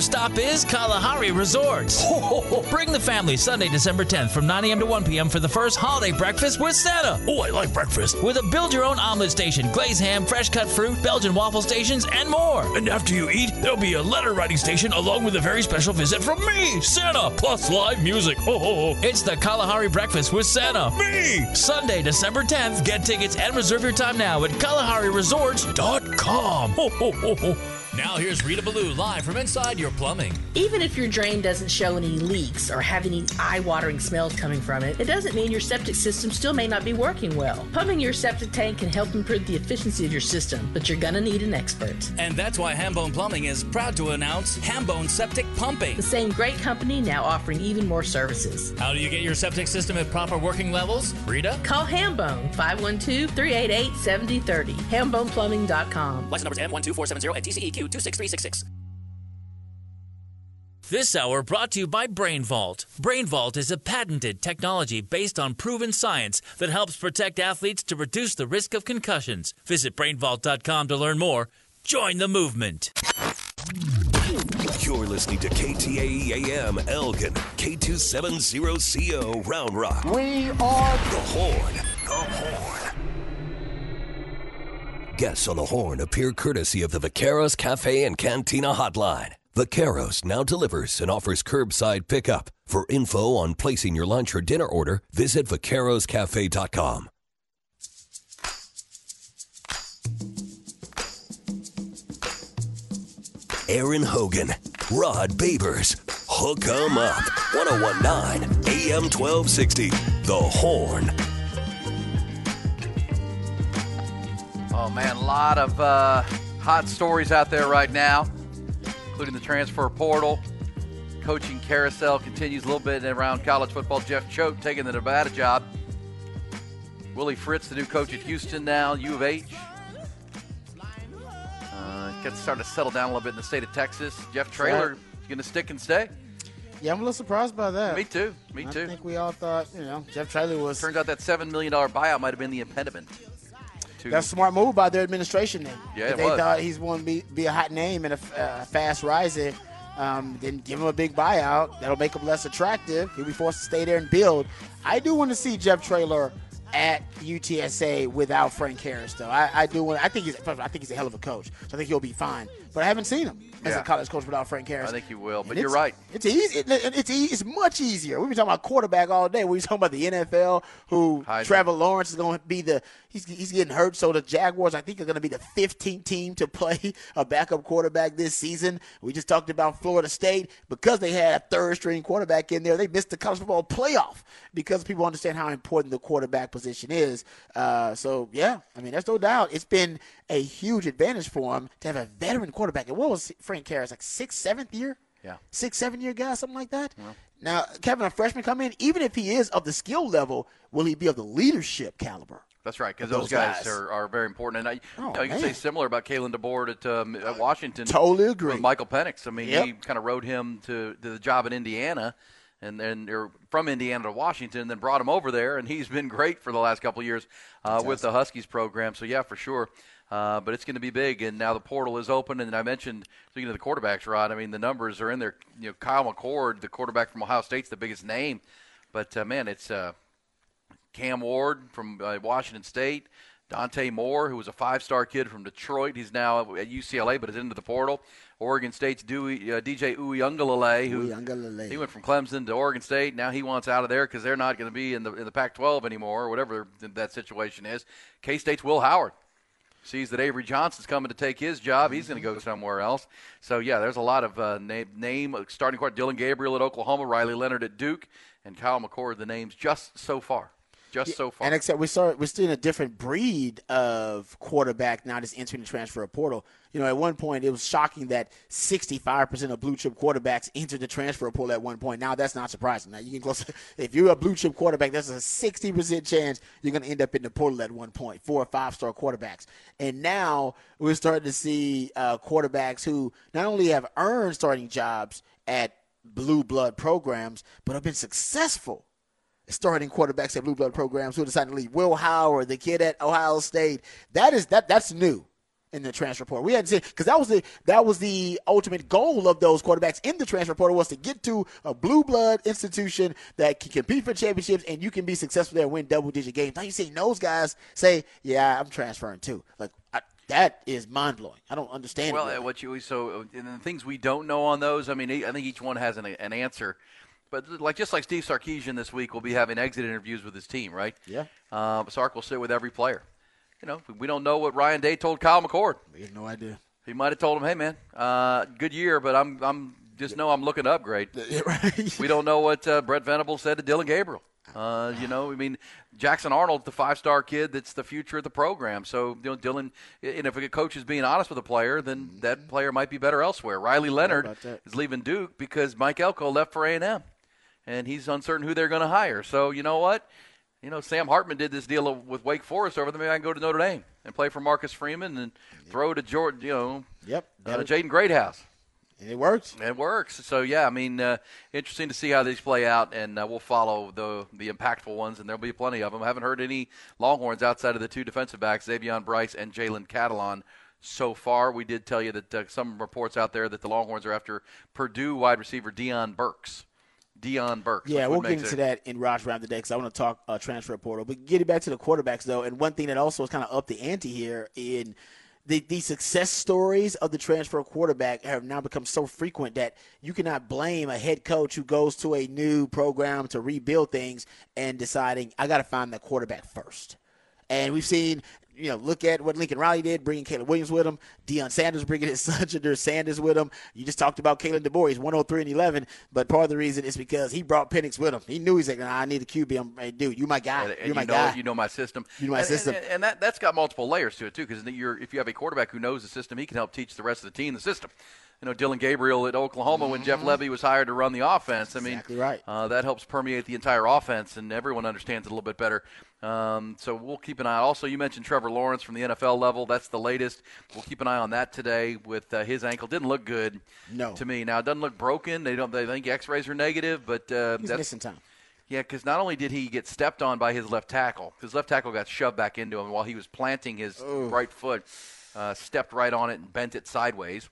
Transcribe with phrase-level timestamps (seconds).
[0.00, 2.02] First stop is Kalahari Resorts.
[2.70, 4.78] Bring the family Sunday, December 10th from 9 a.m.
[4.78, 5.28] to 1 p.m.
[5.28, 7.20] for the first holiday breakfast with Santa.
[7.28, 8.22] Oh, I like breakfast.
[8.22, 12.06] With a build your own omelet station, glazed ham, fresh cut fruit, Belgian waffle stations,
[12.14, 12.78] and more.
[12.78, 15.92] And after you eat, there'll be a letter writing station along with a very special
[15.92, 18.38] visit from me, Santa, plus live music.
[18.38, 18.96] Ho, ho, ho.
[19.02, 20.90] It's the Kalahari Breakfast with Santa.
[20.96, 21.46] Me!
[21.54, 22.86] Sunday, December 10th.
[22.86, 26.70] Get tickets and reserve your time now at KalahariResorts.com.
[26.70, 27.54] Ho, ho, ho, ho.
[28.02, 30.32] Now here's Rita Ballou live from inside your plumbing.
[30.54, 34.82] Even if your drain doesn't show any leaks or have any eye-watering smells coming from
[34.82, 37.68] it, it doesn't mean your septic system still may not be working well.
[37.74, 41.20] Pumping your septic tank can help improve the efficiency of your system, but you're gonna
[41.20, 42.10] need an expert.
[42.18, 45.96] And that's why Hambone Plumbing is proud to announce Hambone Septic Pumping.
[45.96, 48.72] The same great company now offering even more services.
[48.78, 51.12] How do you get your septic system at proper working levels?
[51.26, 51.60] Rita?
[51.62, 54.72] Call Hambone 512-388-7030.
[54.88, 56.30] HambonePlumbing.com.
[56.30, 58.64] License numbers M12470 and TCEQ 26366.
[60.90, 62.84] This hour brought to you by Brain Vault.
[62.98, 67.94] Brain Vault is a patented technology based on proven science that helps protect athletes to
[67.94, 69.54] reduce the risk of concussions.
[69.64, 71.48] Visit brainvault.com to learn more.
[71.84, 72.90] Join the movement.
[74.80, 80.04] You're listening to KTAE AM Elgin, K270CO Round Rock.
[80.06, 81.74] We are The Horn.
[82.04, 82.89] The Horn.
[85.20, 89.34] Guests on the Horn appear courtesy of the Vaqueros Cafe and Cantina Hotline.
[89.54, 92.48] Vaqueros now delivers and offers curbside pickup.
[92.64, 97.10] For info on placing your lunch or dinner order, visit vaqueroscafe.com.
[103.68, 104.54] Aaron Hogan,
[104.90, 106.00] Rod Babers,
[106.30, 109.90] Hook 'em Up, 1019 AM 1260,
[110.24, 111.29] The Horn.
[114.82, 116.22] Oh man, a lot of uh,
[116.58, 118.26] hot stories out there right now,
[119.10, 120.40] including the transfer portal.
[121.22, 124.00] Coaching carousel continues a little bit around college football.
[124.00, 125.62] Jeff Choate taking the Nevada job.
[127.14, 129.44] Willie Fritz, the new coach at Houston now, U of H.
[131.74, 134.18] Uh, gets starting to settle down a little bit in the state of Texas.
[134.32, 136.08] Jeff Traylor is going to stick and stay.
[136.80, 137.96] Yeah, I'm a little surprised by that.
[137.96, 138.34] Me too.
[138.54, 138.84] Me I too.
[138.84, 140.80] I think we all thought, you know, Jeff Traylor was.
[140.80, 143.06] Turns out that seven million dollar buyout might have been the impediment.
[144.00, 145.64] To, That's a smart move by their administration.
[145.64, 146.38] Then, Yeah, they was.
[146.38, 149.52] thought he's going to be, be a hot name and a uh, fast riser.
[149.98, 151.78] Um, then give him a big buyout.
[151.80, 153.10] That'll make him less attractive.
[153.16, 154.46] He'll be forced to stay there and build.
[154.84, 156.32] I do want to see Jeff Traylor
[156.72, 159.28] at UTSA without Frank Harris, though.
[159.28, 160.02] I, I do want.
[160.04, 160.36] I think he's.
[160.36, 161.46] first of all, I think he's a hell of a coach.
[161.46, 162.48] So I think he'll be fine.
[162.72, 163.80] But I haven't seen him as Yeah.
[163.80, 164.90] a college coach without Frank Harris.
[164.90, 165.92] I think you will, but And you're right.
[166.14, 166.60] It's easy.
[166.60, 167.32] It, it- it's easy.
[167.32, 168.20] It's much easier.
[168.20, 169.42] We've been talking about quarterback all day.
[169.44, 171.44] We were talking about the NFL, who Heisman.
[171.46, 172.80] Trevor Lawrence is going to be the.
[173.08, 176.04] He's, he's getting hurt, so the Jaguars I think are going to be the 15th
[176.04, 178.80] team to play a backup quarterback this season.
[179.02, 182.76] We just talked about Florida State because they had a third string quarterback in there.
[182.76, 184.22] They missed the college football playoff
[184.54, 187.24] because people understand how important the quarterback position is.
[187.54, 189.98] Uh, so yeah, I mean, there's no doubt it's been
[190.28, 192.88] a huge advantage for him to have a veteran quarterback.
[192.88, 194.96] And what was Frank Harris like sixth, seventh year?
[195.22, 195.36] Yeah.
[195.50, 196.94] six, seven year guy, something like that.
[197.42, 200.84] Now, Kevin, a freshman come in, even if he is of the skill level, will
[200.86, 202.42] he be of the leadership caliber?
[202.64, 203.66] That's right, because those, those guys, guys.
[203.68, 204.66] are, are very important.
[204.66, 207.38] And I, Oh, you, know, you can say similar about Kalen DeBoer at, um, at
[207.38, 207.86] Washington.
[207.86, 208.52] Totally agree.
[208.52, 209.26] With Michael Penix.
[209.26, 209.64] I mean, Yep.
[209.64, 212.14] he kind of rode him to, to the job in Indiana,
[212.62, 215.88] and then or from Indiana to Washington, and then brought him over there, and he's
[215.88, 217.26] been great for the last couple of years
[217.64, 218.94] uh, with the Huskies program.
[218.94, 219.68] So yeah, for sure.
[220.10, 222.40] Uh, but it's going to be big, and now the portal is open.
[222.40, 224.32] And I mentioned, speaking of the quarterbacks, Rod.
[224.32, 225.36] I mean, the numbers are in there.
[225.60, 228.40] You know, Kyle McCord, the quarterback from Ohio State's the biggest name,
[228.92, 229.92] but uh, man, it's uh,
[230.92, 233.06] Cam Ward from uh, Washington State,
[233.48, 235.94] Dante Moore, who was a five-star kid from Detroit.
[235.96, 238.00] He's now at UCLA, but is into the portal.
[238.40, 241.70] Oregon State's Dewey, uh, DJ Uiagalelei, who Uiagalelei.
[241.70, 243.14] he went from Clemson to Oregon State.
[243.14, 245.26] Now he wants out of there because they're not going to be in the in
[245.26, 247.84] the Pac-12 anymore, or whatever that situation is.
[248.22, 249.12] K-State's Will Howard
[249.82, 251.92] sees that Avery Johnson's coming to take his job.
[251.92, 253.06] He's going to go somewhere else.
[253.42, 255.94] So yeah, there's a lot of uh, name, name uh, starting court.
[255.94, 258.08] Dillon Gabriel at Oklahoma, Riley Leonard at Duke,
[258.44, 259.18] and Kyle McCord.
[259.18, 260.50] The names just so far.
[260.90, 261.46] Just so far.
[261.46, 265.62] And except we saw we're still in a different breed of quarterback now just entering
[265.62, 266.44] the transfer portal.
[266.72, 270.80] You know, at one point it was shocking that 65% of blue chip quarterbacks entered
[270.80, 272.00] the transfer portal at one point.
[272.00, 272.92] Now that's not surprising.
[272.92, 273.44] Now you can close
[273.76, 277.14] if you're a blue chip quarterback, there's a 60% chance you're going to end up
[277.14, 278.22] in the portal at one point.
[278.22, 279.46] Four or five star quarterbacks,
[279.78, 285.22] and now we're starting to see uh, quarterbacks who not only have earned starting jobs
[285.46, 288.84] at blue blood programs, but have been successful
[289.50, 291.72] starting quarterbacks at blue blood programs who decided to leave.
[291.72, 293.82] Will Howard, the kid at Ohio State,
[294.12, 295.26] that is that that's new
[295.72, 296.44] in the transfer portal.
[296.44, 300.00] We hadn't seen because that was the that was the ultimate goal of those quarterbacks
[300.04, 304.04] in the transfer portal was to get to a blue blood institution that can compete
[304.04, 306.56] for championships and you can be successful there and win double digit games.
[306.56, 311.18] Now you see those guys say, "Yeah, I'm transferring too." Like I, that is mind
[311.18, 311.40] blowing.
[311.48, 312.14] I don't understand.
[312.14, 312.44] Well, it really.
[312.44, 314.88] what you so and the things we don't know on those.
[314.88, 316.76] I mean, I think each one has an, an answer.
[317.30, 320.46] But like just like Steve Sarkisian this week will be having exit interviews with his
[320.46, 320.94] team, right?
[321.06, 321.24] Yeah.
[321.52, 323.02] Uh, Sark will sit with every player.
[323.62, 325.74] You know, we don't know what Ryan Day told Kyle McCord.
[325.92, 326.58] we have no idea.
[326.86, 330.30] He might have told him, "Hey, man, uh, good year, but I'm I'm just know
[330.30, 331.10] I'm looking to upgrade."
[332.00, 334.22] We don't know what uh, Brent Venables said to Dillon Gabriel.
[334.54, 335.58] Uh, you know, I mean,
[335.96, 338.84] Jackson Arnold, the five-star kid, that's the future of the program.
[338.84, 339.70] So, you know, Dillon,
[340.02, 342.98] and if a coach is being honest with a player, then that player might be
[342.98, 343.60] better elsewhere.
[343.60, 344.36] Riley Leonard
[344.66, 347.04] is leaving Duke because Mike Elko left for A&M, and
[347.86, 349.22] he's uncertain who they're going to hire.
[349.22, 350.08] So, you know what?
[350.62, 352.98] You know, Sam Hartman did this deal with Wake Forest over there.
[353.00, 355.32] Maybe I can go to Notre Dame and play for Marcus Freeman and
[355.66, 357.26] throw to Jordan, you know, Yep.
[357.46, 357.56] uh.
[357.58, 358.42] Jaden Greathouse.
[359.00, 359.56] And it works.
[359.64, 360.22] It works.
[360.26, 361.16] So yeah, I mean, uh,
[361.54, 365.18] interesting to see how these play out, and uh, we'll follow the the impactful ones,
[365.20, 366.02] and there'll be plenty of them.
[366.02, 366.68] I haven't heard any
[366.98, 370.42] Longhorns outside of the two defensive backs, Xavion Brice and Jalen Catalon.
[370.82, 374.04] So far, we did tell you that uh, some reports out there that the Longhorns
[374.04, 374.42] are after
[374.74, 376.66] Purdue wide receiver Deion Burks.
[377.20, 377.90] Deion Burks.
[377.90, 380.20] Yeah, we'll get into it- that in Rod's Rant today because I want to talk
[380.28, 381.04] uh, transfer portal.
[381.04, 383.56] But getting back to the quarterbacks though, and one thing that also is kind of
[383.56, 384.94] up the ante here in
[385.46, 390.12] the the success stories of the transfer quarterback have now become so frequent that you
[390.12, 394.26] cannot blame a head coach who goes to a new program to rebuild things
[394.56, 396.96] and deciding I got to find that quarterback first.
[397.48, 398.22] And we've seen,
[398.56, 400.98] you know, look at what Lincoln Riley did, bringing Caleb Williams with him.
[401.26, 403.50] Deion Sanders bringing his son, Shedeur Sanders, with him.
[403.74, 404.88] You just talked about Kalen DeBoer.
[404.88, 408.14] He's 103 and 11, but part of the reason is because he brought Penix with
[408.14, 408.20] him.
[408.26, 409.58] He knew he's like, nah, I need a QB.
[409.58, 410.64] I'm, hey, dude, you my guy.
[410.64, 411.34] And, and You're my you know, guy.
[411.34, 412.04] You know my system.
[412.18, 412.74] You know my and, system.
[412.74, 415.32] And, and that that's got multiple layers to it too, because if you have a
[415.32, 417.60] quarterback who knows the system, he can help teach the rest of the team the
[417.60, 417.90] system.
[418.42, 421.76] You know, Dillon Gabriel at Oklahoma when Jeff Lebby was hired to run the offense.
[421.76, 421.98] I mean, Mm-hmm.
[421.98, 422.40] Exactly right.
[422.48, 425.82] uh, that helps permeate the entire offense, and everyone understands it a little bit better.
[426.22, 427.58] Um, so we'll keep an eye.
[427.58, 429.66] Also, you mentioned Trevor Lawrence from the NFL level.
[429.66, 430.40] That's the latest.
[430.74, 432.88] We'll keep an eye on that today with uh, his ankle.
[432.88, 433.60] Didn't look good
[433.92, 434.14] No.
[434.14, 434.44] to me.
[434.44, 435.44] Now it doesn't look broken.
[435.44, 435.70] They don't.
[435.70, 438.16] They think X-rays are negative, but uh, He's that's missing time.
[438.70, 441.68] yeah, because not only did he get stepped on by his left tackle, his left
[441.68, 444.82] tackle got shoved back into him while he was planting his right foot,
[445.36, 447.48] uh, stepped right on it and bent it sideways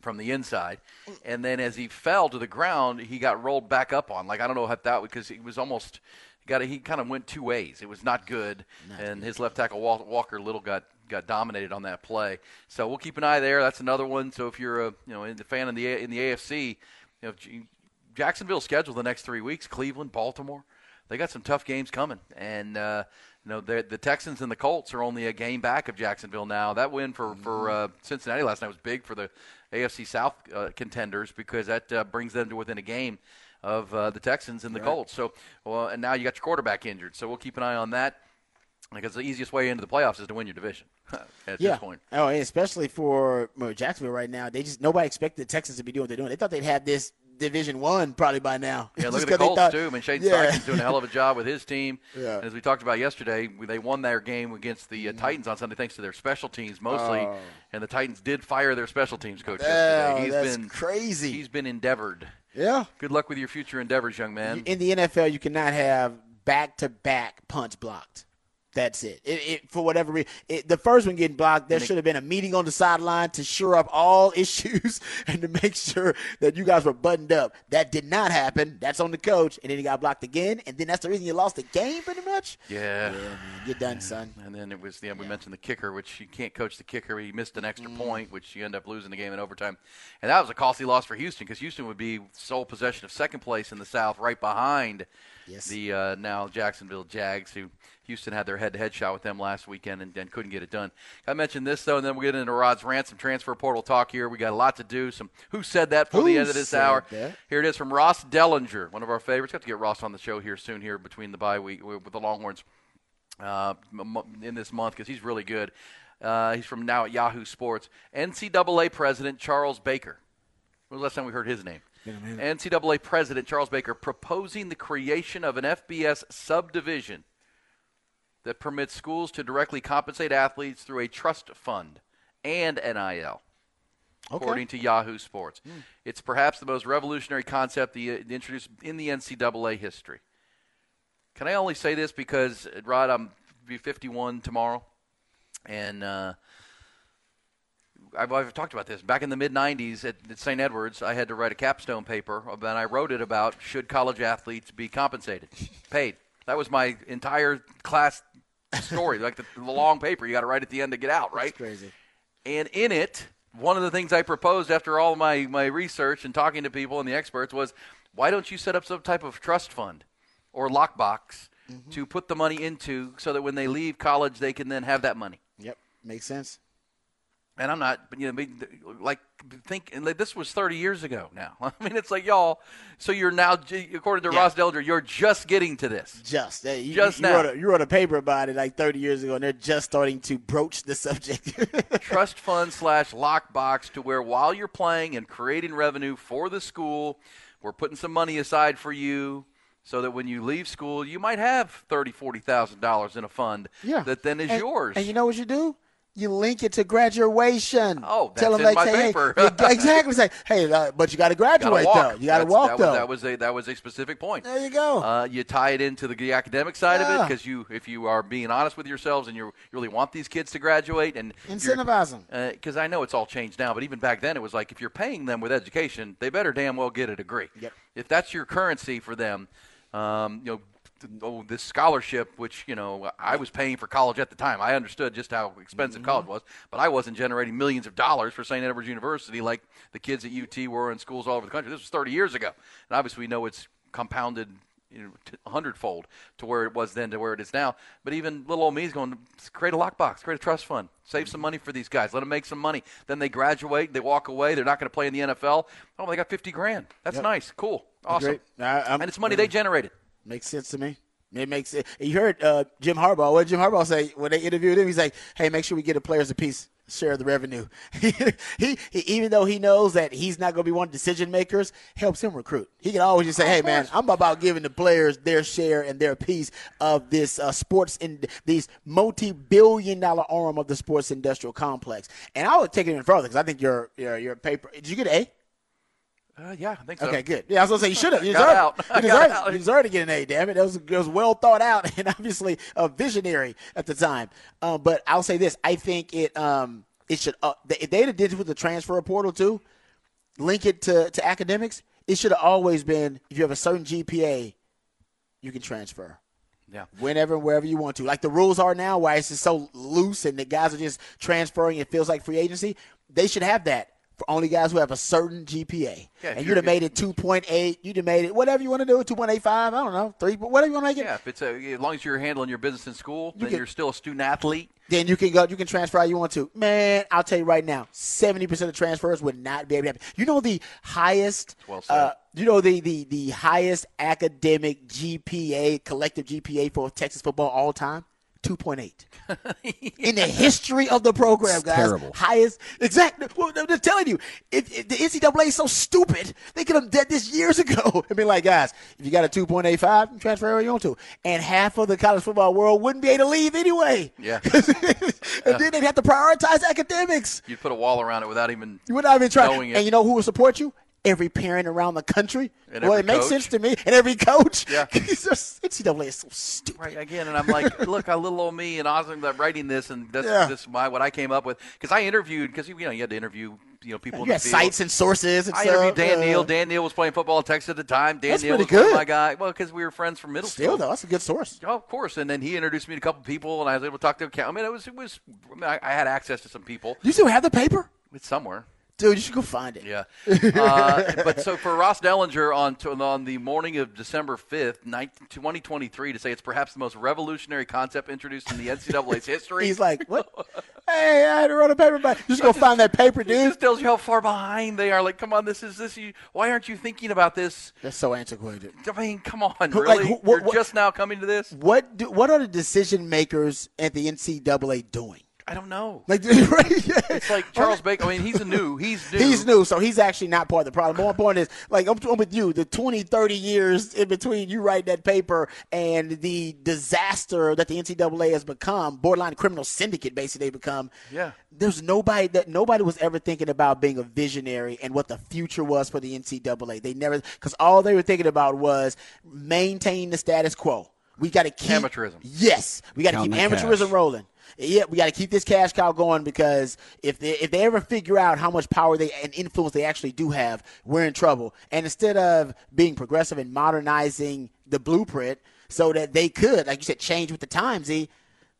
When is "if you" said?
217.70-218.06, 303.30-303.44, 348.98-349.12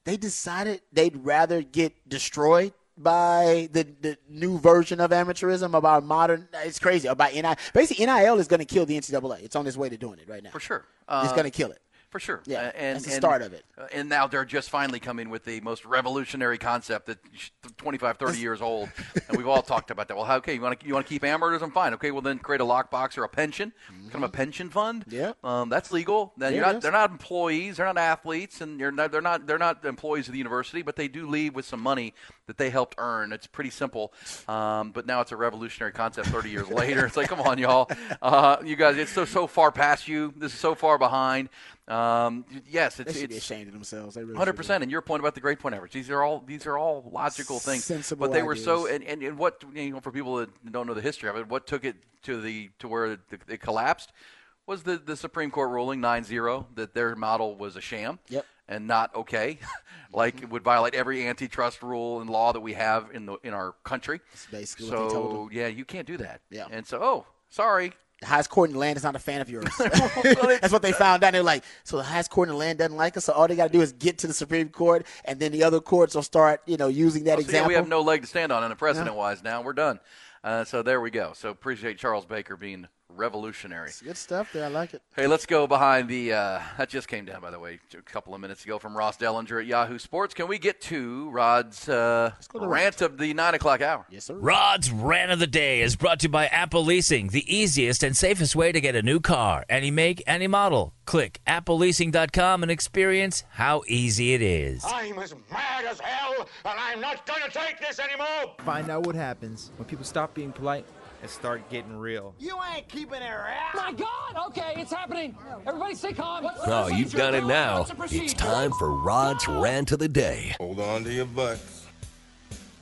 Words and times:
they 0.04 0.16
decided 0.16 0.80
they'd 0.92 1.16
rather 1.16 1.62
get 1.62 2.08
destroyed 2.08 2.72
by 2.96 3.68
the, 3.72 3.86
the 4.02 4.18
new 4.28 4.58
version 4.58 5.00
of 5.00 5.10
amateurism 5.10 5.74
about 5.74 6.04
modern 6.04 6.48
it's 6.64 6.78
crazy 6.78 7.08
about 7.08 7.32
NIL. 7.34 7.54
Basically 7.72 8.04
NIL 8.04 8.38
is 8.38 8.46
going 8.48 8.60
to 8.60 8.66
kill 8.66 8.84
the 8.86 8.96
NCAA. 8.98 9.42
It's 9.42 9.56
on 9.56 9.66
its 9.66 9.76
way 9.76 9.88
to 9.88 9.96
doing 9.96 10.18
it 10.18 10.28
right 10.28 10.42
now. 10.42 10.50
for 10.50 10.60
sure. 10.60 10.84
it's 11.02 11.08
Uh, 11.08 11.32
going 11.32 11.44
to 11.44 11.50
kill 11.50 11.70
it. 11.70 11.80
For 12.10 12.18
sure. 12.18 12.42
Yeah, 12.44 12.58
Uh, 12.58 12.72
and, 12.74 12.96
that's 12.96 13.04
the 13.06 13.12
and- 13.12 13.20
start 13.22 13.40
of 13.42 13.52
it. 13.52 13.64
uh, 13.78 13.86
And 13.92 14.08
now 14.08 14.26
they're 14.26 14.44
just 14.44 14.68
finally 14.68 14.98
coming 14.98 15.30
with 15.30 15.44
the 15.44 15.60
most 15.60 15.84
revolutionary 15.84 16.58
concept 16.58 17.06
that 17.06 17.18
sh- 17.32 17.50
25, 17.76 18.18
30 18.18 18.38
years 18.40 18.60
old. 18.60 18.88
And 19.28 19.36
we've 19.36 19.46
all 19.46 19.62
talked 19.62 19.92
about 19.92 20.08
that. 20.08 20.16
Well, 20.16 20.26
how, 20.26 20.36
okay, 20.38 20.54
you 20.54 20.60
want 20.60 20.80
to 20.80 20.86
you 20.86 20.92
want 20.94 21.06
to 21.06 21.08
keep 21.08 21.22
amateurism? 21.22 21.72
Fine. 21.72 21.94
Okay, 21.94 22.10
well 22.10 22.20
then 22.22 22.40
create 22.40 22.60
a 22.60 22.64
lockbox 22.64 23.16
or 23.16 23.22
a 23.22 23.28
pension, 23.28 23.72
kind 24.10 24.24
of 24.24 24.24
a 24.24 24.28
pension 24.28 24.70
fund. 24.70 25.06
Mm-hmm. 25.06 25.14
Yeah. 25.14 25.32
Um, 25.44 25.68
that's 25.68 25.92
legal. 25.92 26.32
Then 26.36 26.52
Yeah, 26.52 26.58
you're 26.64 26.72
not. 26.72 26.82
They're 26.82 26.90
not 26.92 27.10
employees. 27.12 27.76
They're 27.76 27.86
not 27.86 27.96
athletes, 27.98 28.60
and 28.60 28.80
you're 28.80 28.90
not, 28.90 29.12
they're 29.12 29.20
not. 29.22 29.46
They're 29.46 29.58
not 29.58 29.84
employees 29.84 30.26
of 30.26 30.32
the 30.32 30.38
university, 30.38 30.82
but 30.82 30.96
they 30.96 31.06
do 31.06 31.28
leave 31.28 31.54
with 31.54 31.64
some 31.64 31.80
money 31.80 32.12
that 32.48 32.58
they 32.58 32.70
helped 32.70 32.96
earn. 32.98 33.32
It's 33.32 33.46
pretty 33.46 33.70
simple. 33.70 34.12
Um, 34.48 34.90
but 34.90 35.06
now 35.06 35.20
it's 35.20 35.30
a 35.30 35.36
revolutionary 35.36 35.92
concept. 35.92 36.26
30 36.26 36.50
years 36.50 36.68
later, 36.68 37.06
it's 37.06 37.16
like, 37.16 37.28
come 37.28 37.40
on, 37.40 37.58
y'all. 37.58 37.88
Uh, 38.20 38.56
you 38.64 38.74
guys, 38.74 38.96
it's 38.96 39.12
so 39.12 39.24
so 39.24 39.46
far 39.46 39.70
past 39.70 40.08
you. 40.08 40.34
This 40.36 40.52
is 40.52 40.58
so 40.58 40.74
far 40.74 40.98
behind. 40.98 41.48
Um, 41.90 42.44
yes, 42.68 42.96
They 42.96 43.04
it's 43.04 43.18
should 43.18 43.28
be 43.30 43.36
it's 43.36 43.44
ashamed 43.44 43.66
of 43.66 43.72
themselves. 43.72 44.14
They 44.14 44.22
really 44.22 44.38
hundred 44.38 44.54
percent. 44.54 44.82
and 44.82 44.92
your 44.92 45.02
point 45.02 45.20
about 45.20 45.34
the 45.34 45.40
grade 45.40 45.58
point 45.58 45.74
average. 45.74 45.92
These 45.92 46.08
are 46.08 46.22
all 46.22 46.42
these 46.46 46.66
are 46.66 46.78
all 46.78 47.08
logical 47.12 47.58
things. 47.58 47.84
Sensible 47.84 48.26
but 48.28 48.32
they 48.32 48.42
were 48.42 48.54
so, 48.54 48.86
and, 48.86 49.02
and, 49.04 49.22
and 49.22 49.36
what 49.36 49.64
you 49.74 49.90
know 49.90 50.00
for 50.00 50.12
people 50.12 50.36
that 50.36 50.72
don't 50.72 50.86
know 50.86 50.94
the 50.94 51.00
history 51.00 51.28
of 51.28 51.36
it, 51.36 51.48
what 51.48 51.66
took 51.66 51.84
it 51.84 51.96
to 52.22 52.40
the 52.40 52.70
to 52.78 52.86
where 52.88 53.06
it, 53.12 53.20
it 53.48 53.60
collapsed 53.60 54.12
was 54.66 54.84
the 54.84 54.98
the 54.98 55.16
Supreme 55.16 55.50
Court 55.50 55.70
ruling 55.70 56.00
9-0 56.00 56.66
that 56.76 56.94
their 56.94 57.16
model 57.16 57.56
was 57.56 57.74
a 57.76 57.80
sham. 57.80 58.20
Yep. 58.28 58.46
And 58.68 58.86
not 58.86 59.12
okay, 59.16 59.58
like 60.12 60.42
it 60.44 60.48
would 60.48 60.62
violate 60.62 60.94
every 60.94 61.26
antitrust 61.26 61.82
rule 61.82 62.20
and 62.20 62.30
law 62.30 62.52
that 62.52 62.60
we 62.60 62.74
have 62.74 63.08
in 63.12 63.26
the 63.26 63.36
in 63.42 63.52
our 63.52 63.74
country. 63.82 64.20
basically 64.52 64.86
so 64.86 64.92
what 64.92 65.08
they 65.08 65.14
told 65.14 65.50
them. 65.50 65.58
yeah, 65.58 65.66
you 65.66 65.84
can't 65.84 66.06
do 66.06 66.16
that. 66.18 66.40
Yeah. 66.50 66.66
And 66.70 66.86
so, 66.86 67.02
oh, 67.02 67.26
sorry, 67.48 67.94
The 68.20 68.26
highest 68.26 68.50
court 68.50 68.68
in 68.68 68.74
the 68.74 68.78
land 68.80 68.98
is 68.98 69.02
not 69.02 69.16
a 69.16 69.18
fan 69.18 69.40
of 69.40 69.48
yours. 69.48 69.64
That's 69.78 70.72
what 70.72 70.82
they 70.82 70.92
found 70.92 71.24
out. 71.24 71.32
They're 71.32 71.42
like, 71.42 71.64
so 71.84 71.96
the 71.96 72.02
highest 72.02 72.30
court 72.30 72.48
in 72.48 72.54
the 72.54 72.58
land 72.58 72.78
doesn't 72.78 72.96
like 72.96 73.16
us. 73.16 73.24
So 73.24 73.32
all 73.32 73.48
they 73.48 73.56
got 73.56 73.68
to 73.68 73.72
do 73.72 73.80
is 73.80 73.92
get 73.92 74.18
to 74.18 74.26
the 74.26 74.34
Supreme 74.34 74.68
Court, 74.68 75.06
and 75.24 75.40
then 75.40 75.52
the 75.52 75.64
other 75.64 75.80
courts 75.80 76.14
will 76.14 76.22
start, 76.22 76.60
you 76.66 76.76
know, 76.76 76.88
using 76.88 77.24
that 77.24 77.32
Oh, 77.32 77.36
so 77.36 77.40
yeah, 77.40 77.46
example. 77.46 77.68
we 77.68 77.74
have 77.74 77.88
no 77.88 78.02
leg 78.02 78.20
to 78.20 78.26
stand 78.26 78.52
on 78.52 78.62
in 78.62 78.72
a 78.72 78.76
precedent 78.76 79.16
wise 79.16 79.42
now. 79.42 79.62
We're 79.62 79.72
done. 79.72 80.00
Uh, 80.44 80.64
so 80.64 80.82
there 80.82 81.00
we 81.00 81.10
go. 81.10 81.32
So 81.34 81.48
appreciate 81.48 81.96
Charles 81.98 82.26
Baker 82.26 82.56
being 82.56 82.88
revolutionary. 83.16 83.88
It's 83.88 84.02
Good 84.02 84.16
stuff 84.16 84.52
there. 84.52 84.64
I 84.64 84.68
like 84.68 84.94
it. 84.94 85.02
Hey, 85.16 85.26
let's 85.26 85.46
go 85.46 85.66
behind 85.66 86.08
the. 86.08 86.32
Uh, 86.32 86.60
that 86.78 86.88
just 86.88 87.08
came 87.08 87.24
down, 87.24 87.40
by 87.40 87.50
the 87.50 87.58
way, 87.58 87.78
a 87.96 88.02
couple 88.02 88.34
of 88.34 88.40
minutes 88.40 88.64
ago 88.64 88.78
from 88.78 88.96
Ross 88.96 89.16
Dellinger 89.16 89.60
at 89.60 89.66
Yahoo 89.66 89.98
Sports. 89.98 90.34
Can 90.34 90.48
we 90.48 90.58
get 90.58 90.80
to 90.82 91.30
Rod's 91.30 91.88
uh, 91.88 92.32
go 92.52 92.60
to 92.60 92.68
rant 92.68 93.00
of 93.02 93.18
the 93.18 93.34
nine 93.34 93.54
o'clock 93.54 93.80
hour? 93.80 94.06
Yes, 94.10 94.24
sir. 94.24 94.34
Rod's 94.34 94.90
Rant 94.90 95.32
of 95.32 95.38
the 95.38 95.46
Day 95.46 95.82
is 95.82 95.96
brought 95.96 96.20
to 96.20 96.24
you 96.24 96.30
by 96.30 96.46
Apple 96.46 96.84
Leasing, 96.84 97.28
the 97.28 97.54
easiest 97.54 98.02
and 98.02 98.16
safest 98.16 98.56
way 98.56 98.72
to 98.72 98.80
get 98.80 98.94
a 98.94 99.02
new 99.02 99.20
car. 99.20 99.64
Any 99.68 99.90
make, 99.90 100.22
any 100.26 100.46
model. 100.46 100.94
Click 101.06 101.40
appleleasing.com 101.46 102.62
and 102.62 102.70
experience 102.70 103.42
how 103.50 103.82
easy 103.88 104.32
it 104.34 104.42
is. 104.42 104.84
I'm 104.86 105.18
as 105.18 105.34
mad 105.50 105.84
as 105.84 105.98
hell, 106.00 106.48
and 106.64 106.78
I'm 106.78 107.00
not 107.00 107.26
gonna 107.26 107.50
take 107.50 107.80
this 107.80 107.98
anymore! 107.98 108.54
Find 108.64 108.88
out 108.90 109.06
what 109.06 109.16
happens 109.16 109.72
when 109.76 109.88
people 109.88 110.04
stop 110.04 110.34
being 110.34 110.52
polite 110.52 110.86
and 111.22 111.30
start 111.30 111.68
getting 111.70 111.96
real. 111.96 112.34
You 112.38 112.56
ain't 112.74 112.88
keeping 112.88 113.20
it 113.22 113.30
right. 113.30 113.70
My 113.74 113.92
God! 113.92 114.48
Okay, 114.48 114.74
it's 114.76 114.92
happening. 114.92 115.36
Everybody 115.66 115.94
stay 115.94 116.12
calm. 116.12 116.44
What's 116.44 116.64
the 116.64 116.72
Oh, 116.74 116.86
you've 116.88 117.10
procedure? 117.10 117.16
done 117.18 117.34
it 117.34 117.44
now. 117.44 117.78
What's 117.78 117.90
the 117.90 117.96
procedure? 117.96 118.24
It's 118.24 118.34
time 118.34 118.72
for 118.72 118.92
Rod's 118.92 119.46
Rant 119.48 119.92
of 119.92 119.98
the 119.98 120.08
Day. 120.08 120.54
Hold 120.58 120.80
on 120.80 121.04
to 121.04 121.12
your 121.12 121.26
butts. 121.26 121.79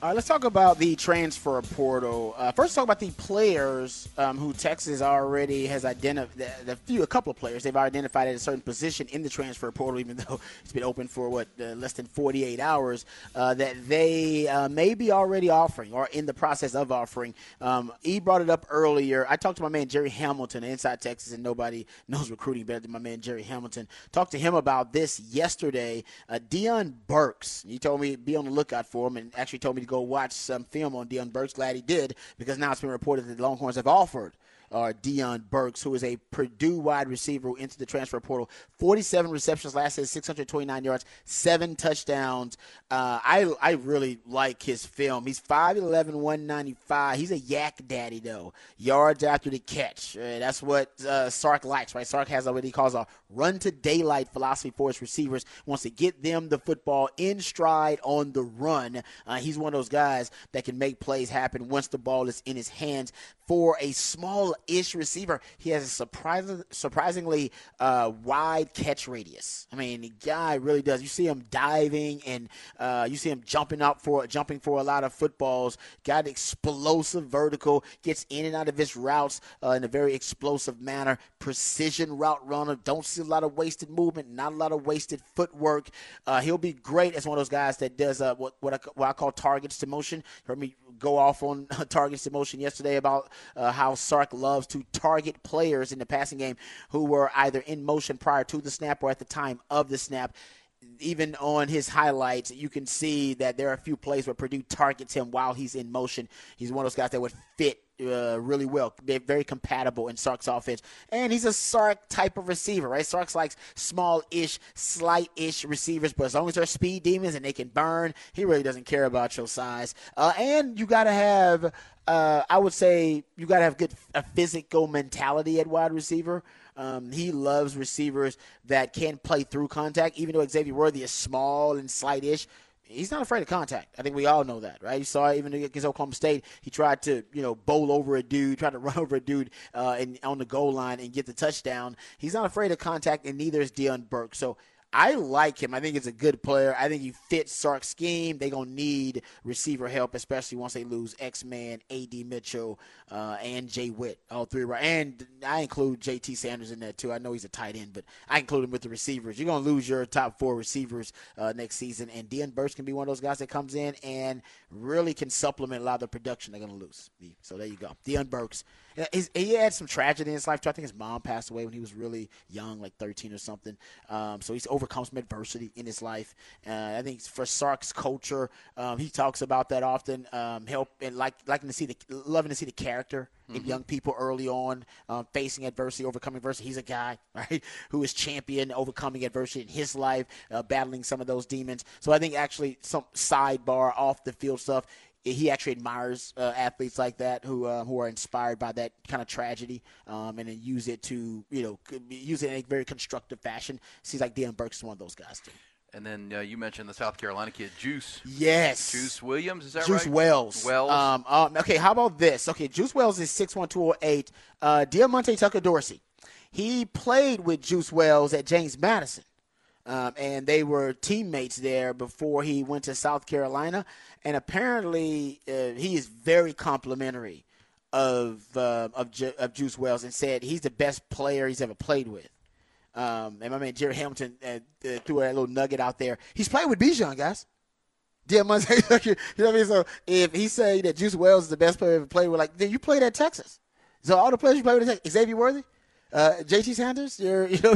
All 0.01 0.07
right, 0.07 0.15
let's 0.15 0.29
talk 0.29 0.45
about 0.45 0.77
the 0.77 0.95
transfer 0.95 1.61
portal. 1.61 2.33
Uh, 2.37 2.53
first, 2.53 2.73
talk 2.73 2.85
about 2.85 3.01
the 3.01 3.11
players 3.11 4.07
um, 4.17 4.37
who 4.37 4.53
Texas 4.53 5.01
already 5.01 5.67
has 5.67 5.83
identified. 5.83 6.37
The 6.65 6.77
few, 6.77 7.03
a 7.03 7.07
couple 7.07 7.31
of 7.31 7.37
players 7.37 7.63
they've 7.63 7.75
identified 7.75 8.29
at 8.29 8.35
a 8.35 8.39
certain 8.39 8.61
position 8.61 9.07
in 9.09 9.23
the 9.23 9.29
transfer 9.29 9.69
portal, 9.73 9.99
even 9.99 10.15
though 10.29 10.39
it's 10.63 10.71
been 10.71 10.85
open 10.85 11.09
for 11.09 11.29
what 11.29 11.49
uh, 11.59 11.73
less 11.73 11.91
than 11.91 12.05
48 12.05 12.61
hours. 12.61 13.05
Uh, 13.35 13.53
that 13.55 13.89
they 13.89 14.47
uh, 14.47 14.69
may 14.69 14.93
be 14.93 15.11
already 15.11 15.49
offering 15.49 15.91
or 15.91 16.07
in 16.13 16.25
the 16.25 16.33
process 16.33 16.75
of 16.75 16.93
offering. 16.93 17.33
Um, 17.59 17.91
he 18.01 18.21
brought 18.21 18.41
it 18.41 18.49
up 18.49 18.67
earlier. 18.69 19.25
I 19.29 19.35
talked 19.35 19.57
to 19.57 19.63
my 19.63 19.69
man 19.69 19.89
Jerry 19.89 20.07
Hamilton, 20.07 20.63
inside 20.63 21.01
Texas, 21.01 21.33
and 21.33 21.43
nobody 21.43 21.85
knows 22.07 22.31
recruiting 22.31 22.63
better 22.63 22.79
than 22.79 22.91
my 22.91 22.99
man 22.99 23.19
Jerry 23.19 23.43
Hamilton. 23.43 23.85
Talked 24.13 24.31
to 24.31 24.39
him 24.39 24.55
about 24.55 24.93
this 24.93 25.19
yesterday. 25.19 26.05
Uh, 26.29 26.39
Deion 26.49 26.93
Burks. 27.07 27.65
He 27.67 27.77
told 27.77 27.99
me 27.99 28.15
be 28.15 28.37
on 28.37 28.45
the 28.45 28.51
lookout 28.51 28.85
for 28.85 29.05
him, 29.09 29.17
and 29.17 29.33
actually 29.35 29.59
told 29.59 29.75
me 29.75 29.81
to 29.81 29.88
go 29.89 30.01
watch 30.01 30.31
some 30.31 30.63
film 30.63 30.95
on 30.95 31.07
Deion 31.07 31.33
Burks. 31.33 31.53
Glad 31.53 31.75
he 31.75 31.81
did 31.81 32.15
because 32.37 32.57
now 32.57 32.71
it's 32.71 32.81
been 32.81 32.89
reported 32.89 33.27
that 33.27 33.37
the 33.37 33.43
Longhorns 33.43 33.75
have 33.75 33.87
offered 33.87 34.33
uh, 34.71 34.93
Deion 35.01 35.49
Burks, 35.49 35.81
who 35.81 35.93
is 35.95 36.03
a 36.03 36.17
Purdue 36.31 36.79
wide 36.79 37.07
receiver 37.07 37.49
who 37.49 37.55
entered 37.55 37.79
the 37.79 37.85
transfer 37.85 38.19
portal. 38.19 38.49
47 38.77 39.31
receptions 39.31 39.75
last 39.75 39.95
season, 39.95 40.07
629 40.07 40.83
yards, 40.83 41.05
seven 41.25 41.75
touchdowns. 41.75 42.57
Uh, 42.91 43.19
I 43.23 43.51
I 43.61 43.71
really 43.71 44.19
like 44.25 44.61
his 44.61 44.85
film. 44.85 45.25
He's 45.25 45.39
5'11", 45.39 46.13
195. 46.13 47.17
He's 47.17 47.31
a 47.31 47.37
yak 47.37 47.79
daddy, 47.87 48.19
though. 48.19 48.53
Yards 48.77 49.23
after 49.23 49.49
the 49.49 49.59
catch. 49.59 50.17
Uh, 50.17 50.39
that's 50.39 50.61
what 50.61 50.99
uh, 51.05 51.29
Sark 51.29 51.65
likes, 51.65 51.95
right? 51.95 52.07
Sark 52.07 52.27
has 52.29 52.45
what 52.45 52.63
he 52.63 52.71
calls 52.71 52.95
a 52.95 53.07
run 53.29 53.59
to 53.59 53.71
daylight 53.71 54.29
philosophy 54.29 54.73
for 54.75 54.89
his 54.89 55.01
receivers. 55.01 55.45
Wants 55.65 55.83
to 55.83 55.89
get 55.89 56.21
them 56.23 56.49
the 56.49 56.59
football 56.59 57.09
in 57.17 57.39
stride 57.39 57.99
on 58.03 58.31
the 58.31 58.43
run. 58.43 59.01
Uh, 59.27 59.37
he's 59.37 59.57
one 59.57 59.73
of 59.73 59.77
those 59.77 59.89
guys 59.89 60.31
that 60.51 60.65
can 60.65 60.77
make 60.77 60.99
plays 60.99 61.29
happen 61.29 61.69
once 61.69 61.87
the 61.87 61.97
ball 61.97 62.27
is 62.27 62.41
in 62.45 62.55
his 62.55 62.69
hands. 62.69 63.13
For 63.49 63.77
a 63.81 63.93
small-ish 63.93 64.93
receiver, 64.93 65.41
he 65.57 65.71
has 65.71 65.83
a 65.83 65.87
surprising, 65.87 66.61
surprisingly 66.69 67.51
uh, 67.79 68.11
wide 68.23 68.75
catch 68.75 69.07
radius. 69.07 69.65
I 69.73 69.75
mean, 69.75 70.01
the 70.01 70.13
guy 70.23 70.53
really 70.53 70.83
does. 70.83 71.01
You 71.01 71.07
see 71.07 71.25
him 71.25 71.45
diving 71.49 72.21
and 72.27 72.47
uh, 72.79 73.07
you 73.09 73.17
see 73.17 73.31
him 73.31 73.41
jumping 73.43 73.81
up 73.81 74.01
for 74.01 74.27
jumping 74.27 74.59
for 74.59 74.77
a 74.79 74.83
lot 74.83 75.03
of 75.03 75.13
footballs. 75.13 75.79
Got 76.03 76.27
explosive 76.27 77.25
vertical, 77.25 77.83
gets 78.03 78.23
in 78.29 78.45
and 78.45 78.55
out 78.55 78.69
of 78.69 78.77
his 78.77 78.95
routes 78.95 79.41
uh, 79.63 79.71
in 79.71 79.83
a 79.83 79.87
very 79.87 80.13
explosive 80.13 80.79
manner. 80.79 81.17
Precision 81.39 82.19
route 82.19 82.47
runner. 82.47 82.75
Don't 82.75 83.03
see 83.03 83.21
a 83.21 83.25
lot 83.25 83.43
of 83.43 83.57
wasted 83.57 83.89
movement, 83.89 84.29
not 84.29 84.53
a 84.53 84.55
lot 84.55 84.71
of 84.71 84.85
wasted 84.85 85.21
footwork. 85.35 85.89
Uh, 86.27 86.39
he'll 86.39 86.59
be 86.59 86.73
great 86.73 87.15
as 87.15 87.25
one 87.25 87.35
of 87.35 87.39
those 87.39 87.49
guys 87.49 87.77
that 87.77 87.97
does 87.97 88.21
uh, 88.21 88.35
what 88.35 88.53
what 88.59 88.75
I, 88.75 88.79
what 88.93 89.09
I 89.09 89.13
call 89.13 89.31
targets 89.31 89.79
to 89.79 89.87
motion. 89.87 90.23
Heard 90.43 90.59
me 90.59 90.75
go 90.99 91.17
off 91.17 91.43
on 91.43 91.67
targets 91.89 92.23
to 92.23 92.31
motion 92.31 92.59
yesterday 92.59 92.97
about 92.97 93.31
uh, 93.55 93.71
how 93.71 93.95
Sark 93.95 94.33
loves 94.33 94.67
to 94.67 94.83
target 94.91 95.41
players 95.43 95.91
in 95.91 95.99
the 95.99 96.05
passing 96.05 96.37
game 96.37 96.57
who 96.89 97.05
were 97.05 97.31
either 97.35 97.59
in 97.61 97.83
motion 97.83 98.17
prior 98.17 98.43
to 98.45 98.57
the 98.57 98.71
snap 98.71 99.01
or 99.03 99.09
at 99.09 99.19
the 99.19 99.25
time 99.25 99.59
of 99.69 99.89
the 99.89 99.97
snap 99.97 100.35
even 100.99 101.35
on 101.35 101.67
his 101.67 101.89
highlights, 101.89 102.51
you 102.51 102.69
can 102.69 102.85
see 102.85 103.33
that 103.35 103.57
there 103.57 103.69
are 103.69 103.73
a 103.73 103.77
few 103.77 103.97
plays 103.97 104.27
where 104.27 104.33
Purdue 104.33 104.61
targets 104.63 105.13
him 105.13 105.31
while 105.31 105.53
he's 105.53 105.75
in 105.75 105.91
motion. 105.91 106.27
He's 106.57 106.71
one 106.71 106.85
of 106.85 106.91
those 106.91 106.95
guys 106.95 107.09
that 107.11 107.21
would 107.21 107.33
fit 107.57 107.79
uh, 108.01 108.39
really 108.39 108.65
well. 108.65 108.93
They're 109.03 109.19
very 109.19 109.43
compatible 109.43 110.07
in 110.07 110.17
Sark's 110.17 110.47
offense. 110.47 110.81
And 111.09 111.31
he's 111.31 111.45
a 111.45 111.53
Sark 111.53 112.07
type 112.09 112.37
of 112.37 112.47
receiver, 112.47 112.87
right? 112.89 113.05
Sark's 113.05 113.35
likes 113.35 113.55
small 113.75 114.23
ish, 114.31 114.59
slight 114.73 115.29
ish 115.35 115.65
receivers, 115.65 116.13
but 116.13 116.25
as 116.25 116.35
long 116.35 116.47
as 116.47 116.55
they're 116.55 116.65
speed 116.65 117.03
demons 117.03 117.35
and 117.35 117.45
they 117.45 117.53
can 117.53 117.69
burn, 117.69 118.13
he 118.33 118.45
really 118.45 118.63
doesn't 118.63 118.85
care 118.85 119.05
about 119.05 119.37
your 119.37 119.47
size. 119.47 119.95
Uh, 120.17 120.33
and 120.37 120.79
you 120.79 120.85
got 120.85 121.05
to 121.05 121.11
have, 121.11 121.73
uh, 122.07 122.43
I 122.49 122.57
would 122.57 122.73
say, 122.73 123.23
you 123.37 123.45
got 123.45 123.59
to 123.59 123.63
have 123.65 123.77
good 123.77 123.93
a 124.13 124.23
physical 124.23 124.87
mentality 124.87 125.59
at 125.59 125.67
wide 125.67 125.91
receiver. 125.91 126.43
Um, 126.77 127.11
he 127.11 127.31
loves 127.31 127.75
receivers 127.75 128.37
that 128.65 128.93
can 128.93 129.17
play 129.17 129.43
through 129.43 129.67
contact, 129.67 130.17
even 130.17 130.33
though 130.33 130.47
Xavier 130.47 130.73
Worthy 130.73 131.03
is 131.03 131.11
small 131.11 131.77
and 131.77 131.91
slight-ish. 131.91 132.47
He's 132.89 133.11
not 133.11 133.21
afraid 133.21 133.43
of 133.43 133.47
contact. 133.47 133.95
I 133.99 134.01
think 134.01 134.15
we 134.15 134.25
all 134.25 134.43
know 134.43 134.59
that, 134.61 134.81
right? 134.81 134.97
You 134.97 135.05
saw 135.05 135.31
even 135.31 135.53
against 135.53 135.85
Oklahoma 135.85 136.15
State, 136.15 136.43
he 136.61 136.71
tried 136.71 137.03
to, 137.03 137.23
you 137.31 137.43
know, 137.43 137.53
bowl 137.53 137.91
over 137.91 138.15
a 138.15 138.23
dude, 138.23 138.57
tried 138.57 138.71
to 138.71 138.79
run 138.79 138.97
over 138.97 139.15
a 139.15 139.19
dude 139.19 139.51
uh, 139.75 139.97
in, 139.99 140.17
on 140.23 140.39
the 140.39 140.45
goal 140.45 140.73
line 140.73 140.99
and 140.99 141.13
get 141.13 141.27
the 141.27 141.33
touchdown. 141.33 141.95
He's 142.17 142.33
not 142.33 142.45
afraid 142.45 142.71
of 142.71 142.79
contact, 142.79 143.27
and 143.27 143.37
neither 143.37 143.61
is 143.61 143.71
Deion 143.71 144.09
Burke. 144.09 144.33
So 144.33 144.57
I 144.91 145.13
like 145.13 145.61
him. 145.61 145.75
I 145.75 145.79
think 145.79 145.93
he's 145.93 146.07
a 146.07 146.11
good 146.11 146.41
player. 146.41 146.75
I 146.77 146.89
think 146.89 147.03
he 147.03 147.11
fits 147.11 147.51
Sark's 147.51 147.87
scheme. 147.87 148.37
They're 148.39 148.49
going 148.49 148.69
to 148.69 148.73
need 148.73 149.21
receiver 149.43 149.87
help, 149.87 150.15
especially 150.15 150.57
once 150.57 150.73
they 150.73 150.83
lose 150.83 151.15
X 151.19 151.45
Man, 151.45 151.79
AD 151.91 152.13
Mitchell, 152.25 152.79
uh, 153.11 153.37
and 153.41 153.69
Jay 153.69 153.91
Witt. 153.91 154.19
All 154.31 154.45
three. 154.45 154.63
Right. 154.63 154.81
And 154.81 155.27
I 155.45 155.61
include 155.61 155.99
JT 155.99 156.35
Sanders 156.37 156.71
in 156.71 156.79
that, 156.79 156.97
too. 156.97 157.13
I 157.13 157.19
know 157.19 157.33
he's 157.33 157.45
a 157.45 157.49
tight 157.49 157.75
end, 157.75 157.93
but 157.93 158.03
I 158.27 158.39
include 158.39 158.63
him 158.63 158.71
with 158.71 158.81
the 158.81 158.89
receivers. 158.89 159.37
You're 159.37 159.45
going 159.45 159.63
to 159.63 159.69
lose 159.69 159.87
your 159.87 160.05
top 160.07 160.39
four 160.39 160.55
receivers 160.55 161.13
uh, 161.37 161.53
next 161.55 161.75
season. 161.75 162.09
And 162.09 162.27
Deion 162.27 162.55
Burks 162.55 162.73
can 162.73 162.85
be 162.85 162.93
one 162.93 163.03
of 163.03 163.11
those 163.11 163.21
guys 163.21 163.37
that 163.39 163.47
comes 163.47 163.75
in 163.75 163.93
and 164.03 164.41
really 164.71 165.13
can 165.13 165.29
supplement 165.29 165.81
a 165.81 165.85
lot 165.85 165.95
of 165.95 165.99
the 166.01 166.07
production 166.07 166.51
they're 166.51 166.59
going 166.59 166.77
to 166.77 166.85
lose. 166.85 167.09
So 167.41 167.57
there 167.57 167.67
you 167.67 167.75
go. 167.75 167.91
Deion 168.05 168.29
Burks. 168.29 168.63
He 169.33 169.53
had 169.53 169.73
some 169.73 169.87
tragedy 169.87 170.31
in 170.31 170.33
his 170.33 170.47
life. 170.47 170.61
Too. 170.61 170.69
I 170.69 170.73
think 170.73 170.83
his 170.83 170.93
mom 170.93 171.21
passed 171.21 171.49
away 171.51 171.63
when 171.63 171.73
he 171.73 171.79
was 171.79 171.93
really 171.93 172.29
young, 172.49 172.81
like 172.81 172.93
13 172.97 173.33
or 173.33 173.37
something. 173.37 173.77
Um, 174.09 174.41
so 174.41 174.53
he's 174.53 174.67
overcome 174.69 175.05
some 175.05 175.17
adversity 175.17 175.71
in 175.75 175.85
his 175.85 176.01
life. 176.01 176.35
Uh, 176.67 176.95
I 176.97 177.01
think 177.01 177.21
for 177.21 177.45
Sark's 177.45 177.93
culture, 177.93 178.49
um, 178.75 178.97
he 178.97 179.09
talks 179.09 179.41
about 179.41 179.69
that 179.69 179.83
often. 179.83 180.27
Um, 180.33 180.67
help 180.67 180.89
and 181.01 181.15
like 181.15 181.35
liking 181.47 181.69
to 181.69 181.73
see 181.73 181.85
the 181.85 181.95
loving 182.09 182.49
to 182.49 182.55
see 182.55 182.65
the 182.65 182.71
character 182.71 183.29
mm-hmm. 183.49 183.57
in 183.57 183.65
young 183.65 183.83
people 183.83 184.15
early 184.17 184.47
on, 184.47 184.85
um, 185.09 185.27
facing 185.33 185.65
adversity, 185.65 186.05
overcoming 186.05 186.37
adversity. 186.37 186.67
He's 186.67 186.77
a 186.77 186.83
guy 186.83 187.17
right 187.35 187.63
who 187.89 188.03
is 188.03 188.13
champion 188.13 188.71
overcoming 188.71 189.25
adversity 189.25 189.61
in 189.61 189.67
his 189.67 189.95
life, 189.95 190.27
uh, 190.51 190.63
battling 190.63 191.03
some 191.03 191.21
of 191.21 191.27
those 191.27 191.45
demons. 191.45 191.83
So 191.99 192.11
I 192.11 192.19
think 192.19 192.35
actually 192.35 192.77
some 192.81 193.05
sidebar 193.13 193.93
off 193.97 194.23
the 194.23 194.33
field 194.33 194.59
stuff 194.59 194.85
he 195.23 195.51
actually 195.51 195.73
admires 195.73 196.33
uh, 196.37 196.53
athletes 196.55 196.97
like 196.97 197.17
that 197.17 197.43
who 197.43 197.65
uh, 197.65 197.83
who 197.83 197.99
are 197.99 198.07
inspired 198.07 198.57
by 198.57 198.71
that 198.71 198.93
kind 199.07 199.21
of 199.21 199.27
tragedy 199.27 199.81
um, 200.07 200.39
and 200.39 200.47
then 200.47 200.59
use 200.61 200.87
it 200.87 201.01
to 201.03 201.43
you 201.49 201.63
know 201.63 201.79
use 202.09 202.43
it 202.43 202.51
in 202.51 202.59
a 202.59 202.61
very 202.61 202.85
constructive 202.85 203.39
fashion. 203.39 203.79
Seems 204.01 204.21
like 204.21 204.35
Deion 204.35 204.55
Burks 204.55 204.77
is 204.77 204.83
one 204.83 204.93
of 204.93 204.99
those 204.99 205.15
guys 205.15 205.41
too. 205.41 205.51
And 205.93 206.05
then 206.05 206.31
uh, 206.35 206.39
you 206.41 206.57
mentioned 206.57 206.87
the 206.87 206.93
South 206.93 207.17
Carolina 207.17 207.51
kid, 207.51 207.71
Juice. 207.77 208.21
Yes. 208.25 208.91
Juice 208.91 209.21
Williams, 209.21 209.65
is 209.65 209.73
that 209.73 209.85
Juice 209.85 210.05
right? 210.05 210.13
Wells. 210.13 210.63
Wells. 210.65 210.91
Um, 210.91 211.25
um, 211.27 211.57
okay, 211.57 211.77
how 211.77 211.91
about 211.91 212.17
this? 212.17 212.47
Okay, 212.47 212.67
Juice 212.67 212.93
Wells 212.93 213.19
is 213.19 213.31
6'1", 213.31 214.29
Uh, 214.61 214.85
Diamante 214.85 215.35
Tucker 215.35 215.59
Dorsey. 215.59 216.01
He 216.51 216.85
played 216.85 217.41
with 217.41 217.61
Juice 217.61 217.91
Wells 217.91 218.33
at 218.33 218.45
James 218.45 218.77
Madison. 218.79 219.23
Um, 219.85 220.13
and 220.17 220.45
they 220.45 220.63
were 220.63 220.93
teammates 220.93 221.55
there 221.55 221.93
before 221.95 222.43
he 222.43 222.61
went 222.63 222.83
to 222.83 222.93
South 222.95 223.25
Carolina. 223.25 223.85
And 224.23 224.35
apparently, 224.37 225.39
uh, 225.47 225.79
he 225.79 225.95
is 225.95 226.05
very 226.07 226.53
complimentary 226.53 227.45
of 227.91 228.45
uh, 228.55 228.89
of, 228.93 229.09
Ju- 229.09 229.33
of 229.39 229.53
Juice 229.53 229.77
Wells 229.77 230.03
and 230.03 230.13
said 230.13 230.43
he's 230.43 230.61
the 230.61 230.69
best 230.69 231.09
player 231.09 231.47
he's 231.47 231.61
ever 231.61 231.73
played 231.73 232.07
with. 232.07 232.29
Um, 232.95 233.37
and 233.41 233.51
my 233.51 233.57
man 233.59 233.73
Jerry 233.73 233.95
Hamilton 233.95 234.35
uh, 234.43 234.59
uh 234.87 234.99
threw 235.05 235.21
a 235.21 235.27
little 235.27 235.47
nugget 235.47 235.79
out 235.79 235.99
there. 235.99 236.17
He's 236.33 236.49
playing 236.49 236.69
with 236.69 236.79
Bijan, 236.79 237.15
guys. 237.15 237.45
Yeah, 238.27 238.39
you 238.43 238.45
know 238.45 238.55
what 238.57 239.47
I 239.47 239.51
mean? 239.51 239.65
So 239.65 239.85
if 240.05 240.33
he 240.33 240.47
say 240.47 240.81
that 240.81 240.95
Juice 240.95 241.15
Wells 241.15 241.45
is 241.45 241.49
the 241.49 241.57
best 241.57 241.79
player 241.79 241.95
ever 241.95 242.05
played 242.05 242.27
with, 242.27 242.37
like, 242.39 242.55
then 242.57 242.69
you 242.69 242.77
played 242.77 243.01
at 243.01 243.15
Texas. 243.15 243.59
So 244.03 244.15
all 244.17 244.29
the 244.29 244.37
players 244.37 244.57
you 244.57 244.63
played 244.63 244.79
with, 244.79 244.87
Texas, 244.87 245.11
Xavier 245.11 245.35
Worthy, 245.35 245.63
uh, 246.11 246.33
JT 246.41 246.75
Sanders, 246.75 247.19
you're, 247.19 247.47
you 247.47 247.59
know, 247.61 247.75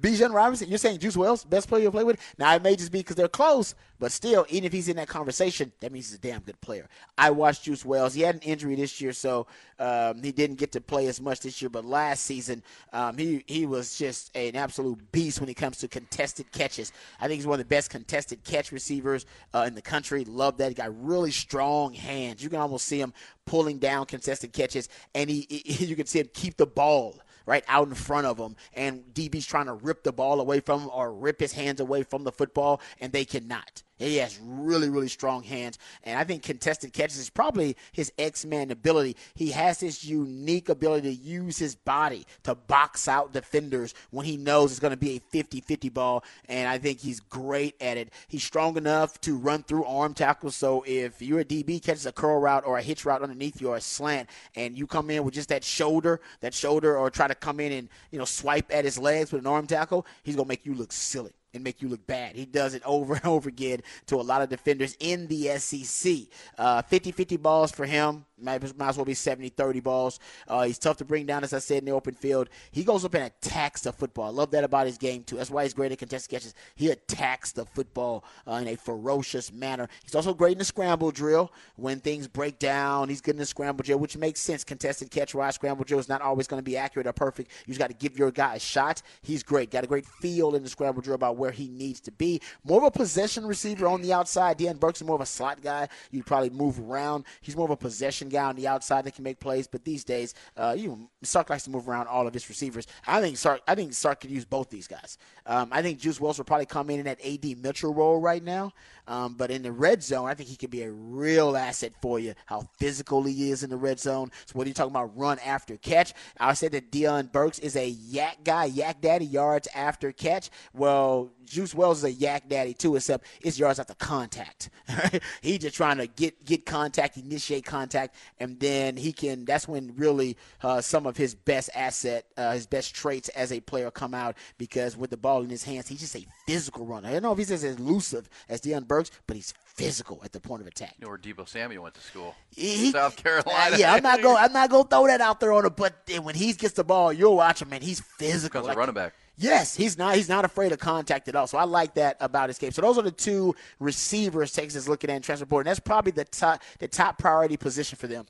Bijan 0.00 0.32
Robinson, 0.32 0.68
you're 0.68 0.78
saying 0.78 0.98
Juice 0.98 1.16
Wells, 1.16 1.44
best 1.44 1.68
player 1.68 1.82
you'll 1.82 1.92
play 1.92 2.04
with. 2.04 2.20
Now 2.38 2.54
it 2.54 2.62
may 2.62 2.76
just 2.76 2.92
be 2.92 2.98
because 3.00 3.16
they're 3.16 3.28
close, 3.28 3.74
but 3.98 4.12
still, 4.12 4.44
even 4.48 4.64
if 4.64 4.72
he's 4.72 4.88
in 4.88 4.96
that 4.96 5.08
conversation, 5.08 5.72
that 5.80 5.92
means 5.92 6.08
he's 6.08 6.18
a 6.18 6.20
damn 6.20 6.40
good 6.40 6.60
player. 6.60 6.88
I 7.16 7.30
watched 7.30 7.64
Juice 7.64 7.84
Wells. 7.84 8.14
He 8.14 8.22
had 8.22 8.34
an 8.34 8.40
injury 8.42 8.74
this 8.74 9.00
year, 9.00 9.12
so 9.12 9.46
um, 9.78 10.22
he 10.22 10.32
didn't 10.32 10.56
get 10.56 10.72
to 10.72 10.80
play 10.80 11.06
as 11.06 11.20
much 11.20 11.40
this 11.40 11.62
year. 11.62 11.68
But 11.68 11.84
last 11.84 12.24
season, 12.24 12.62
um, 12.92 13.16
he 13.16 13.44
he 13.46 13.66
was 13.66 13.96
just 13.96 14.34
an 14.36 14.56
absolute 14.56 15.12
beast 15.12 15.40
when 15.40 15.48
it 15.48 15.54
comes 15.54 15.78
to 15.78 15.88
contested 15.88 16.50
catches. 16.52 16.92
I 17.20 17.28
think 17.28 17.38
he's 17.38 17.46
one 17.46 17.60
of 17.60 17.66
the 17.66 17.74
best 17.74 17.90
contested 17.90 18.42
catch 18.44 18.72
receivers 18.72 19.26
uh, 19.54 19.64
in 19.66 19.74
the 19.74 19.82
country. 19.82 20.24
Love 20.24 20.58
that. 20.58 20.68
He 20.68 20.74
got 20.74 20.92
really 21.04 21.30
strong 21.30 21.94
hands. 21.94 22.42
You 22.42 22.50
can 22.50 22.60
almost 22.60 22.86
see 22.86 23.00
him 23.00 23.12
pulling 23.46 23.78
down 23.78 24.06
contested 24.06 24.52
catches, 24.52 24.88
and 25.14 25.30
he, 25.30 25.46
he 25.48 25.84
you 25.86 25.96
can 25.96 26.06
see 26.06 26.20
him 26.20 26.28
keep 26.34 26.56
the 26.56 26.66
ball 26.66 27.20
right 27.46 27.64
out 27.68 27.88
in 27.88 27.94
front 27.94 28.26
of 28.26 28.38
him, 28.38 28.56
and 28.74 29.04
DB's 29.12 29.46
trying 29.46 29.66
to 29.66 29.74
rip 29.74 30.02
the 30.02 30.12
ball 30.12 30.40
away 30.40 30.60
from 30.60 30.82
him 30.82 30.90
or 30.92 31.12
rip 31.12 31.40
his 31.40 31.52
hands 31.52 31.80
away 31.80 32.02
from 32.02 32.24
the 32.24 32.32
football, 32.32 32.80
and 33.00 33.12
they 33.12 33.24
cannot. 33.24 33.82
He 33.96 34.16
has 34.16 34.38
really, 34.42 34.88
really 34.88 35.08
strong 35.08 35.42
hands. 35.42 35.78
And 36.02 36.18
I 36.18 36.24
think 36.24 36.42
contested 36.42 36.92
catches 36.92 37.18
is 37.18 37.30
probably 37.30 37.76
his 37.92 38.12
X 38.18 38.44
Man 38.44 38.70
ability. 38.70 39.16
He 39.34 39.50
has 39.52 39.78
this 39.78 40.04
unique 40.04 40.68
ability 40.68 41.14
to 41.14 41.22
use 41.22 41.58
his 41.58 41.74
body 41.74 42.26
to 42.42 42.54
box 42.54 43.06
out 43.06 43.32
defenders 43.32 43.94
when 44.10 44.26
he 44.26 44.36
knows 44.36 44.72
it's 44.72 44.80
going 44.80 44.90
to 44.90 44.96
be 44.96 45.16
a 45.16 45.20
50 45.30 45.60
50 45.60 45.88
ball. 45.90 46.24
And 46.48 46.68
I 46.68 46.78
think 46.78 47.00
he's 47.00 47.20
great 47.20 47.80
at 47.80 47.96
it. 47.96 48.12
He's 48.26 48.42
strong 48.42 48.76
enough 48.76 49.20
to 49.22 49.36
run 49.36 49.62
through 49.62 49.84
arm 49.84 50.14
tackles. 50.14 50.56
So 50.56 50.84
if 50.86 51.22
you're 51.22 51.40
a 51.40 51.44
DB, 51.44 51.82
catches 51.82 52.06
a 52.06 52.12
curl 52.12 52.40
route 52.40 52.64
or 52.66 52.78
a 52.78 52.82
hitch 52.82 53.04
route 53.04 53.22
underneath 53.22 53.60
you 53.60 53.68
or 53.68 53.76
a 53.76 53.80
slant, 53.80 54.28
and 54.56 54.76
you 54.76 54.86
come 54.86 55.10
in 55.10 55.22
with 55.22 55.34
just 55.34 55.50
that 55.50 55.62
shoulder, 55.62 56.20
that 56.40 56.54
shoulder, 56.54 56.96
or 56.96 57.10
try 57.10 57.28
to 57.28 57.34
come 57.34 57.60
in 57.60 57.72
and, 57.72 57.88
you 58.10 58.18
know, 58.18 58.24
swipe 58.24 58.74
at 58.74 58.84
his 58.84 58.98
legs 58.98 59.32
with 59.32 59.42
an 59.42 59.46
arm 59.46 59.66
tackle, 59.66 60.06
he's 60.24 60.34
going 60.34 60.46
to 60.46 60.48
make 60.48 60.66
you 60.66 60.74
look 60.74 60.92
silly 60.92 61.32
and 61.54 61.64
make 61.64 61.80
you 61.80 61.88
look 61.88 62.06
bad. 62.06 62.36
He 62.36 62.44
does 62.44 62.74
it 62.74 62.82
over 62.86 63.14
and 63.14 63.26
over 63.26 63.48
again 63.48 63.80
to 64.06 64.16
a 64.16 64.22
lot 64.22 64.42
of 64.42 64.48
defenders 64.48 64.96
in 65.00 65.26
the 65.28 65.56
SEC. 65.58 66.14
Uh, 66.58 66.82
50 66.82 67.12
50 67.12 67.36
balls 67.36 67.72
for 67.72 67.86
him. 67.86 68.24
Might, 68.44 68.78
might 68.78 68.88
as 68.88 68.96
well 68.96 69.04
be 69.04 69.14
70 69.14 69.48
30 69.50 69.80
balls. 69.80 70.20
Uh, 70.46 70.62
he's 70.62 70.78
tough 70.78 70.98
to 70.98 71.04
bring 71.04 71.26
down, 71.26 71.44
as 71.44 71.52
I 71.52 71.58
said, 71.58 71.78
in 71.78 71.84
the 71.86 71.92
open 71.92 72.14
field. 72.14 72.48
He 72.70 72.84
goes 72.84 73.04
up 73.04 73.14
and 73.14 73.24
attacks 73.24 73.82
the 73.82 73.92
football. 73.92 74.26
I 74.26 74.30
love 74.30 74.50
that 74.52 74.64
about 74.64 74.86
his 74.86 74.98
game, 74.98 75.22
too. 75.22 75.36
That's 75.36 75.50
why 75.50 75.62
he's 75.62 75.74
great 75.74 75.92
at 75.92 75.98
contested 75.98 76.30
catches. 76.30 76.54
He 76.74 76.90
attacks 76.90 77.52
the 77.52 77.64
football 77.64 78.24
uh, 78.46 78.54
in 78.54 78.68
a 78.68 78.76
ferocious 78.76 79.52
manner. 79.52 79.88
He's 80.02 80.14
also 80.14 80.34
great 80.34 80.52
in 80.52 80.58
the 80.58 80.64
scramble 80.64 81.10
drill. 81.10 81.52
When 81.76 82.00
things 82.00 82.28
break 82.28 82.58
down, 82.58 83.08
he's 83.08 83.20
good 83.20 83.34
in 83.34 83.38
the 83.38 83.46
scramble 83.46 83.82
drill, 83.82 83.98
which 83.98 84.16
makes 84.16 84.40
sense. 84.40 84.64
Contested 84.64 85.10
catch, 85.10 85.34
wise 85.34 85.54
scramble 85.54 85.84
drill 85.84 86.00
is 86.00 86.08
not 86.08 86.22
always 86.22 86.46
going 86.46 86.58
to 86.58 86.64
be 86.64 86.76
accurate 86.76 87.06
or 87.06 87.12
perfect. 87.12 87.50
You 87.66 87.72
just 87.72 87.80
got 87.80 87.88
to 87.88 87.94
give 87.94 88.18
your 88.18 88.30
guy 88.30 88.56
a 88.56 88.60
shot. 88.60 89.02
He's 89.22 89.42
great. 89.42 89.70
Got 89.70 89.84
a 89.84 89.88
great 89.88 90.06
feel 90.06 90.54
in 90.54 90.62
the 90.62 90.68
scramble 90.68 91.02
drill 91.02 91.14
about 91.14 91.36
where 91.36 91.50
he 91.50 91.68
needs 91.68 92.00
to 92.00 92.12
be. 92.12 92.40
More 92.64 92.78
of 92.78 92.84
a 92.84 92.90
possession 92.90 93.46
receiver 93.46 93.86
on 93.86 94.02
the 94.02 94.12
outside. 94.12 94.58
Deion 94.58 94.78
Burks 94.78 95.00
is 95.00 95.06
more 95.06 95.16
of 95.16 95.22
a 95.22 95.26
slot 95.26 95.62
guy. 95.62 95.88
You 96.10 96.22
probably 96.22 96.50
move 96.50 96.78
around. 96.78 97.24
He's 97.40 97.56
more 97.56 97.66
of 97.66 97.70
a 97.70 97.76
possession 97.76 98.28
guy 98.34 98.44
on 98.44 98.56
the 98.56 98.66
outside 98.66 99.04
that 99.04 99.14
can 99.14 99.24
make 99.24 99.40
plays. 99.40 99.66
But 99.66 99.84
these 99.84 100.04
days, 100.04 100.34
uh, 100.56 100.74
you 100.76 101.08
Sark 101.22 101.50
likes 101.50 101.64
to 101.64 101.70
move 101.70 101.88
around 101.88 102.08
all 102.08 102.26
of 102.26 102.34
his 102.34 102.48
receivers. 102.48 102.86
I 103.06 103.20
think 103.20 103.36
Sark. 103.36 103.60
I 103.66 103.74
think 103.74 103.94
Sark 103.94 104.20
could 104.20 104.30
use 104.30 104.44
both 104.44 104.70
these 104.70 104.86
guys. 104.86 105.18
Um, 105.46 105.68
I 105.72 105.82
think 105.82 105.98
Juice 105.98 106.20
Wells 106.20 106.38
will 106.38 106.44
probably 106.44 106.66
come 106.66 106.90
in 106.90 107.00
in 107.00 107.04
that 107.06 107.24
AD 107.24 107.62
Mitchell 107.62 107.94
role 107.94 108.20
right 108.20 108.42
now. 108.42 108.72
Um, 109.06 109.34
but 109.34 109.50
in 109.50 109.62
the 109.62 109.72
red 109.72 110.02
zone, 110.02 110.28
I 110.28 110.34
think 110.34 110.48
he 110.48 110.56
could 110.56 110.70
be 110.70 110.82
a 110.82 110.90
real 110.90 111.56
asset 111.56 111.92
for 112.00 112.18
you. 112.18 112.34
How 112.46 112.68
physical 112.78 113.22
he 113.22 113.50
is 113.50 113.62
in 113.62 113.70
the 113.70 113.76
red 113.76 114.00
zone. 114.00 114.30
So 114.46 114.52
what 114.54 114.66
are 114.66 114.68
you 114.68 114.74
talking 114.74 114.92
about? 114.92 115.16
Run 115.16 115.38
after 115.40 115.76
catch. 115.76 116.12
I 116.38 116.54
said 116.54 116.72
that 116.72 116.90
Deion 116.90 117.30
Burks 117.30 117.58
is 117.58 117.76
a 117.76 117.88
yak 117.88 118.44
guy, 118.44 118.66
yak 118.66 119.00
daddy 119.00 119.26
yards 119.26 119.68
after 119.74 120.12
catch. 120.12 120.50
Well, 120.72 121.32
Juice 121.44 121.74
Wells 121.74 121.98
is 121.98 122.04
a 122.04 122.12
yak 122.12 122.48
daddy 122.48 122.74
too, 122.74 122.96
except 122.96 123.26
it's 123.42 123.58
yards 123.58 123.78
after 123.78 123.94
contact. 123.94 124.70
He's 125.42 125.58
just 125.58 125.76
trying 125.76 125.98
to 125.98 126.06
get 126.06 126.44
get 126.44 126.66
contact, 126.66 127.16
initiate 127.16 127.64
contact, 127.64 128.16
and 128.38 128.58
then 128.60 128.96
he 128.96 129.12
can. 129.12 129.44
That's 129.44 129.68
when 129.68 129.94
really 129.96 130.36
uh, 130.62 130.80
some 130.80 131.06
of 131.06 131.16
his 131.16 131.34
best 131.34 131.70
asset, 131.74 132.26
uh, 132.36 132.52
his 132.52 132.66
best 132.66 132.94
traits 132.94 133.28
as 133.30 133.52
a 133.52 133.60
player 133.60 133.90
come 133.90 134.14
out 134.14 134.36
because 134.58 134.96
with 134.96 135.10
the 135.10 135.16
ball 135.16 135.42
in 135.42 135.50
his 135.50 135.64
hands, 135.64 135.88
he's 135.88 136.00
just 136.00 136.16
a 136.16 136.26
physical 136.46 136.86
runner. 136.86 137.08
I 137.08 137.12
don't 137.12 137.22
know 137.22 137.32
if 137.32 137.38
he's 137.38 137.50
as 137.50 137.64
elusive 137.64 138.28
as 138.48 138.60
Deion 138.60 138.86
Burks, 138.86 138.93
but 139.26 139.36
he's 139.36 139.54
physical 139.64 140.20
at 140.24 140.32
the 140.32 140.40
point 140.40 140.62
of 140.62 140.68
attack. 140.68 140.94
You 140.98 141.04
know 141.04 141.10
where 141.10 141.18
Deebo 141.18 141.48
Samuel 141.48 141.82
went 141.82 141.94
to 141.94 142.00
school? 142.00 142.34
He, 142.50 142.90
South 142.90 143.16
Carolina. 143.16 143.76
Yeah, 143.78 143.94
I'm 143.94 144.02
not 144.02 144.22
going. 144.22 144.36
I'm 144.36 144.52
not 144.52 144.70
going 144.70 144.84
to 144.84 144.88
throw 144.88 145.06
that 145.06 145.20
out 145.20 145.40
there 145.40 145.52
on 145.52 145.64
him. 145.64 145.74
But 145.76 145.94
when 146.22 146.34
he 146.34 146.52
gets 146.52 146.74
the 146.74 146.84
ball, 146.84 147.12
you'll 147.12 147.36
watch 147.36 147.62
him, 147.62 147.70
man. 147.70 147.82
He's 147.82 148.00
physical. 148.00 148.60
Becomes 148.60 148.68
like, 148.68 148.76
a 148.76 148.80
running 148.80 148.94
back. 148.94 149.14
Yes, 149.36 149.74
he's 149.74 149.98
not. 149.98 150.14
He's 150.14 150.28
not 150.28 150.44
afraid 150.44 150.72
of 150.72 150.78
contact 150.78 151.28
at 151.28 151.34
all. 151.34 151.46
So 151.46 151.58
I 151.58 151.64
like 151.64 151.94
that 151.94 152.16
about 152.20 152.48
his 152.48 152.58
game. 152.58 152.70
So 152.70 152.82
those 152.82 152.98
are 152.98 153.02
the 153.02 153.10
two 153.10 153.54
receivers 153.80 154.52
Texas 154.52 154.82
is 154.82 154.88
looking 154.88 155.10
at 155.10 155.16
in 155.16 155.22
transfer 155.22 155.46
portal. 155.46 155.68
And 155.68 155.72
that's 155.72 155.80
probably 155.80 156.12
the 156.12 156.24
top 156.24 156.62
the 156.78 156.88
top 156.88 157.18
priority 157.18 157.56
position 157.56 157.96
for 157.98 158.06
them 158.06 158.26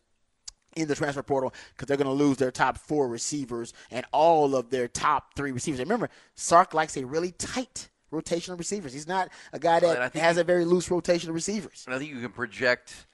in 0.77 0.89
the 0.89 0.95
transfer 0.95 1.23
portal 1.23 1.53
because 1.71 1.89
they're 1.89 1.97
going 1.97 2.07
to 2.07 2.25
lose 2.25 2.37
their 2.39 2.51
top 2.51 2.79
four 2.79 3.09
receivers 3.09 3.73
and 3.91 4.05
all 4.13 4.57
of 4.57 4.71
their 4.71 4.89
top 4.89 5.35
three 5.37 5.53
receivers. 5.53 5.81
And 5.81 5.89
remember, 5.89 6.09
Sark 6.35 6.75
likes 6.75 6.97
a 6.97 7.05
really 7.05 7.33
tight 7.33 7.89
rotation 8.15 8.53
of 8.53 8.59
receivers. 8.59 8.93
He's 8.93 9.09
not 9.09 9.29
a 9.53 9.59
guy 9.59 9.81
that 9.81 10.15
has 10.15 10.39
a 10.39 10.45
very 10.45 10.65
loose 10.65 10.91
rotation 10.91 11.29
of 11.29 11.35
receivers. 11.35 11.85
And 11.87 11.95
I 11.95 11.99
think 11.99 12.11
you 12.11 12.21
can 12.21 12.31
project 12.31 13.07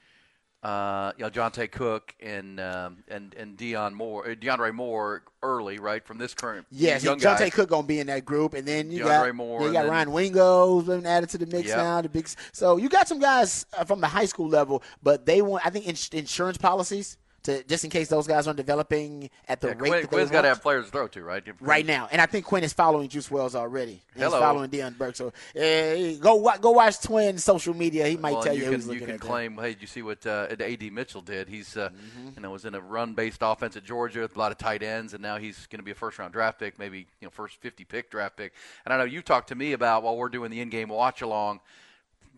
uh, 0.62 1.12
you 1.16 1.24
know, 1.24 1.30
Johntay 1.30 1.70
Cook 1.70 2.14
and 2.20 2.60
um, 2.60 3.02
and 3.08 3.34
and 3.34 3.56
Dion 3.56 3.94
Moore, 3.94 4.26
uh, 4.30 4.34
DeAndre 4.34 4.74
Moore 4.74 5.22
early, 5.42 5.78
right 5.78 6.04
from 6.04 6.18
this 6.18 6.34
current. 6.34 6.66
Yes, 6.70 7.02
young 7.02 7.16
guys. 7.16 7.50
Cook 7.54 7.70
gonna 7.70 7.86
be 7.86 7.98
in 7.98 8.08
that 8.08 8.26
group, 8.26 8.52
and 8.52 8.68
then 8.68 8.90
you 8.90 9.04
DeAndre 9.04 9.26
got 9.28 9.34
Moore, 9.36 9.62
you 9.62 9.72
got 9.72 9.82
then- 9.84 9.90
Ryan 9.90 10.12
Wingo's 10.12 10.84
been 10.84 11.06
added 11.06 11.30
to 11.30 11.38
the 11.38 11.46
mix 11.46 11.68
Yep. 11.68 11.76
now. 11.78 12.02
The 12.02 12.08
big, 12.10 12.28
so 12.52 12.76
you 12.76 12.90
got 12.90 13.08
some 13.08 13.18
guys 13.20 13.64
uh, 13.76 13.84
from 13.84 14.02
the 14.02 14.06
high 14.08 14.26
school 14.26 14.48
level, 14.48 14.82
but 15.02 15.24
they 15.24 15.40
want 15.40 15.64
I 15.66 15.70
think 15.70 15.88
ins- 15.88 16.10
insurance 16.12 16.58
policies 16.58 17.16
to 17.44 17.62
just 17.64 17.85
in 17.85 17.90
case 17.90 18.09
those 18.09 18.26
guys 18.26 18.46
aren't 18.46 18.57
developing 18.59 19.31
at 19.48 19.61
the 19.61 19.68
Yeah, 19.68 19.74
rate 19.79 19.88
Quinn, 19.90 20.07
Quinn's 20.07 20.31
got 20.31 20.42
to 20.42 20.48
have 20.48 20.62
players 20.62 20.87
to 20.87 20.90
throw 20.90 21.09
to, 21.09 21.22
right? 21.22 21.42
Right 21.61 21.87
now, 21.87 22.09
and 22.12 22.20
I 22.20 22.26
think 22.26 22.44
Quinn 22.44 22.64
is 22.64 22.72
following 22.72 23.09
Juice 23.09 23.31
Wells 23.31 23.55
already. 23.55 24.00
He's 24.14 24.22
Hello. 24.24 24.40
following 24.40 24.70
Deion 24.70 24.96
Burke. 24.98 25.16
So 25.16 25.29
uh, 25.29 26.20
go 26.20 26.50
go 26.61 26.70
watch 26.72 27.00
Twin 27.00 27.38
social 27.38 27.74
media. 27.74 28.07
He 28.07 28.16
might 28.16 28.35
well, 28.35 28.42
tell 28.42 28.55
you, 28.55 28.64
you 28.64 28.70
can 28.70 28.81
you 28.81 28.87
looking 28.87 29.00
can 29.07 29.11
that. 29.12 29.20
claim, 29.20 29.57
hey, 29.57 29.72
did 29.72 29.81
you 29.83 29.87
see 29.88 30.03
what 30.03 30.26
uh, 30.26 30.46
A.D. 30.59 30.90
Mitchell 30.90 31.22
did? 31.22 31.48
He's 31.48 31.76
uh, 31.76 31.90
Mm-hmm. 31.90 32.31
you 32.37 32.42
know 32.42 32.50
was 32.50 32.64
in 32.64 32.74
a 32.74 32.81
run-based 32.81 33.40
offense 33.42 33.76
at 33.76 33.85
Georgia, 33.85 34.20
with 34.20 34.37
a 34.37 34.38
lot 34.38 34.53
of 34.53 34.59
tight 34.59 34.83
ends, 34.83 35.12
and 35.14 35.22
now 35.22 35.37
he's 35.38 35.66
going 35.66 35.79
to 35.79 35.85
be 35.85 35.90
a 35.90 35.94
first-round 35.94 36.33
draft 36.33 36.59
pick, 36.59 36.79
maybe 36.79 36.98
you 37.20 37.26
know 37.26 37.31
first 37.31 37.57
50 37.57 37.85
pick 37.85 38.11
draft 38.11 38.37
pick. 38.37 38.53
And 38.85 38.92
I 38.92 38.98
know 38.98 39.05
you 39.05 39.22
talked 39.22 39.48
to 39.48 39.55
me 39.55 39.72
about 39.72 40.03
while 40.03 40.16
we're 40.16 40.29
doing 40.29 40.50
the 40.50 40.61
in-game 40.61 40.88
watch-along, 40.88 41.61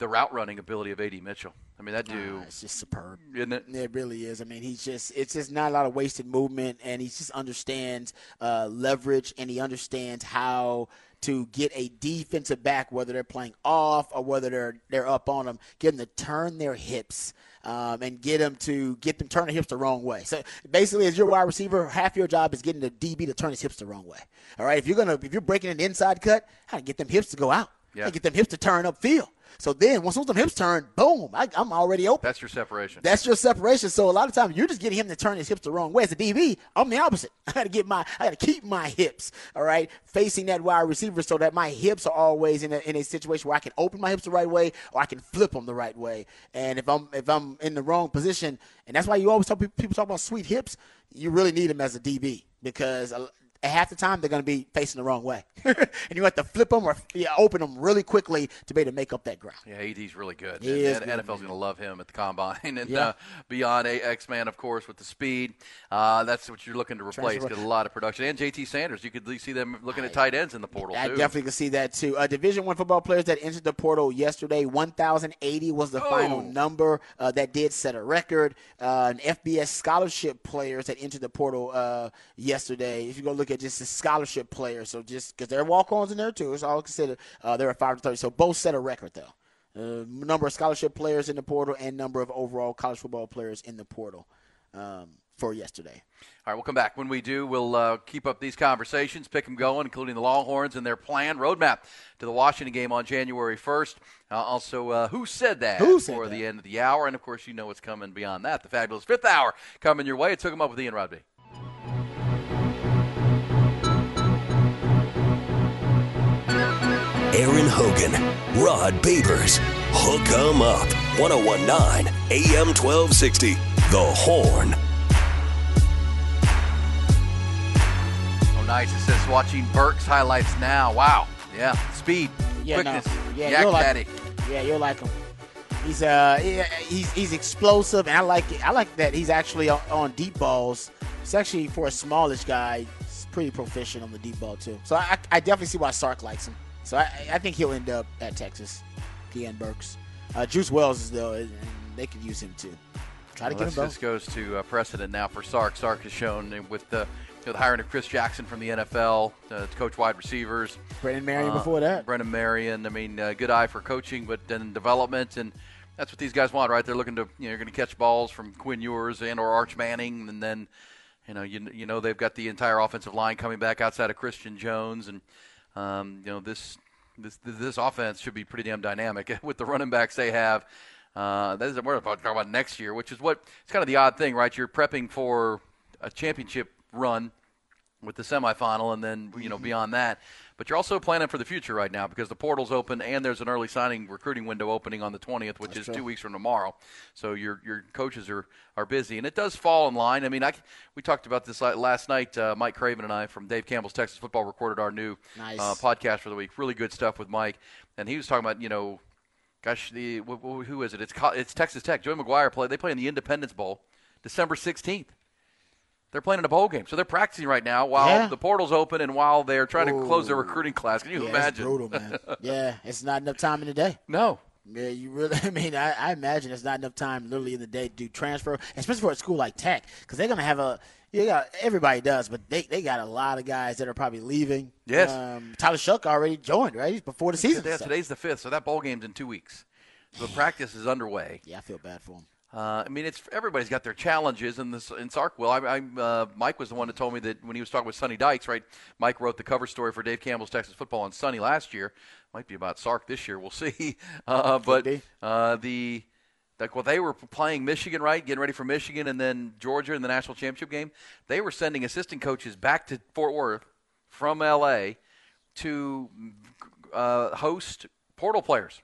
the 0.02 0.08
route 0.08 0.32
running 0.34 0.58
ability 0.58 0.90
of 0.90 1.00
A.D. 1.00 1.20
Mitchell. 1.20 1.54
I 1.78 1.82
mean 1.84 1.94
that 1.94 2.06
dude, 2.06 2.34
Ah, 2.40 2.42
it's 2.42 2.60
just 2.60 2.76
superb. 2.76 3.20
isn't 3.34 3.52
it? 3.52 3.64
It 3.68 3.94
really 3.94 4.24
is. 4.26 4.40
I 4.40 4.44
mean, 4.44 4.62
he's 4.62 4.84
just 4.84 5.12
it's 5.16 5.32
just 5.34 5.50
not 5.52 5.70
a 5.70 5.74
lot 5.74 5.86
of 5.86 5.94
wasted 5.94 6.26
movement, 6.26 6.80
and 6.82 7.00
he 7.00 7.06
just 7.08 7.30
understands 7.30 8.12
uh, 8.40 8.68
leverage, 8.70 9.32
and 9.38 9.48
he 9.48 9.60
understands 9.60 10.24
how 10.24 10.88
to 11.22 11.46
get 11.46 11.70
a 11.74 11.88
defensive 12.00 12.64
back, 12.64 12.90
whether 12.90 13.12
they're 13.12 13.22
playing 13.22 13.54
off 13.64 14.08
or 14.12 14.24
whether 14.24 14.50
they're 14.50 14.74
they're 14.90 15.06
up 15.08 15.28
on 15.28 15.46
them, 15.46 15.58
get 15.78 15.96
them 15.96 16.04
to 16.06 16.24
turn 16.24 16.58
their 16.58 16.74
hips. 16.74 17.32
Um, 17.64 18.02
and 18.02 18.20
get 18.20 18.38
them 18.38 18.56
to 18.56 18.96
get 18.96 19.20
them 19.20 19.28
turn 19.28 19.44
their 19.46 19.54
hips 19.54 19.68
the 19.68 19.76
wrong 19.76 20.02
way. 20.02 20.24
So 20.24 20.42
basically, 20.68 21.06
as 21.06 21.16
your 21.16 21.28
wide 21.28 21.42
receiver, 21.42 21.86
half 21.88 22.16
your 22.16 22.26
job 22.26 22.52
is 22.54 22.60
getting 22.60 22.80
the 22.80 22.90
DB 22.90 23.24
to 23.26 23.34
turn 23.34 23.50
his 23.50 23.62
hips 23.62 23.76
the 23.76 23.86
wrong 23.86 24.04
way. 24.04 24.18
All 24.58 24.66
right, 24.66 24.78
if 24.78 24.88
you're 24.88 24.96
gonna 24.96 25.16
if 25.22 25.32
you're 25.32 25.40
breaking 25.40 25.70
an 25.70 25.78
inside 25.78 26.20
cut, 26.20 26.48
how 26.66 26.78
to 26.78 26.82
get 26.82 26.96
them 26.96 27.06
hips 27.08 27.28
to 27.28 27.36
go 27.36 27.52
out, 27.52 27.68
Yeah. 27.94 28.02
how 28.02 28.08
to 28.08 28.12
get 28.14 28.24
them 28.24 28.34
hips 28.34 28.48
to 28.48 28.56
turn 28.56 28.84
upfield. 28.84 29.28
So 29.58 29.72
then, 29.72 30.02
once 30.02 30.16
those 30.16 30.26
them 30.26 30.36
hips 30.36 30.54
turn, 30.54 30.86
boom, 30.96 31.30
I, 31.32 31.48
I'm 31.56 31.72
already 31.72 32.08
open. 32.08 32.26
That's 32.26 32.40
your 32.40 32.48
separation. 32.48 33.00
That's 33.02 33.24
your 33.26 33.36
separation. 33.36 33.90
So 33.90 34.10
a 34.10 34.12
lot 34.12 34.28
of 34.28 34.34
times 34.34 34.56
you're 34.56 34.66
just 34.66 34.80
getting 34.80 34.98
him 34.98 35.08
to 35.08 35.16
turn 35.16 35.36
his 35.36 35.48
hips 35.48 35.62
the 35.62 35.70
wrong 35.70 35.92
way. 35.92 36.04
As 36.04 36.12
a 36.12 36.16
DB, 36.16 36.56
I'm 36.74 36.88
the 36.90 36.98
opposite. 36.98 37.30
I 37.46 37.52
got 37.52 37.62
to 37.64 37.68
get 37.68 37.86
my, 37.86 38.04
I 38.18 38.24
got 38.24 38.38
to 38.38 38.46
keep 38.46 38.64
my 38.64 38.88
hips, 38.88 39.32
all 39.54 39.62
right, 39.62 39.90
facing 40.04 40.46
that 40.46 40.60
wide 40.60 40.82
receiver 40.82 41.22
so 41.22 41.38
that 41.38 41.54
my 41.54 41.70
hips 41.70 42.06
are 42.06 42.12
always 42.12 42.62
in 42.62 42.72
a, 42.72 42.78
in 42.80 42.96
a 42.96 43.02
situation 43.02 43.48
where 43.48 43.56
I 43.56 43.60
can 43.60 43.72
open 43.78 44.00
my 44.00 44.10
hips 44.10 44.24
the 44.24 44.30
right 44.30 44.48
way 44.48 44.72
or 44.92 45.00
I 45.00 45.06
can 45.06 45.18
flip 45.20 45.52
them 45.52 45.66
the 45.66 45.74
right 45.74 45.96
way. 45.96 46.26
And 46.54 46.78
if 46.78 46.88
I'm 46.88 47.08
if 47.12 47.28
I'm 47.28 47.58
in 47.60 47.74
the 47.74 47.82
wrong 47.82 48.08
position, 48.08 48.58
and 48.86 48.96
that's 48.96 49.06
why 49.06 49.16
you 49.16 49.30
always 49.30 49.46
talk 49.46 49.60
people 49.60 49.94
talk 49.94 50.06
about 50.06 50.20
sweet 50.20 50.46
hips, 50.46 50.76
you 51.14 51.30
really 51.30 51.52
need 51.52 51.68
them 51.68 51.80
as 51.80 51.94
a 51.96 52.00
DB 52.00 52.44
because. 52.62 53.12
A, 53.62 53.68
half 53.68 53.90
the 53.90 53.96
time 53.96 54.20
they're 54.20 54.30
going 54.30 54.42
to 54.42 54.46
be 54.46 54.66
facing 54.74 54.98
the 54.98 55.04
wrong 55.04 55.22
way, 55.22 55.44
and 55.64 55.76
you 56.14 56.24
have 56.24 56.34
to 56.34 56.44
flip 56.44 56.70
them 56.70 56.84
or 56.84 56.96
yeah, 57.14 57.28
open 57.38 57.60
them 57.60 57.78
really 57.78 58.02
quickly 58.02 58.48
to 58.66 58.74
be 58.74 58.80
able 58.80 58.90
to 58.90 58.94
make 58.94 59.12
up 59.12 59.24
that 59.24 59.38
ground. 59.38 59.56
Yeah, 59.66 59.76
AD's 59.78 60.14
really 60.16 60.34
good. 60.34 60.62
He 60.62 60.86
and, 60.86 61.04
NFL's 61.04 61.26
going 61.40 61.46
to 61.48 61.52
love 61.54 61.78
him 61.78 62.00
at 62.00 62.06
the 62.06 62.12
combine 62.12 62.58
and 62.64 62.88
Yeah. 62.88 63.00
uh, 63.08 63.12
beyond. 63.48 63.86
A 63.86 64.00
X 64.00 64.28
Man, 64.28 64.48
of 64.48 64.56
course, 64.56 64.86
with 64.88 64.96
the 64.96 65.04
speed. 65.04 65.54
Uh, 65.90 66.24
that's 66.24 66.48
what 66.50 66.66
you're 66.66 66.76
looking 66.76 66.98
to 66.98 67.04
replace. 67.04 67.42
Get 67.42 67.52
a 67.52 67.60
lot 67.60 67.86
of 67.86 67.92
production. 67.92 68.24
And 68.24 68.38
JT 68.38 68.66
Sanders, 68.66 69.02
you 69.04 69.10
could 69.10 69.26
see 69.40 69.52
them 69.52 69.76
looking 69.82 70.04
at 70.04 70.12
tight 70.12 70.34
ends 70.34 70.54
in 70.54 70.60
the 70.60 70.68
portal 70.68 70.96
I 70.96 71.08
too. 71.08 71.16
definitely 71.16 71.42
can 71.42 71.50
see 71.52 71.68
that 71.70 71.92
too. 71.92 72.16
Uh, 72.16 72.26
Division 72.26 72.64
One 72.64 72.76
football 72.76 73.00
players 73.00 73.24
that 73.24 73.38
entered 73.42 73.64
the 73.64 73.72
portal 73.72 74.10
yesterday, 74.12 74.64
1,080 74.64 75.72
was 75.72 75.90
the 75.90 76.00
final 76.00 76.38
Oh. 76.38 76.42
number. 76.42 77.00
Uh, 77.18 77.30
that 77.32 77.52
did 77.52 77.72
set 77.72 77.94
a 77.94 78.02
record. 78.02 78.54
Uh, 78.80 79.08
and 79.10 79.20
FBS 79.20 79.68
scholarship 79.68 80.42
players 80.42 80.86
that 80.86 80.96
entered 81.00 81.20
the 81.20 81.28
portal 81.28 81.70
uh, 81.72 82.10
yesterday. 82.36 83.08
If 83.08 83.16
you 83.16 83.22
go 83.22 83.32
look 83.32 83.50
at 83.52 83.60
just 83.60 83.78
the 83.78 83.84
scholarship 83.86 84.50
players, 84.50 84.90
so 84.90 85.02
just 85.02 85.36
because 85.36 85.48
they're 85.48 85.64
walk-ons 85.64 86.10
in 86.10 86.18
there 86.18 86.32
too, 86.32 86.52
it's 86.54 86.62
all 86.62 86.82
considered. 86.82 87.18
Uh, 87.42 87.56
there 87.56 87.68
are 87.68 87.74
five 87.74 87.96
to 87.96 88.02
thirty, 88.02 88.16
so 88.16 88.30
both 88.30 88.56
set 88.56 88.74
a 88.74 88.78
record 88.78 89.12
though. 89.14 89.32
Uh, 89.74 90.04
number 90.08 90.46
of 90.46 90.52
scholarship 90.52 90.94
players 90.94 91.28
in 91.28 91.36
the 91.36 91.42
portal 91.42 91.74
and 91.80 91.96
number 91.96 92.20
of 92.20 92.30
overall 92.32 92.74
college 92.74 92.98
football 92.98 93.26
players 93.26 93.62
in 93.62 93.76
the 93.78 93.84
portal 93.86 94.26
um, 94.74 95.08
for 95.38 95.54
yesterday. 95.54 96.02
All 96.46 96.52
right, 96.52 96.54
we'll 96.54 96.62
come 96.62 96.74
back. 96.74 96.96
When 96.96 97.08
we 97.08 97.20
do, 97.22 97.46
we'll 97.46 97.74
uh, 97.74 97.96
keep 97.98 98.26
up 98.26 98.38
these 98.38 98.54
conversations, 98.54 99.28
pick 99.28 99.44
them 99.46 99.54
going, 99.54 99.86
including 99.86 100.14
the 100.14 100.20
Longhorns 100.20 100.76
and 100.76 100.84
their 100.84 100.96
planned 100.96 101.38
roadmap 101.38 101.78
to 102.18 102.26
the 102.26 102.32
Washington 102.32 102.72
game 102.72 102.92
on 102.92 103.04
January 103.06 103.56
1st. 103.56 103.94
Uh, 104.30 104.34
also, 104.34 104.90
uh, 104.90 105.08
who 105.08 105.24
said 105.24 105.60
that 105.60 105.78
Who 105.78 105.98
said 106.00 106.14
for 106.14 106.28
that? 106.28 106.34
the 106.34 106.44
end 106.44 106.58
of 106.58 106.64
the 106.64 106.80
hour? 106.80 107.06
And, 107.06 107.14
of 107.14 107.22
course, 107.22 107.46
you 107.46 107.54
know 107.54 107.66
what's 107.66 107.80
coming 107.80 108.10
beyond 108.10 108.44
that. 108.44 108.62
The 108.62 108.68
fabulous 108.68 109.04
fifth 109.04 109.24
hour 109.24 109.54
coming 109.80 110.06
your 110.06 110.16
way. 110.16 110.32
It 110.32 110.38
took 110.38 110.50
them 110.52 110.60
up 110.60 110.70
with 110.70 110.80
Ian 110.80 110.94
Rodby. 110.94 111.20
Aaron 117.34 117.66
Hogan, 117.66 118.12
Rod 118.62 118.94
Babers, 119.02 119.58
Hook 119.92 120.28
'em 120.32 120.60
Up, 120.60 120.86
1019 121.18 122.06
AM 122.30 122.74
1260, 122.74 123.54
The 123.90 124.04
Horn. 124.14 124.74
Oh, 128.58 128.64
nice. 128.66 128.92
It 128.94 128.98
says 129.00 129.28
watching 129.28 129.66
Burke's 129.72 130.04
highlights 130.04 130.58
now. 130.60 130.92
Wow. 130.92 131.26
Yeah. 131.56 131.72
Speed, 131.92 132.30
Yeah, 132.64 132.76
quickness, 132.82 133.06
no. 133.06 133.12
Yeah, 133.36 133.48
yak 133.50 133.60
you'll 133.62 133.72
like 133.72 133.82
daddy. 133.84 134.06
Yeah, 134.50 134.62
you'll 134.62 134.78
like 134.78 135.00
him. 135.00 135.08
He's 135.86 136.02
uh 136.02 136.38
he- 136.40 136.62
he's 136.84 137.10
he's 137.12 137.32
explosive, 137.32 138.06
and 138.08 138.16
I 138.16 138.20
like 138.20 138.50
it. 138.52 138.64
I 138.66 138.70
like 138.72 138.94
that 138.96 139.14
he's 139.14 139.30
actually 139.30 139.68
on, 139.68 139.80
on 139.90 140.10
deep 140.12 140.38
balls. 140.38 140.90
It's 141.22 141.34
actually 141.34 141.66
for 141.68 141.86
a 141.86 141.90
smallish 141.90 142.44
guy. 142.44 142.86
He's 143.00 143.26
pretty 143.32 143.50
proficient 143.50 144.04
on 144.04 144.12
the 144.12 144.18
deep 144.18 144.38
ball 144.38 144.56
too. 144.56 144.78
So 144.84 144.96
I, 144.96 145.18
I 145.32 145.40
definitely 145.40 145.66
see 145.66 145.78
why 145.78 145.90
Sark 145.90 146.22
likes 146.22 146.46
him. 146.46 146.54
So 146.84 146.96
I, 146.98 147.08
I 147.32 147.38
think 147.38 147.56
he'll 147.56 147.72
end 147.72 147.90
up 147.90 148.06
at 148.20 148.36
Texas. 148.36 148.82
Deion 149.34 149.58
Burks, 149.58 149.96
uh, 150.34 150.44
Juice 150.44 150.70
Wells 150.70 151.00
is 151.00 151.10
though, 151.10 151.46
they 151.96 152.06
could 152.06 152.22
use 152.22 152.42
him 152.42 152.54
too. 152.58 152.76
Try 153.34 153.48
to 153.48 153.54
Well, 153.54 153.64
get 153.64 153.76
him 153.76 153.84
this, 153.84 153.94
both. 153.94 154.00
goes 154.00 154.26
to 154.26 154.58
uh, 154.58 154.62
precedent 154.62 155.10
now 155.12 155.26
for 155.28 155.42
Sark. 155.42 155.74
Sark 155.76 156.02
has 156.02 156.12
shown 156.12 156.66
with 156.68 156.88
the, 156.90 156.98
you 157.40 157.46
know, 157.46 157.52
the 157.52 157.58
hiring 157.58 157.80
of 157.80 157.88
Chris 157.88 158.06
Jackson 158.06 158.44
from 158.44 158.60
the 158.60 158.68
NFL 158.68 159.32
uh, 159.50 159.60
to 159.66 159.76
coach 159.78 159.96
wide 159.96 160.16
receivers. 160.18 160.76
Brennan 161.00 161.24
Marion 161.24 161.50
Uh, 161.50 161.54
before 161.54 161.80
that. 161.80 162.04
Brennan 162.04 162.30
Marion. 162.30 162.84
I 162.84 162.90
mean, 162.90 163.18
uh, 163.18 163.32
good 163.32 163.50
eye 163.50 163.66
for 163.68 163.80
coaching, 163.80 164.26
but 164.26 164.46
then 164.48 164.74
development, 164.74 165.38
and 165.38 165.50
that's 165.96 166.12
what 166.12 166.18
these 166.18 166.32
guys 166.34 166.52
want, 166.52 166.70
right? 166.70 166.84
They're 166.84 166.94
looking 166.94 167.16
to, 167.16 167.22
you 167.38 167.44
know, 167.44 167.48
you're 167.48 167.56
going 167.58 167.68
to 167.68 167.72
catch 167.72 167.96
balls 167.96 168.30
from 168.30 168.52
Quinn 168.52 168.82
Ewers 168.82 169.22
and 169.22 169.40
or 169.40 169.48
Arch 169.50 169.76
Manning, 169.78 170.28
and 170.28 170.42
then, 170.42 170.68
you 171.26 171.32
know, 171.32 171.42
you, 171.42 171.68
you 171.72 171.86
know 171.86 172.00
they've 172.00 172.16
got 172.16 172.34
the 172.34 172.48
entire 172.48 172.78
offensive 172.80 173.14
line 173.14 173.36
coming 173.36 173.58
back 173.58 173.80
outside 173.80 174.10
of 174.10 174.16
Christian 174.16 174.58
Jones, 174.58 175.08
and 175.08 175.22
um, 175.76 176.22
you 176.24 176.32
know 176.32 176.40
this 176.40 176.78
this 177.18 177.38
this 177.44 177.78
offense 177.78 178.20
should 178.20 178.34
be 178.34 178.44
pretty 178.44 178.68
damn 178.68 178.80
dynamic 178.80 179.38
with 179.42 179.56
the 179.56 179.64
running 179.64 179.90
backs 179.90 180.16
they 180.16 180.30
have. 180.30 180.64
Uh, 181.14 181.56
that 181.56 181.68
is 181.68 181.80
we're 181.82 181.96
about 181.96 182.18
to 182.18 182.22
talk 182.24 182.32
about 182.32 182.50
next 182.50 182.80
year, 182.80 182.94
which 182.94 183.12
is 183.12 183.20
what 183.20 183.42
it's 183.62 183.72
kind 183.72 183.82
of 183.82 183.86
the 183.86 183.96
odd 183.96 184.16
thing, 184.16 184.34
right? 184.34 184.56
You're 184.56 184.68
prepping 184.68 185.10
for 185.10 185.60
a 186.00 186.10
championship 186.10 186.70
run 186.92 187.30
with 188.02 188.16
the 188.16 188.22
semifinal, 188.22 188.94
and 188.94 189.04
then 189.04 189.32
you 189.38 189.48
know 189.48 189.56
Mm-hmm. 189.56 189.64
beyond 189.64 189.94
that. 189.94 190.18
But 190.62 190.68
you're 190.68 190.76
also 190.76 191.00
planning 191.00 191.26
for 191.26 191.38
the 191.38 191.44
future 191.44 191.74
right 191.74 191.90
now 191.90 192.06
because 192.06 192.28
the 192.28 192.36
portal's 192.36 192.70
open 192.70 193.02
and 193.02 193.24
there's 193.24 193.40
an 193.40 193.48
early 193.48 193.66
signing 193.66 194.06
recruiting 194.06 194.46
window 194.46 194.70
opening 194.70 195.02
on 195.02 195.10
the 195.10 195.18
20th, 195.18 195.58
which 195.58 195.76
is 195.76 195.86
true. 195.86 195.94
two 195.94 196.04
weeks 196.04 196.20
from 196.20 196.32
tomorrow. 196.32 196.72
So 197.14 197.32
your 197.32 197.60
your 197.66 197.84
coaches 197.92 198.30
are, 198.30 198.46
are 198.76 198.86
busy, 198.86 199.18
and 199.18 199.26
it 199.26 199.34
does 199.34 199.56
fall 199.56 199.88
in 199.88 199.96
line. 199.96 200.24
I 200.24 200.28
mean, 200.28 200.44
I, 200.44 200.52
we 200.94 201.02
talked 201.02 201.26
about 201.26 201.44
this 201.46 201.60
last 201.60 202.08
night. 202.08 202.38
Uh, 202.38 202.54
Mike 202.56 202.76
Craven 202.76 203.02
and 203.02 203.12
I 203.12 203.26
from 203.26 203.48
Dave 203.48 203.66
Campbell's 203.66 203.92
Texas 203.92 204.18
Football 204.18 204.44
recorded 204.44 204.80
our 204.80 204.92
new 204.92 205.16
Nice. 205.36 205.58
uh, 205.58 205.74
podcast 205.74 206.20
for 206.20 206.28
the 206.28 206.36
week. 206.36 206.56
Really 206.56 206.74
good 206.74 206.92
stuff 206.92 207.18
with 207.18 207.28
Mike, 207.28 207.58
and 207.98 208.08
he 208.08 208.16
was 208.16 208.28
talking 208.28 208.44
about 208.44 208.62
you 208.62 208.68
know, 208.68 209.00
gosh, 209.62 209.90
the 209.90 210.20
wh- 210.20 210.38
wh- 210.40 210.64
who 210.64 210.84
is 210.84 210.94
it? 210.94 211.00
It's 211.00 211.12
it's 211.34 211.54
Texas 211.54 211.82
Tech. 211.82 212.04
Joey 212.04 212.14
McGuire 212.14 212.52
play. 212.52 212.68
They 212.68 212.76
play 212.76 212.92
in 212.92 212.98
the 212.98 213.08
Independence 213.08 213.52
Bowl, 213.52 213.82
December 214.22 214.54
16th. 214.54 215.06
They're 216.12 216.20
playing 216.20 216.40
in 216.40 216.44
a 216.44 216.48
bowl 216.48 216.68
game, 216.68 216.84
so 216.86 216.94
they're 216.94 217.06
practicing 217.06 217.48
right 217.48 217.64
now 217.64 217.86
while 217.86 218.08
Yeah. 218.08 218.26
the 218.26 218.36
portal's 218.36 218.70
open 218.70 219.00
and 219.00 219.14
while 219.14 219.44
they're 219.44 219.66
trying 219.66 219.86
to 219.86 220.04
close 220.06 220.26
their 220.26 220.36
recruiting 220.36 220.74
class. 220.74 221.02
Can 221.02 221.10
you 221.12 221.24
yeah, 221.24 221.30
imagine? 221.30 221.64
Brutal, 221.64 221.88
man. 221.88 222.18
yeah, 222.40 222.74
it's 222.84 223.02
not 223.02 223.22
enough 223.22 223.38
time 223.38 223.62
in 223.62 223.68
the 223.68 223.74
day. 223.74 223.98
No. 224.06 224.38
Yeah, 224.70 224.88
you 224.88 225.10
really. 225.10 225.36
I 225.42 225.50
mean, 225.50 225.74
I, 225.74 225.92
I 225.92 226.12
imagine 226.12 226.52
it's 226.52 226.64
not 226.64 226.78
enough 226.78 226.94
time, 226.94 227.30
literally, 227.30 227.54
in 227.54 227.60
the 227.60 227.66
day 227.66 227.88
to 227.88 227.94
do 227.94 228.08
transfer, 228.08 228.58
especially 228.76 229.00
for 229.00 229.10
a 229.10 229.16
school 229.16 229.36
like 229.36 229.56
Tech, 229.56 229.84
because 230.00 230.18
they're 230.18 230.28
gonna 230.28 230.42
have 230.42 230.58
a. 230.58 230.78
Yeah, 231.12 231.44
everybody 231.60 232.00
does, 232.00 232.28
but 232.30 232.48
they, 232.48 232.62
they 232.62 232.80
got 232.80 233.00
a 233.00 233.04
lot 233.04 233.38
of 233.38 233.44
guys 233.44 233.76
that 233.78 233.88
are 233.88 233.92
probably 233.92 234.20
leaving. 234.20 234.72
Yes. 234.86 235.10
Um, 235.10 235.52
Tyler 235.58 235.76
Shough 235.76 236.06
already 236.06 236.38
joined, 236.38 236.74
right? 236.74 236.90
He's 236.92 237.02
before 237.02 237.32
the 237.32 237.38
season. 237.38 237.62
Yeah, 237.66 237.76
today's 237.76 238.08
the 238.08 238.16
fifth, 238.16 238.40
so 238.40 238.48
that 238.48 238.64
bowl 238.64 238.80
game's 238.80 239.04
in 239.04 239.12
two 239.12 239.26
weeks. 239.26 239.66
So 240.12 240.26
the 240.26 240.32
practice 240.32 240.74
is 240.74 240.86
underway. 240.86 241.40
Yeah, 241.44 241.58
I 241.58 241.60
feel 241.60 241.76
bad 241.78 242.02
for 242.02 242.12
him. 242.12 242.26
Uh, 242.54 242.84
I 242.84 242.88
mean, 242.90 243.06
it's 243.06 243.22
everybody's 243.32 243.70
got 243.70 243.82
their 243.82 243.94
challenges, 243.94 244.58
and 244.58 244.74
this 244.74 244.90
in 244.90 245.08
Sarkville. 245.08 245.48
I, 245.48 245.76
I 245.76 246.02
uh, 246.02 246.26
Mike 246.36 246.58
was 246.58 246.68
the 246.68 246.74
one 246.74 246.86
that 246.88 246.96
told 246.96 247.14
me 247.14 247.20
that 247.20 247.42
when 247.42 247.56
he 247.56 247.62
was 247.62 247.70
talking 247.70 247.86
with 247.86 247.94
Sonny 247.94 248.18
Dykes, 248.18 248.46
right? 248.46 248.62
Mike 248.98 249.20
wrote 249.20 249.38
the 249.38 249.42
cover 249.42 249.66
story 249.66 249.90
for 249.90 250.02
Dave 250.02 250.20
Campbell's 250.20 250.50
Texas 250.50 250.74
Football 250.74 251.00
on 251.00 251.12
Sonny 251.12 251.38
last 251.38 251.72
year. 251.72 251.92
Might 252.34 252.46
be 252.46 252.54
about 252.54 252.78
Sark 252.78 253.06
this 253.06 253.26
year. 253.26 253.38
We'll 253.38 253.50
see. 253.50 253.96
Uh, 254.26 254.58
but 254.58 254.86
uh, 255.22 255.56
the 255.56 256.02
like, 256.60 256.74
well, 256.74 256.84
they 256.84 257.00
were 257.00 257.14
playing 257.14 257.64
Michigan, 257.64 258.02
right? 258.02 258.24
Getting 258.24 258.40
ready 258.40 258.52
for 258.52 258.64
Michigan, 258.64 259.08
and 259.08 259.18
then 259.18 259.54
Georgia 259.58 259.94
in 259.94 260.02
the 260.02 260.08
national 260.08 260.34
championship 260.34 260.70
game. 260.70 260.90
They 261.28 261.40
were 261.40 261.50
sending 261.50 261.84
assistant 261.84 262.20
coaches 262.20 262.54
back 262.54 262.86
to 262.88 263.00
Fort 263.14 263.34
Worth 263.34 263.64
from 264.10 264.42
L.A. 264.42 264.98
to 265.56 266.10
uh, 266.92 267.34
host 267.36 267.86
portal 268.16 268.42
players 268.42 268.82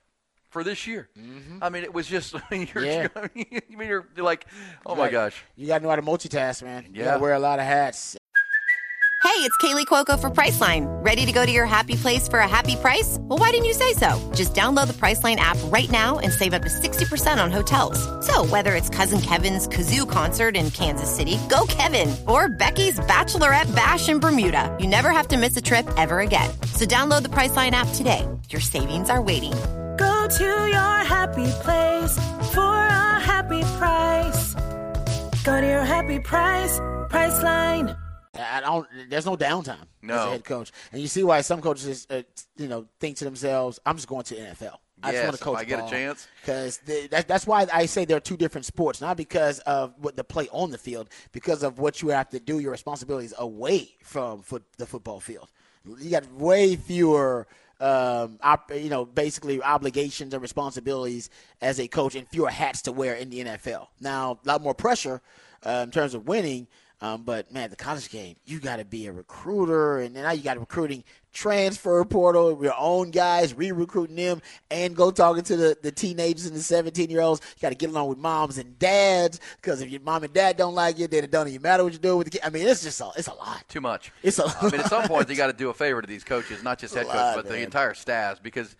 for 0.51 0.65
this 0.65 0.87
year. 0.87 1.09
Mm-hmm. 1.19 1.59
I 1.63 1.69
mean, 1.69 1.85
it 1.85 1.93
was 1.93 2.07
just 2.07 2.35
I 2.35 2.41
mean, 2.51 2.69
you're, 2.75 2.85
Yeah. 2.85 3.09
I 3.17 3.29
mean, 3.35 3.61
you're, 3.79 4.07
you're 4.17 4.25
like, 4.25 4.47
oh 4.87 4.95
my 4.95 5.05
Right. 5.05 5.13
gosh. 5.13 5.45
You 5.57 5.67
got 5.67 5.79
to 5.79 5.85
know 5.85 5.91
how 5.91 5.97
to 5.97 6.03
multitask, 6.03 6.63
man. 6.63 6.85
You 6.93 7.01
Yeah. 7.01 7.05
got 7.07 7.15
to 7.15 7.21
wear 7.23 7.35
a 7.35 7.39
lot 7.39 7.59
of 7.59 7.65
hats. 7.67 8.17
Hey, 9.25 9.45
it's 9.45 9.57
Kaley 9.59 9.85
Cuoco 9.87 10.19
for 10.19 10.31
Priceline. 10.31 10.87
Ready 11.05 11.27
to 11.27 11.33
go 11.33 11.45
to 11.47 11.53
your 11.53 11.67
happy 11.67 11.95
place 11.97 12.27
for 12.29 12.39
a 12.41 12.49
happy 12.49 12.75
price? 12.77 13.19
Well, 13.21 13.39
why 13.39 13.51
didn't 13.51 13.67
you 13.67 13.73
say 13.75 13.93
so? 13.93 14.19
Just 14.35 14.53
download 14.55 14.87
the 14.89 14.95
Priceline 14.95 15.37
app 15.37 15.57
right 15.65 15.89
now 15.91 16.19
and 16.19 16.33
save 16.33 16.55
up 16.55 16.63
to 16.63 16.69
60% 16.69 17.43
on 17.43 17.51
hotels. 17.53 17.99
So, 18.27 18.45
whether 18.47 18.75
it's 18.75 18.89
Cousin 18.89 19.21
Kevin's 19.21 19.69
Kazoo 19.69 20.09
concert 20.11 20.57
in 20.57 20.71
Kansas 20.73 21.15
City, 21.15 21.39
go 21.49 21.67
Kevin, 21.69 22.17
or 22.27 22.49
Becky's 22.49 22.99
Bachelorette 23.01 23.73
Bash 23.77 24.09
in 24.09 24.19
Bermuda, 24.19 24.77
you 24.81 24.87
never 24.89 25.11
have 25.11 25.29
to 25.29 25.37
miss 25.37 25.57
a 25.57 25.63
trip 25.63 25.87
ever 25.97 26.21
again. 26.21 26.51
So, 26.75 26.85
download 26.85 27.23
the 27.23 27.29
Priceline 27.29 27.73
app 27.73 27.89
today. 27.95 28.27
Your 28.49 28.61
savings 28.63 29.09
are 29.11 29.21
waiting. 29.23 29.53
Go 29.99 30.29
to 30.29 30.45
your 30.45 30.97
happy 31.15 31.47
place 31.63 32.15
for 32.55 32.61
a 32.61 33.21
happy 33.21 33.63
price. 33.79 34.55
Go 35.45 35.61
to 35.61 35.67
your 35.67 35.83
happy 35.85 36.19
price, 36.21 36.79
Priceline. 37.11 37.97
I 38.39 38.61
don't. 38.61 38.87
There's 39.09 39.27
no 39.27 39.37
downtime 39.37 39.81
as 39.83 39.87
No. 40.03 40.29
a 40.29 40.31
head 40.31 40.45
coach, 40.45 40.71
and 40.93 41.01
you 41.03 41.09
see 41.09 41.25
why 41.25 41.41
some 41.41 41.61
coaches, 41.61 42.07
uh, 42.11 42.23
you 42.57 42.69
know, 42.69 42.87
think 43.01 43.17
to 43.19 43.25
themselves, 43.25 43.81
"I'm 43.85 43.97
just 43.97 44.07
going 44.09 44.23
to 44.25 44.37
NFL. 44.37 44.79
I 45.03 45.13
Yes, 45.13 45.15
just 45.15 45.25
want 45.25 45.37
to 45.37 45.41
if 45.41 45.45
coach 45.45 45.59
I 45.59 45.65
get 45.65 45.79
a 45.79 45.83
ball." 45.83 45.91
chance. 45.91 46.27
Because 46.41 46.79
that, 47.11 47.27
that's 47.27 47.47
why 47.47 47.67
I 47.73 47.87
say 47.87 48.05
they're 48.05 48.21
two 48.21 48.37
different 48.37 48.65
sports, 48.67 49.01
not 49.01 49.17
because 49.17 49.59
of 49.61 49.95
what 49.99 50.15
the 50.17 50.23
play 50.25 50.49
on 50.53 50.71
the 50.71 50.79
field, 50.79 51.09
because 51.33 51.63
of 51.65 51.79
what 51.81 52.01
you 52.03 52.09
have 52.09 52.29
to 52.31 52.39
do, 52.41 52.59
your 52.61 52.71
responsibilities 52.73 53.35
away 53.39 53.91
from 54.03 54.43
foot, 54.43 54.63
the 54.77 54.87
football 54.87 55.19
field. 55.21 55.49
You 55.85 56.11
got 56.11 56.31
way 56.33 56.77
fewer. 56.77 57.47
Um, 57.81 58.39
op, 58.43 58.73
you 58.75 58.91
know, 58.91 59.05
basically 59.05 59.63
obligations 59.63 60.33
and 60.35 60.43
responsibilities 60.43 61.31
as 61.61 61.79
a 61.79 61.87
coach, 61.87 62.17
and 62.17 62.27
fewer 62.29 62.51
hats 62.51 62.83
to 62.83 62.93
wear 62.93 63.15
in 63.15 63.31
the 63.31 63.45
NFL. 63.45 63.87
Now, 64.01 64.39
a 64.45 64.49
lot 64.49 64.63
more 64.63 64.75
pressure 64.75 65.23
uh, 65.65 65.83
in 65.85 65.93
terms 65.93 66.15
of 66.15 66.27
winning, 66.27 66.67
um, 67.01 67.23
but 67.23 67.53
man, 67.53 67.71
the 67.71 67.77
college 67.77 68.11
game, 68.11 68.35
you 68.45 68.59
got 68.59 68.77
to 68.77 68.85
be 68.85 69.07
a 69.07 69.13
recruiter, 69.13 70.01
and 70.01 70.15
now 70.15 70.33
you 70.33 70.43
got 70.43 70.59
recruiting 70.59 71.05
transfer 71.39 72.05
portal, 72.05 72.59
your 72.61 72.75
own 72.77 73.13
guys, 73.13 73.55
re-recruiting 73.55 74.17
them, 74.17 74.43
and 74.73 74.97
go 74.97 75.13
talking 75.13 75.45
to 75.45 75.57
the, 75.57 75.79
the 75.83 75.93
teenagers 75.93 76.47
and 76.47 76.57
the 76.57 76.61
17 76.61 77.09
year 77.11 77.21
olds. 77.21 77.41
You 77.57 77.63
got 77.63 77.69
to 77.69 77.77
get 77.77 77.91
along 77.91 78.09
with 78.09 78.19
moms 78.19 78.59
and 78.59 78.77
dads 78.81 79.39
because 79.57 79.81
if 79.81 79.89
your 79.89 80.01
mom 80.01 80.25
and 80.25 80.33
dad 80.33 80.57
don't 80.57 80.75
like 80.75 80.99
you, 80.99 81.07
then 81.07 81.23
it 81.23 81.31
don't 81.31 81.47
even 81.47 81.63
matter 81.63 81.85
what 81.85 81.93
you 81.93 82.01
do 82.01 82.17
with 82.17 82.27
the 82.27 82.31
kid. 82.33 82.41
I 82.45 82.51
mean, 82.51 82.67
it's 82.67 82.83
just 82.83 83.01
a, 83.01 83.11
it's 83.17 83.29
a 83.29 83.35
lot. 83.35 83.63
Too 83.69 83.81
much. 83.81 84.11
It's 84.25 84.41
a 84.41 84.47
I 84.47 84.65
mean, 84.71 84.81
at 84.81 84.89
some 84.89 85.03
point, 85.09 85.31
you 85.31 85.37
got 85.37 85.47
to 85.47 85.53
do 85.53 85.71
a 85.71 85.75
favor 85.75 86.03
to 86.03 86.09
these 86.09 86.25
coaches, 86.25 86.65
not 86.65 86.81
just 86.81 86.95
head 86.95 87.07
coach, 87.07 87.15
lot, 87.15 87.37
but 87.37 87.47
the 87.47 87.61
entire 87.61 87.95
staff 87.95 88.43
because. 88.43 88.75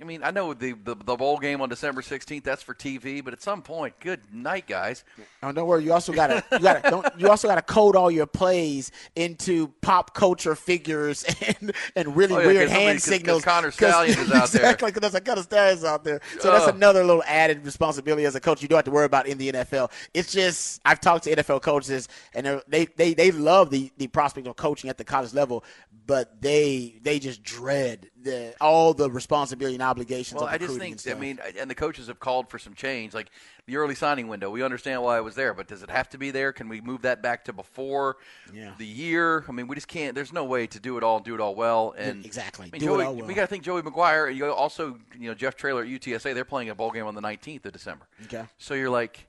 I 0.00 0.04
mean, 0.04 0.22
I 0.22 0.30
know 0.30 0.54
the, 0.54 0.74
the 0.74 0.94
the 0.94 1.16
bowl 1.16 1.38
game 1.38 1.60
on 1.60 1.68
December 1.68 2.02
16th. 2.02 2.44
That's 2.44 2.62
for 2.62 2.72
TV, 2.72 3.22
but 3.24 3.32
at 3.32 3.42
some 3.42 3.62
point, 3.62 3.98
good 3.98 4.20
night, 4.32 4.68
guys. 4.68 5.02
Oh, 5.42 5.50
don't 5.50 5.66
worry. 5.66 5.82
You 5.82 5.92
also 5.92 6.12
gotta 6.12 6.44
you 6.52 6.60
gotta 6.60 7.12
you 7.18 7.28
also 7.28 7.48
gotta 7.48 7.62
code 7.62 7.96
all 7.96 8.08
your 8.08 8.26
plays 8.26 8.92
into 9.16 9.68
pop 9.80 10.14
culture 10.14 10.54
figures 10.54 11.24
and 11.60 11.72
and 11.96 12.16
really 12.16 12.36
Oh, 12.36 12.38
yeah, 12.40 12.46
weird 12.46 12.68
hand 12.68 12.98
'cause- 12.98 13.04
'cause 13.06 13.12
signals. 13.14 13.44
Connor 13.44 13.72
Stallion 13.72 14.16
is 14.20 14.30
out 14.30 14.48
there. 14.50 14.62
Exactly, 14.62 14.90
because 14.92 15.00
there's 15.00 15.14
a 15.16 15.20
Connor 15.20 15.42
Stalions 15.42 15.82
out 15.82 16.04
there. 16.04 16.20
So 16.38 16.52
that's 16.52 16.68
another 16.68 17.02
little 17.04 17.24
added 17.26 17.64
responsibility 17.66 18.24
as 18.24 18.36
a 18.36 18.40
coach. 18.40 18.62
You 18.62 18.68
don't 18.68 18.76
have 18.78 18.84
to 18.84 18.92
worry 18.92 19.06
about 19.06 19.26
in 19.26 19.36
the 19.36 19.50
NFL. 19.52 19.90
It's 20.14 20.30
just 20.32 20.80
I've 20.84 21.00
talked 21.00 21.24
to 21.24 21.34
NFL 21.34 21.60
coaches 21.62 22.06
and 22.34 22.62
they 22.68 22.86
they 22.96 23.14
they 23.14 23.32
love 23.32 23.70
the 23.70 23.90
the 23.96 24.06
prospect 24.06 24.46
of 24.46 24.54
coaching 24.54 24.90
at 24.90 24.96
the 24.96 25.04
college 25.04 25.34
level, 25.34 25.64
but 26.06 26.40
they 26.40 27.00
they 27.02 27.18
just 27.18 27.42
dread 27.42 28.10
the 28.22 28.54
all 28.60 28.94
the 28.94 29.10
responsibility 29.10 29.74
and 29.76 29.82
obligations. 29.82 30.40
Well, 30.40 30.48
I 30.50 30.58
just 30.58 30.78
think, 30.78 31.06
I 31.08 31.14
mean, 31.14 31.38
and 31.58 31.70
the 31.70 31.74
coaches 31.74 32.08
have 32.08 32.18
called 32.18 32.48
for 32.50 32.58
some 32.58 32.74
change, 32.74 33.14
like 33.14 33.30
the 33.66 33.76
early 33.76 33.94
signing 33.94 34.28
window. 34.28 34.50
We 34.50 34.62
understand 34.62 35.02
why 35.02 35.18
it 35.18 35.24
was 35.24 35.34
there, 35.34 35.54
but 35.54 35.68
does 35.68 35.82
it 35.82 35.90
have 35.90 36.08
to 36.10 36.18
be 36.18 36.30
there? 36.30 36.52
Can 36.52 36.68
we 36.68 36.80
move 36.80 37.02
that 37.02 37.22
back 37.22 37.44
to 37.44 37.52
before 37.52 38.16
Yeah. 38.52 38.72
the 38.78 38.86
year? 38.86 39.44
I 39.48 39.52
mean, 39.52 39.68
we 39.68 39.74
just 39.74 39.88
can't. 39.88 40.14
There's 40.14 40.32
no 40.32 40.44
way 40.44 40.66
to 40.66 40.80
do 40.80 40.96
it 40.96 41.04
all 41.04 41.20
do 41.20 41.34
it 41.34 41.40
all 41.40 41.54
well. 41.54 41.94
And 41.96 42.24
exactly. 42.24 42.66
I 42.66 42.70
mean, 42.70 42.80
Do 42.80 43.00
it 43.00 43.04
all 43.04 43.14
well. 43.14 43.26
we 43.26 43.34
got 43.34 43.42
to 43.42 43.46
think 43.46 43.62
Joey 43.64 43.82
McGuire. 43.82 44.34
You 44.34 44.50
also, 44.52 44.98
you 45.18 45.28
know, 45.28 45.34
Jeff 45.34 45.54
Traylor 45.54 45.82
at 45.82 45.88
UTSA. 45.88 46.34
They're 46.34 46.44
playing 46.44 46.70
a 46.70 46.74
bowl 46.74 46.90
game 46.90 47.06
on 47.06 47.14
the 47.14 47.22
19th 47.22 47.66
of 47.66 47.72
December. 47.72 48.06
Okay. 48.24 48.44
So 48.58 48.74
you're 48.74 48.90
like, 48.90 49.28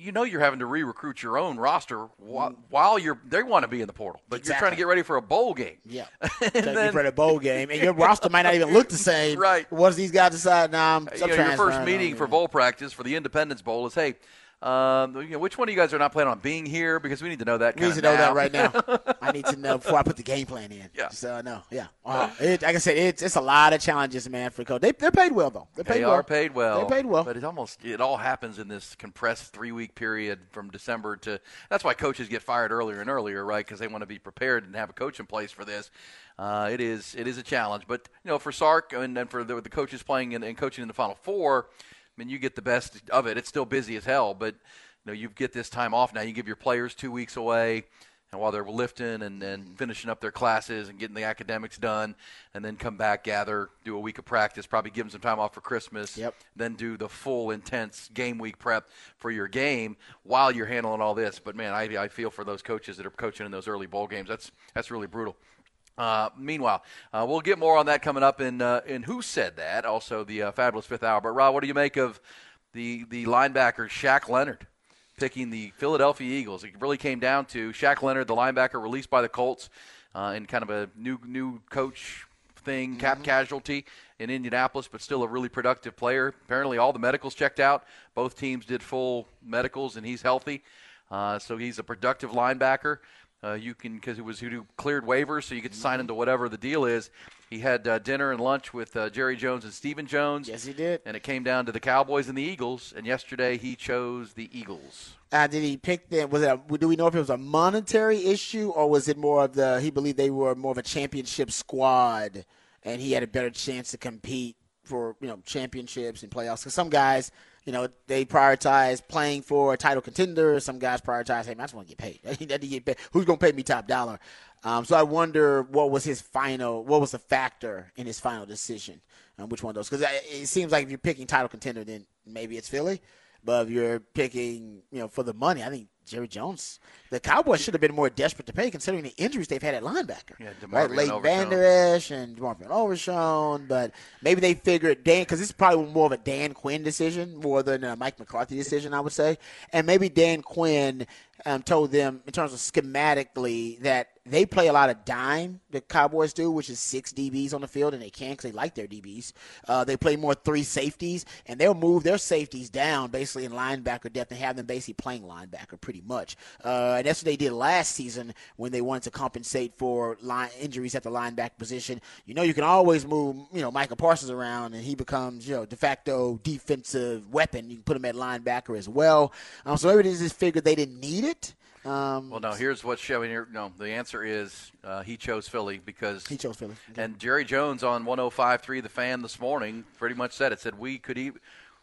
you 0.00 0.12
know, 0.12 0.22
you're 0.22 0.40
having 0.40 0.60
to 0.60 0.66
re-recruit 0.66 1.22
your 1.22 1.36
own 1.38 1.58
roster 1.58 2.08
while, 2.16 2.54
while 2.70 2.98
you're. 2.98 3.18
They 3.28 3.42
want 3.42 3.64
to 3.64 3.68
be 3.68 3.82
in 3.82 3.86
the 3.86 3.92
portal, 3.92 4.22
but 4.28 4.46
you're 4.46 4.56
trying 4.56 4.72
to 4.72 4.76
get 4.76 4.86
ready 4.86 5.02
for 5.02 5.16
a 5.16 5.22
bowl 5.22 5.52
game. 5.52 5.76
Yeah. 5.84 6.06
to 6.42 6.50
then, 6.50 6.92
for 6.92 7.02
the 7.02 7.12
bowl 7.12 7.38
game, 7.38 7.70
and 7.70 7.80
your 7.82 7.92
roster 7.92 8.30
might 8.30 8.42
not 8.42 8.54
even 8.54 8.72
look 8.72 8.88
the 8.88 8.96
same. 8.96 9.38
Right. 9.50 9.70
Once 9.72 9.96
these 9.96 10.10
guys 10.10 10.32
decide, 10.32 10.70
nah, 10.70 10.96
I'm, 10.96 11.08
you 11.14 11.26
know, 11.26 11.34
your 11.34 11.56
first 11.56 11.82
meeting 11.82 12.14
for 12.14 12.26
bowl 12.26 12.46
practice 12.46 12.92
for 12.92 13.02
the 13.02 13.16
Independence 13.16 13.62
Bowl 13.62 13.86
is, 13.86 13.94
hey, 13.94 14.14
um, 14.62 15.16
you 15.16 15.30
know, 15.30 15.38
which 15.38 15.56
one 15.56 15.68
of 15.68 15.74
you 15.74 15.80
guys 15.80 15.94
are 15.94 15.98
not 15.98 16.12
planning 16.12 16.30
on 16.32 16.38
being 16.38 16.66
here? 16.66 17.00
Because 17.00 17.22
we 17.22 17.30
need 17.30 17.38
to 17.38 17.46
know 17.46 17.56
that. 17.58 17.80
We 17.80 17.86
need 17.86 17.94
to 17.94 18.02
know 18.02 18.14
that 18.16 18.34
right 18.34 18.52
now. 18.52 18.72
I 19.22 19.32
need 19.32 19.46
to 19.46 19.56
know 19.56 19.78
before 19.78 19.98
I 19.98 20.02
put 20.02 20.16
the 20.18 20.22
game 20.22 20.44
plan 20.46 20.70
in. 20.70 20.90
Yeah. 20.94 21.08
So 21.08 21.32
I 21.34 21.40
know. 21.40 21.62
Yeah. 21.70 21.86
Wow. 22.04 22.30
It, 22.38 22.60
like 22.60 22.74
I 22.76 22.78
said, 22.78 22.98
it's 22.98 23.22
it's 23.22 23.36
a 23.36 23.40
lot 23.40 23.72
of 23.72 23.80
challenges, 23.80 24.28
man, 24.28 24.50
for 24.50 24.62
coach. 24.64 24.82
They 24.82 24.92
they're 24.92 25.10
paid 25.10 25.32
well 25.32 25.48
though. 25.50 25.68
They're 25.74 25.84
paid 25.84 26.00
They 26.00 26.04
well. 26.04 26.10
are 26.12 26.22
paid 26.22 26.54
well. 26.54 26.78
They're 26.80 26.98
paid 26.98 27.06
well. 27.06 27.24
But 27.24 27.38
it 27.38 27.44
almost 27.44 27.84
it 27.84 28.02
all 28.02 28.18
happens 28.18 28.58
in 28.58 28.68
this 28.68 28.94
compressed 28.94 29.52
three 29.52 29.72
week 29.72 29.94
period 29.94 30.40
from 30.50 30.70
December 30.70 31.16
to. 31.18 31.40
That's 31.70 31.82
why 31.82 31.94
coaches 31.94 32.28
get 32.28 32.42
fired 32.42 32.70
earlier 32.70 33.00
and 33.00 33.08
earlier, 33.08 33.44
right? 33.44 33.64
Because 33.64 33.78
they 33.80 33.88
want 33.88 34.02
to 34.02 34.06
be 34.06 34.18
prepared 34.18 34.64
and 34.64 34.76
have 34.76 34.90
a 34.90 34.94
coach 34.94 35.20
in 35.20 35.26
place 35.26 35.50
for 35.50 35.64
this. 35.64 35.90
Uh, 36.38 36.68
it 36.72 36.80
is 36.80 37.14
it 37.18 37.26
is 37.26 37.38
a 37.38 37.42
challenge, 37.42 37.84
but 37.86 38.08
you 38.24 38.30
know 38.30 38.38
for 38.38 38.52
Sark 38.52 38.92
and, 38.92 39.16
and 39.16 39.30
for 39.30 39.42
the, 39.44 39.60
the 39.60 39.68
coaches 39.70 40.02
playing 40.02 40.34
and, 40.34 40.44
and 40.44 40.56
coaching 40.56 40.82
in 40.82 40.88
the 40.88 40.94
Final 40.94 41.14
Four, 41.22 41.68
mean 42.20 42.28
you 42.28 42.38
get 42.38 42.54
the 42.54 42.62
best 42.62 43.00
of 43.10 43.26
it. 43.26 43.36
It's 43.38 43.48
still 43.48 43.64
busy 43.64 43.96
as 43.96 44.04
hell, 44.04 44.34
but 44.34 44.54
you 44.54 45.06
know 45.06 45.12
you 45.12 45.28
get 45.28 45.52
this 45.52 45.68
time 45.70 45.94
off 45.94 46.14
now. 46.14 46.20
You 46.20 46.32
give 46.32 46.46
your 46.46 46.56
players 46.56 46.94
two 46.94 47.10
weeks 47.10 47.36
away. 47.36 47.84
And 48.32 48.40
while 48.40 48.52
they're 48.52 48.62
lifting 48.64 49.22
and, 49.22 49.42
and 49.42 49.76
finishing 49.76 50.08
up 50.08 50.20
their 50.20 50.30
classes 50.30 50.88
and 50.88 51.00
getting 51.00 51.16
the 51.16 51.24
academics 51.24 51.76
done, 51.78 52.14
and 52.54 52.64
then 52.64 52.76
come 52.76 52.96
back, 52.96 53.24
gather, 53.24 53.70
do 53.84 53.96
a 53.96 53.98
week 53.98 54.18
of 54.18 54.24
practice, 54.24 54.66
probably 54.68 54.92
give 54.92 55.04
them 55.04 55.10
some 55.10 55.20
time 55.20 55.40
off 55.40 55.52
for 55.52 55.60
Christmas, 55.60 56.16
Yep. 56.16 56.36
then 56.54 56.74
do 56.76 56.96
the 56.96 57.08
full 57.08 57.50
intense 57.50 58.08
game 58.14 58.38
week 58.38 58.60
prep 58.60 58.88
for 59.16 59.32
your 59.32 59.48
game 59.48 59.96
while 60.22 60.52
you're 60.52 60.66
handling 60.66 61.00
all 61.00 61.12
this. 61.14 61.40
But 61.40 61.56
man, 61.56 61.72
I, 61.72 62.04
I 62.04 62.06
feel 62.06 62.30
for 62.30 62.44
those 62.44 62.62
coaches 62.62 62.96
that 62.98 63.04
are 63.04 63.10
coaching 63.10 63.46
in 63.46 63.50
those 63.50 63.66
early 63.66 63.88
bowl 63.88 64.06
games. 64.06 64.28
That's 64.28 64.52
that's 64.74 64.92
really 64.92 65.08
brutal. 65.08 65.34
Uh, 66.00 66.30
meanwhile, 66.38 66.82
uh, 67.12 67.26
we'll 67.28 67.42
get 67.42 67.58
more 67.58 67.76
on 67.76 67.84
that 67.84 68.00
coming 68.00 68.22
up 68.22 68.40
in 68.40 68.62
uh, 68.62 68.80
in 68.86 69.02
who 69.02 69.20
said 69.20 69.54
that. 69.58 69.84
Also, 69.84 70.24
the 70.24 70.44
uh, 70.44 70.50
fabulous 70.50 70.86
fifth 70.86 71.02
hour. 71.02 71.20
But 71.20 71.32
Rod, 71.32 71.52
what 71.52 71.60
do 71.60 71.66
you 71.66 71.74
make 71.74 71.98
of 71.98 72.18
the 72.72 73.04
the 73.10 73.26
linebacker 73.26 73.86
Shaq 73.86 74.26
Leonard 74.26 74.66
picking 75.18 75.50
the 75.50 75.74
Philadelphia 75.76 76.40
Eagles? 76.40 76.64
It 76.64 76.72
really 76.80 76.96
came 76.96 77.20
down 77.20 77.44
to 77.46 77.70
Shaq 77.72 78.00
Leonard, 78.00 78.28
the 78.28 78.34
linebacker 78.34 78.82
released 78.82 79.10
by 79.10 79.20
the 79.20 79.28
Colts 79.28 79.68
uh, 80.14 80.32
in 80.34 80.46
kind 80.46 80.62
of 80.62 80.70
a 80.70 80.88
new 80.96 81.18
new 81.26 81.60
coach 81.68 82.24
thing, 82.56 82.96
cap 82.96 83.22
casualty 83.22 83.84
in 84.18 84.30
Indianapolis, 84.30 84.88
but 84.90 85.02
still 85.02 85.22
a 85.22 85.28
really 85.28 85.50
productive 85.50 85.96
player. 85.96 86.28
Apparently, 86.28 86.78
all 86.78 86.94
the 86.94 86.98
medicals 86.98 87.34
checked 87.34 87.60
out. 87.60 87.84
Both 88.14 88.38
teams 88.38 88.64
did 88.64 88.82
full 88.82 89.28
medicals, 89.44 89.98
and 89.98 90.06
he's 90.06 90.22
healthy. 90.22 90.62
Uh, 91.10 91.38
so 91.38 91.56
he's 91.56 91.78
a 91.78 91.82
productive 91.82 92.30
linebacker. 92.30 92.98
Uh, 93.42 93.54
you 93.54 93.74
can 93.74 93.94
because 93.94 94.18
it 94.18 94.24
was 94.24 94.38
who 94.38 94.66
cleared 94.76 95.04
waivers, 95.04 95.44
so 95.44 95.54
you 95.54 95.62
to 95.62 95.72
sign 95.74 95.98
into 95.98 96.12
whatever 96.12 96.48
the 96.48 96.58
deal 96.58 96.84
is. 96.84 97.10
He 97.48 97.58
had 97.58 97.88
uh, 97.88 97.98
dinner 97.98 98.30
and 98.32 98.40
lunch 98.40 98.72
with 98.74 98.94
uh, 98.96 99.08
Jerry 99.10 99.34
Jones 99.34 99.64
and 99.64 99.72
Stephen 99.72 100.06
Jones. 100.06 100.48
Yes, 100.48 100.64
he 100.64 100.72
did. 100.72 101.00
And 101.04 101.16
it 101.16 101.22
came 101.22 101.42
down 101.42 101.66
to 101.66 101.72
the 101.72 101.80
Cowboys 101.80 102.28
and 102.28 102.38
the 102.38 102.42
Eagles. 102.42 102.92
And 102.96 103.06
yesterday 103.06 103.56
he 103.56 103.74
chose 103.74 104.34
the 104.34 104.48
Eagles. 104.56 105.14
Uh, 105.32 105.46
did 105.46 105.62
he 105.62 105.76
pick 105.76 106.10
them? 106.10 106.30
Was 106.30 106.42
it? 106.42 106.50
A, 106.50 106.78
do 106.78 106.86
we 106.86 106.96
know 106.96 107.06
if 107.06 107.14
it 107.14 107.18
was 107.18 107.30
a 107.30 107.38
monetary 107.38 108.26
issue 108.26 108.70
or 108.70 108.88
was 108.88 109.08
it 109.08 109.16
more 109.16 109.44
of 109.44 109.54
the? 109.54 109.80
He 109.80 109.90
believed 109.90 110.18
they 110.18 110.30
were 110.30 110.54
more 110.54 110.72
of 110.72 110.78
a 110.78 110.82
championship 110.82 111.50
squad, 111.50 112.44
and 112.84 113.00
he 113.00 113.12
had 113.12 113.22
a 113.22 113.26
better 113.26 113.50
chance 113.50 113.90
to 113.92 113.98
compete 113.98 114.56
for 114.90 115.16
you 115.20 115.28
know 115.28 115.40
championships 115.46 116.22
and 116.22 116.30
playoffs. 116.30 116.60
Because 116.60 116.74
some 116.74 116.90
guys, 116.90 117.30
you 117.64 117.72
know, 117.72 117.88
they 118.06 118.24
prioritize 118.24 119.00
playing 119.06 119.42
for 119.42 119.72
a 119.72 119.76
title 119.76 120.02
contender. 120.02 120.60
Some 120.60 120.78
guys 120.78 121.00
prioritize, 121.00 121.46
hey, 121.46 121.54
man, 121.54 121.60
I 121.60 121.64
just 121.64 121.74
want 121.74 121.88
to 121.88 121.96
get 121.96 121.98
paid. 121.98 122.20
I 122.26 122.36
need 122.38 122.48
to 122.50 122.58
get 122.58 122.84
paid. 122.84 122.96
Who's 123.12 123.24
to 123.24 123.36
pay 123.36 123.52
me 123.52 123.62
top 123.62 123.86
dollar? 123.86 124.18
Um, 124.62 124.84
so 124.84 124.96
I 124.96 125.02
wonder 125.02 125.62
what 125.62 125.90
was 125.90 126.04
his 126.04 126.20
final, 126.20 126.84
what 126.84 127.00
was 127.00 127.12
the 127.12 127.18
factor 127.18 127.92
in 127.96 128.06
his 128.06 128.20
final 128.20 128.44
decision, 128.44 129.00
um, 129.38 129.48
which 129.48 129.62
one 129.62 129.70
of 129.70 129.74
those? 129.76 129.88
Because 129.88 130.04
it 130.30 130.46
seems 130.48 130.70
like 130.70 130.84
if 130.84 130.90
you're 130.90 130.98
picking 130.98 131.26
title 131.26 131.48
contender, 131.48 131.82
then 131.82 132.04
maybe 132.26 132.58
it's 132.58 132.68
Philly. 132.68 133.00
But 133.42 133.66
if 133.66 133.72
you're 133.72 134.00
picking, 134.00 134.82
you 134.90 135.00
know, 135.00 135.08
for 135.08 135.22
the 135.22 135.32
money, 135.32 135.62
I 135.62 135.70
think 135.70 135.88
Jerry 136.10 136.28
Jones. 136.28 136.80
The 137.10 137.20
Cowboys 137.20 137.60
should 137.60 137.74
have 137.74 137.80
been 137.80 137.94
more 137.94 138.10
desperate 138.10 138.46
to 138.46 138.52
pay 138.52 138.70
considering 138.70 139.02
the 139.02 139.14
injuries 139.16 139.48
they've 139.48 139.62
had 139.62 139.74
at 139.74 139.82
linebacker. 139.82 140.38
Yeah, 140.38 140.48
right, 140.70 140.90
DeMarvion 140.90 140.96
Leighton 140.96 141.14
Overshown. 141.14 141.22
Vander 141.22 141.64
Esch 141.64 142.10
and 142.10 142.36
DeMarvion 142.36 142.70
Overshown. 142.70 143.66
But 143.66 143.92
maybe 144.22 144.40
they 144.40 144.54
figured 144.54 145.04
Dan, 145.04 145.22
because 145.22 145.38
this 145.38 145.48
is 145.48 145.52
probably 145.52 145.86
more 145.86 146.06
of 146.06 146.12
a 146.12 146.16
Dan 146.18 146.52
Quinn 146.52 146.82
decision 146.82 147.36
more 147.36 147.62
than 147.62 147.84
a 147.84 147.96
Mike 147.96 148.18
McCarthy 148.18 148.56
decision, 148.56 148.92
I 148.92 149.00
would 149.00 149.12
say. 149.12 149.38
And 149.72 149.86
maybe 149.86 150.08
Dan 150.08 150.42
Quinn 150.42 151.06
um, 151.46 151.62
told 151.62 151.90
them 151.92 152.22
in 152.26 152.32
terms 152.32 152.52
of 152.52 152.58
schematically 152.58 153.80
that 153.80 154.08
they 154.32 154.46
play 154.46 154.68
a 154.68 154.72
lot 154.72 154.90
of 154.90 155.04
dime, 155.04 155.60
the 155.70 155.80
Cowboys 155.80 156.32
do, 156.32 156.50
which 156.50 156.70
is 156.70 156.78
six 156.78 157.12
DBs 157.12 157.54
on 157.54 157.60
the 157.60 157.68
field, 157.68 157.94
and 157.94 158.02
they 158.02 158.10
can 158.10 158.30
because 158.30 158.50
they 158.50 158.56
like 158.56 158.74
their 158.74 158.86
DBs. 158.86 159.32
Uh, 159.66 159.84
they 159.84 159.96
play 159.96 160.16
more 160.16 160.34
three 160.34 160.62
safeties, 160.62 161.24
and 161.46 161.58
they'll 161.58 161.74
move 161.74 162.02
their 162.02 162.18
safeties 162.18 162.70
down 162.70 163.10
basically 163.10 163.44
in 163.44 163.52
linebacker 163.52 164.12
depth 164.12 164.30
and 164.30 164.40
have 164.40 164.56
them 164.56 164.66
basically 164.66 164.94
playing 164.94 165.22
linebacker 165.22 165.80
pretty 165.80 166.02
much. 166.06 166.36
Uh, 166.64 166.96
and 166.98 167.06
that's 167.06 167.22
what 167.22 167.26
they 167.26 167.36
did 167.36 167.52
last 167.52 167.94
season 167.94 168.34
when 168.56 168.72
they 168.72 168.80
wanted 168.80 169.04
to 169.04 169.10
compensate 169.10 169.74
for 169.76 170.16
line 170.20 170.50
injuries 170.60 170.94
at 170.94 171.02
the 171.02 171.10
linebacker 171.10 171.58
position. 171.58 172.00
You 172.26 172.34
know, 172.34 172.42
you 172.42 172.54
can 172.54 172.64
always 172.64 173.06
move, 173.06 173.36
you 173.52 173.60
know, 173.60 173.70
Michael 173.70 173.96
Parsons 173.96 174.30
around, 174.30 174.74
and 174.74 174.82
he 174.82 174.94
becomes, 174.94 175.48
you 175.48 175.56
know, 175.56 175.66
de 175.66 175.76
facto 175.76 176.38
defensive 176.42 177.32
weapon. 177.32 177.70
You 177.70 177.76
can 177.76 177.84
put 177.84 177.96
him 177.96 178.04
at 178.04 178.14
linebacker 178.14 178.76
as 178.76 178.88
well. 178.88 179.32
Um, 179.64 179.76
so 179.76 179.94
they 179.96 180.02
just 180.02 180.36
figured 180.36 180.64
they 180.64 180.74
didn't 180.74 181.00
need 181.00 181.24
it. 181.24 181.54
Um, 181.84 182.30
Well, 182.30 182.40
no. 182.40 182.52
Here's 182.52 182.84
what's 182.84 183.00
showing 183.00 183.30
here. 183.30 183.48
No, 183.50 183.72
the 183.78 183.90
answer 183.90 184.22
is 184.22 184.70
uh, 184.84 185.02
he 185.02 185.16
chose 185.16 185.48
Philly 185.48 185.80
because 185.84 186.26
he 186.26 186.36
chose 186.36 186.56
Philly. 186.56 186.74
And 186.96 187.18
Jerry 187.18 187.44
Jones 187.44 187.82
on 187.82 188.04
105.3 188.04 188.82
The 188.82 188.88
Fan 188.88 189.22
this 189.22 189.40
morning 189.40 189.84
pretty 189.98 190.14
much 190.14 190.32
said 190.32 190.52
it. 190.52 190.60
Said 190.60 190.78
we 190.78 190.98
could 190.98 191.16
e- 191.16 191.32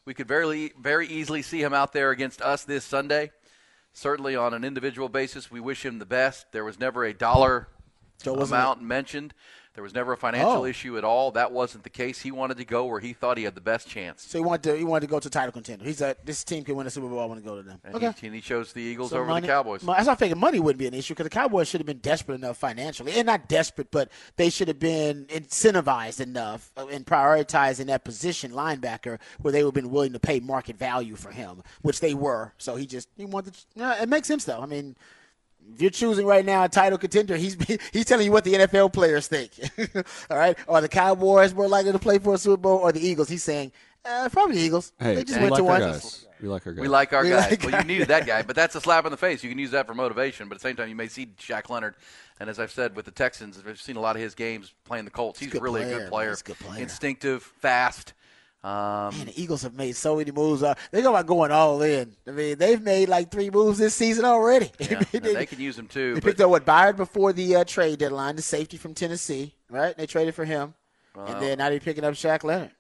we 0.06 0.14
could 0.14 0.28
very 0.28 0.72
very 0.80 1.08
easily 1.08 1.41
see 1.41 1.62
him 1.62 1.74
out 1.74 1.93
there 1.93 2.12
against 2.12 2.41
us 2.41 2.64
this 2.64 2.86
Sunday. 2.86 3.32
Certainly 3.93 4.36
on 4.36 4.54
an 4.54 4.64
individual 4.64 5.10
basis, 5.10 5.50
we 5.50 5.60
wish 5.60 5.84
him 5.84 5.98
the 5.98 6.06
best. 6.06 6.52
There 6.52 6.64
was 6.64 6.80
never 6.80 7.04
a 7.04 7.14
dollar 7.14 7.68
So 8.18 8.36
amount 8.36 8.82
mentioned. 8.82 9.34
There 9.74 9.84
was 9.84 9.93
never 9.93 10.13
a 10.13 10.18
financial 10.18 10.63
Oh. 10.63 10.65
issue 10.65 10.97
at 10.97 11.03
all. 11.03 11.30
That 11.30 11.51
wasn't 11.51 11.84
the 11.84 11.91
case. 11.91 12.20
He 12.22 12.32
wanted 12.32 12.57
to 12.57 12.65
go 12.65 12.86
where 12.88 12.99
he 12.99 13.13
thought 13.13 13.38
he 13.38 13.43
had 13.43 13.53
the 13.53 13.61
best 13.61 13.88
chance. 13.88 14.24
So 14.28 14.39
he 14.39 14.43
wanted 14.43 14.63
to 14.72 14.76
he 14.76 14.84
wanted 14.84 15.01
to 15.05 15.11
go 15.11 15.20
to 15.20 15.30
title 15.30 15.51
contender. 15.51 15.86
He 15.86 15.93
said 15.93 16.18
this 16.26 16.43
team 16.43 16.63
can 16.63 16.76
win 16.76 16.88
a 16.88 16.89
Super 16.89 17.07
Bowl. 17.07 17.20
I 17.20 17.26
want 17.26 17.43
to 17.43 17.47
go 17.47 17.57
to 17.57 17.61
them. 17.61 17.80
And, 17.84 17.93
okay. 17.93 18.11
he, 18.20 18.26
and 18.26 18.36
he 18.36 18.41
chose 18.41 18.74
the 18.74 18.82
Eagles 18.82 19.11
So 19.11 19.18
over 19.18 19.28
money- 19.28 19.41
the 19.45 19.53
Cowboys. 19.53 19.82
That's 19.82 20.07
why 20.07 20.13
I 20.13 20.15
figured 20.15 20.39
money 20.39 20.59
wouldn't 20.59 20.80
be 20.80 20.88
an 20.88 20.95
issue 20.95 21.13
because 21.13 21.26
the 21.26 21.30
Cowboys 21.30 21.68
should 21.68 21.80
have 21.80 21.86
been 21.86 21.99
desperate 21.99 22.34
enough 22.34 22.57
financially, 22.57 23.11
and 23.11 23.28
not 23.28 23.47
desperate, 23.47 23.91
but 23.91 24.09
they 24.36 24.49
should 24.49 24.68
have 24.68 24.80
been 24.80 25.26
incentivized 25.26 26.22
enough 26.22 26.72
uh, 26.76 26.88
and 26.88 27.05
prioritizing 27.05 27.86
that 27.86 28.03
position 28.03 28.51
linebacker 28.53 29.20
where 29.41 29.51
they 29.51 29.63
would 29.63 29.76
have 29.76 29.84
been 29.84 29.91
willing 29.91 30.13
to 30.13 30.20
pay 30.20 30.39
market 30.39 30.76
value 30.76 31.15
for 31.15 31.30
him, 31.30 31.61
which 31.84 31.99
they 31.99 32.15
were. 32.15 32.51
So 32.57 32.78
he 32.78 32.88
just 32.88 33.09
he 33.15 33.26
wanted. 33.26 33.53
To, 33.53 33.59
yeah, 33.76 34.01
it 34.01 34.09
makes 34.09 34.28
sense 34.28 34.43
though. 34.45 34.59
I 34.61 34.65
mean. 34.65 34.95
If 35.74 35.82
you're 35.82 35.91
choosing 35.91 36.26
right 36.26 36.45
now 36.45 36.63
a 36.63 36.70
title 36.70 36.97
contender, 36.97 37.36
he's 37.36 37.55
he's 37.93 38.05
telling 38.05 38.26
you 38.26 38.32
what 38.32 38.43
the 38.43 38.53
NFL 38.53 38.93
players 38.93 39.28
think. 39.28 39.51
All 40.30 40.38
right, 40.38 40.57
are 40.68 40.82
the 40.82 40.89
Cowboys 40.89 41.53
more 41.53 41.68
likely 41.68 41.91
to 41.91 41.99
play 41.99 42.20
for 42.20 42.34
a 42.34 42.38
Super 42.38 42.57
Bowl 42.57 42.78
or 42.78 42.91
the 42.91 43.05
Eagles? 43.05 43.30
He's 43.30 43.43
saying 43.43 43.72
uh, 44.05 44.30
probably 44.32 44.55
the 44.55 44.61
Eagles. 44.61 44.93
Hey, 44.99 45.15
they 45.15 45.24
just 45.24 45.39
we 45.39 45.49
went 45.49 45.51
like 45.51 45.59
to 45.59 45.68
our 45.68 45.80
one. 45.80 45.91
guys. 45.91 46.26
We 46.41 46.47
like 46.47 46.68
our 46.68 46.74
guys. 46.74 46.82
We 46.82 46.88
like 46.88 47.13
our 47.13 47.24
We 47.24 47.30
guys. 47.30 47.51
like 47.51 47.63
well, 47.63 47.76
our 47.76 47.82
you 47.82 47.88
needed 47.88 48.07
that 48.09 48.26
guy, 48.26 48.41
but 48.47 48.55
that's 48.55 48.76
a 48.76 48.82
slap 48.82 49.05
in 49.05 49.11
the 49.11 49.18
face. 49.18 49.43
You 49.43 49.49
can 49.49 49.59
use 49.59 49.72
that 49.72 49.88
for 49.88 49.93
motivation, 49.93 50.47
but 50.47 50.55
at 50.55 50.61
the 50.61 50.68
same 50.70 50.76
time, 50.76 50.89
you 50.89 50.95
may 50.95 51.07
see 51.07 51.28
Shaq 51.39 51.70
Leonard. 51.70 51.95
And 52.39 52.49
as 52.49 52.59
I've 52.59 52.72
said 52.72 52.95
with 52.95 53.05
the 53.05 53.11
Texans, 53.11 53.61
I've 53.68 53.82
seen 53.82 53.95
a 53.95 53.99
lot 53.99 54.15
of 54.15 54.22
his 54.22 54.36
games 54.36 54.74
playing 54.86 55.05
the 55.05 55.11
Colts. 55.11 55.39
He's 55.39 55.49
a 55.49 55.51
good 55.53 55.63
really 55.63 55.82
a 55.82 55.97
good 55.97 56.09
player. 56.09 56.30
He's 56.30 56.41
a 56.41 56.43
good 56.43 56.59
player. 56.59 56.82
Instinctive, 56.82 57.43
fast. 57.43 58.13
Um, 58.64 59.16
Man, 59.16 59.28
the 59.28 59.41
Eagles 59.41 59.62
have 59.62 59.76
made 59.76 59.95
so 59.95 60.18
many 60.18 60.32
moves. 60.32 60.64
Uh, 60.64 60.74
they 60.91 61.01
go 61.01 61.12
about 61.12 61.28
going 61.28 61.51
all 61.51 61.82
in. 61.84 62.14
I 62.28 62.32
mean, 62.32 62.58
they've 62.58 62.82
made 62.82 63.08
like 63.08 63.32
three 63.32 63.49
moves 63.49 63.78
this 63.78 63.93
season 63.93 64.26
already. 64.26 64.72
yeah, 64.80 65.01
they, 65.12 65.20
they 65.20 65.45
can 65.45 65.60
use 65.60 65.76
them 65.76 65.88
too. 65.88 66.16
they 66.16 66.22
picked 66.22 66.41
up 66.41 66.49
what 66.49 66.66
Byard 66.66 66.97
before 66.97 67.32
the 67.34 67.58
uh, 67.58 67.64
trade 67.64 67.99
deadline, 67.99 68.36
the 68.36 68.41
safety 68.41 68.76
from 68.78 68.93
Tennessee, 68.93 69.53
right? 69.70 69.95
They 69.95 70.08
traded 70.08 70.36
for 70.36 70.43
him, 70.45 70.74
Wow. 71.16 71.26
and 71.28 71.41
then 71.41 71.58
now 71.60 71.70
they're 71.70 71.80
picking 71.80 72.03
up 72.03 72.14
Shaq 72.16 72.43
Leonard. 72.43 72.72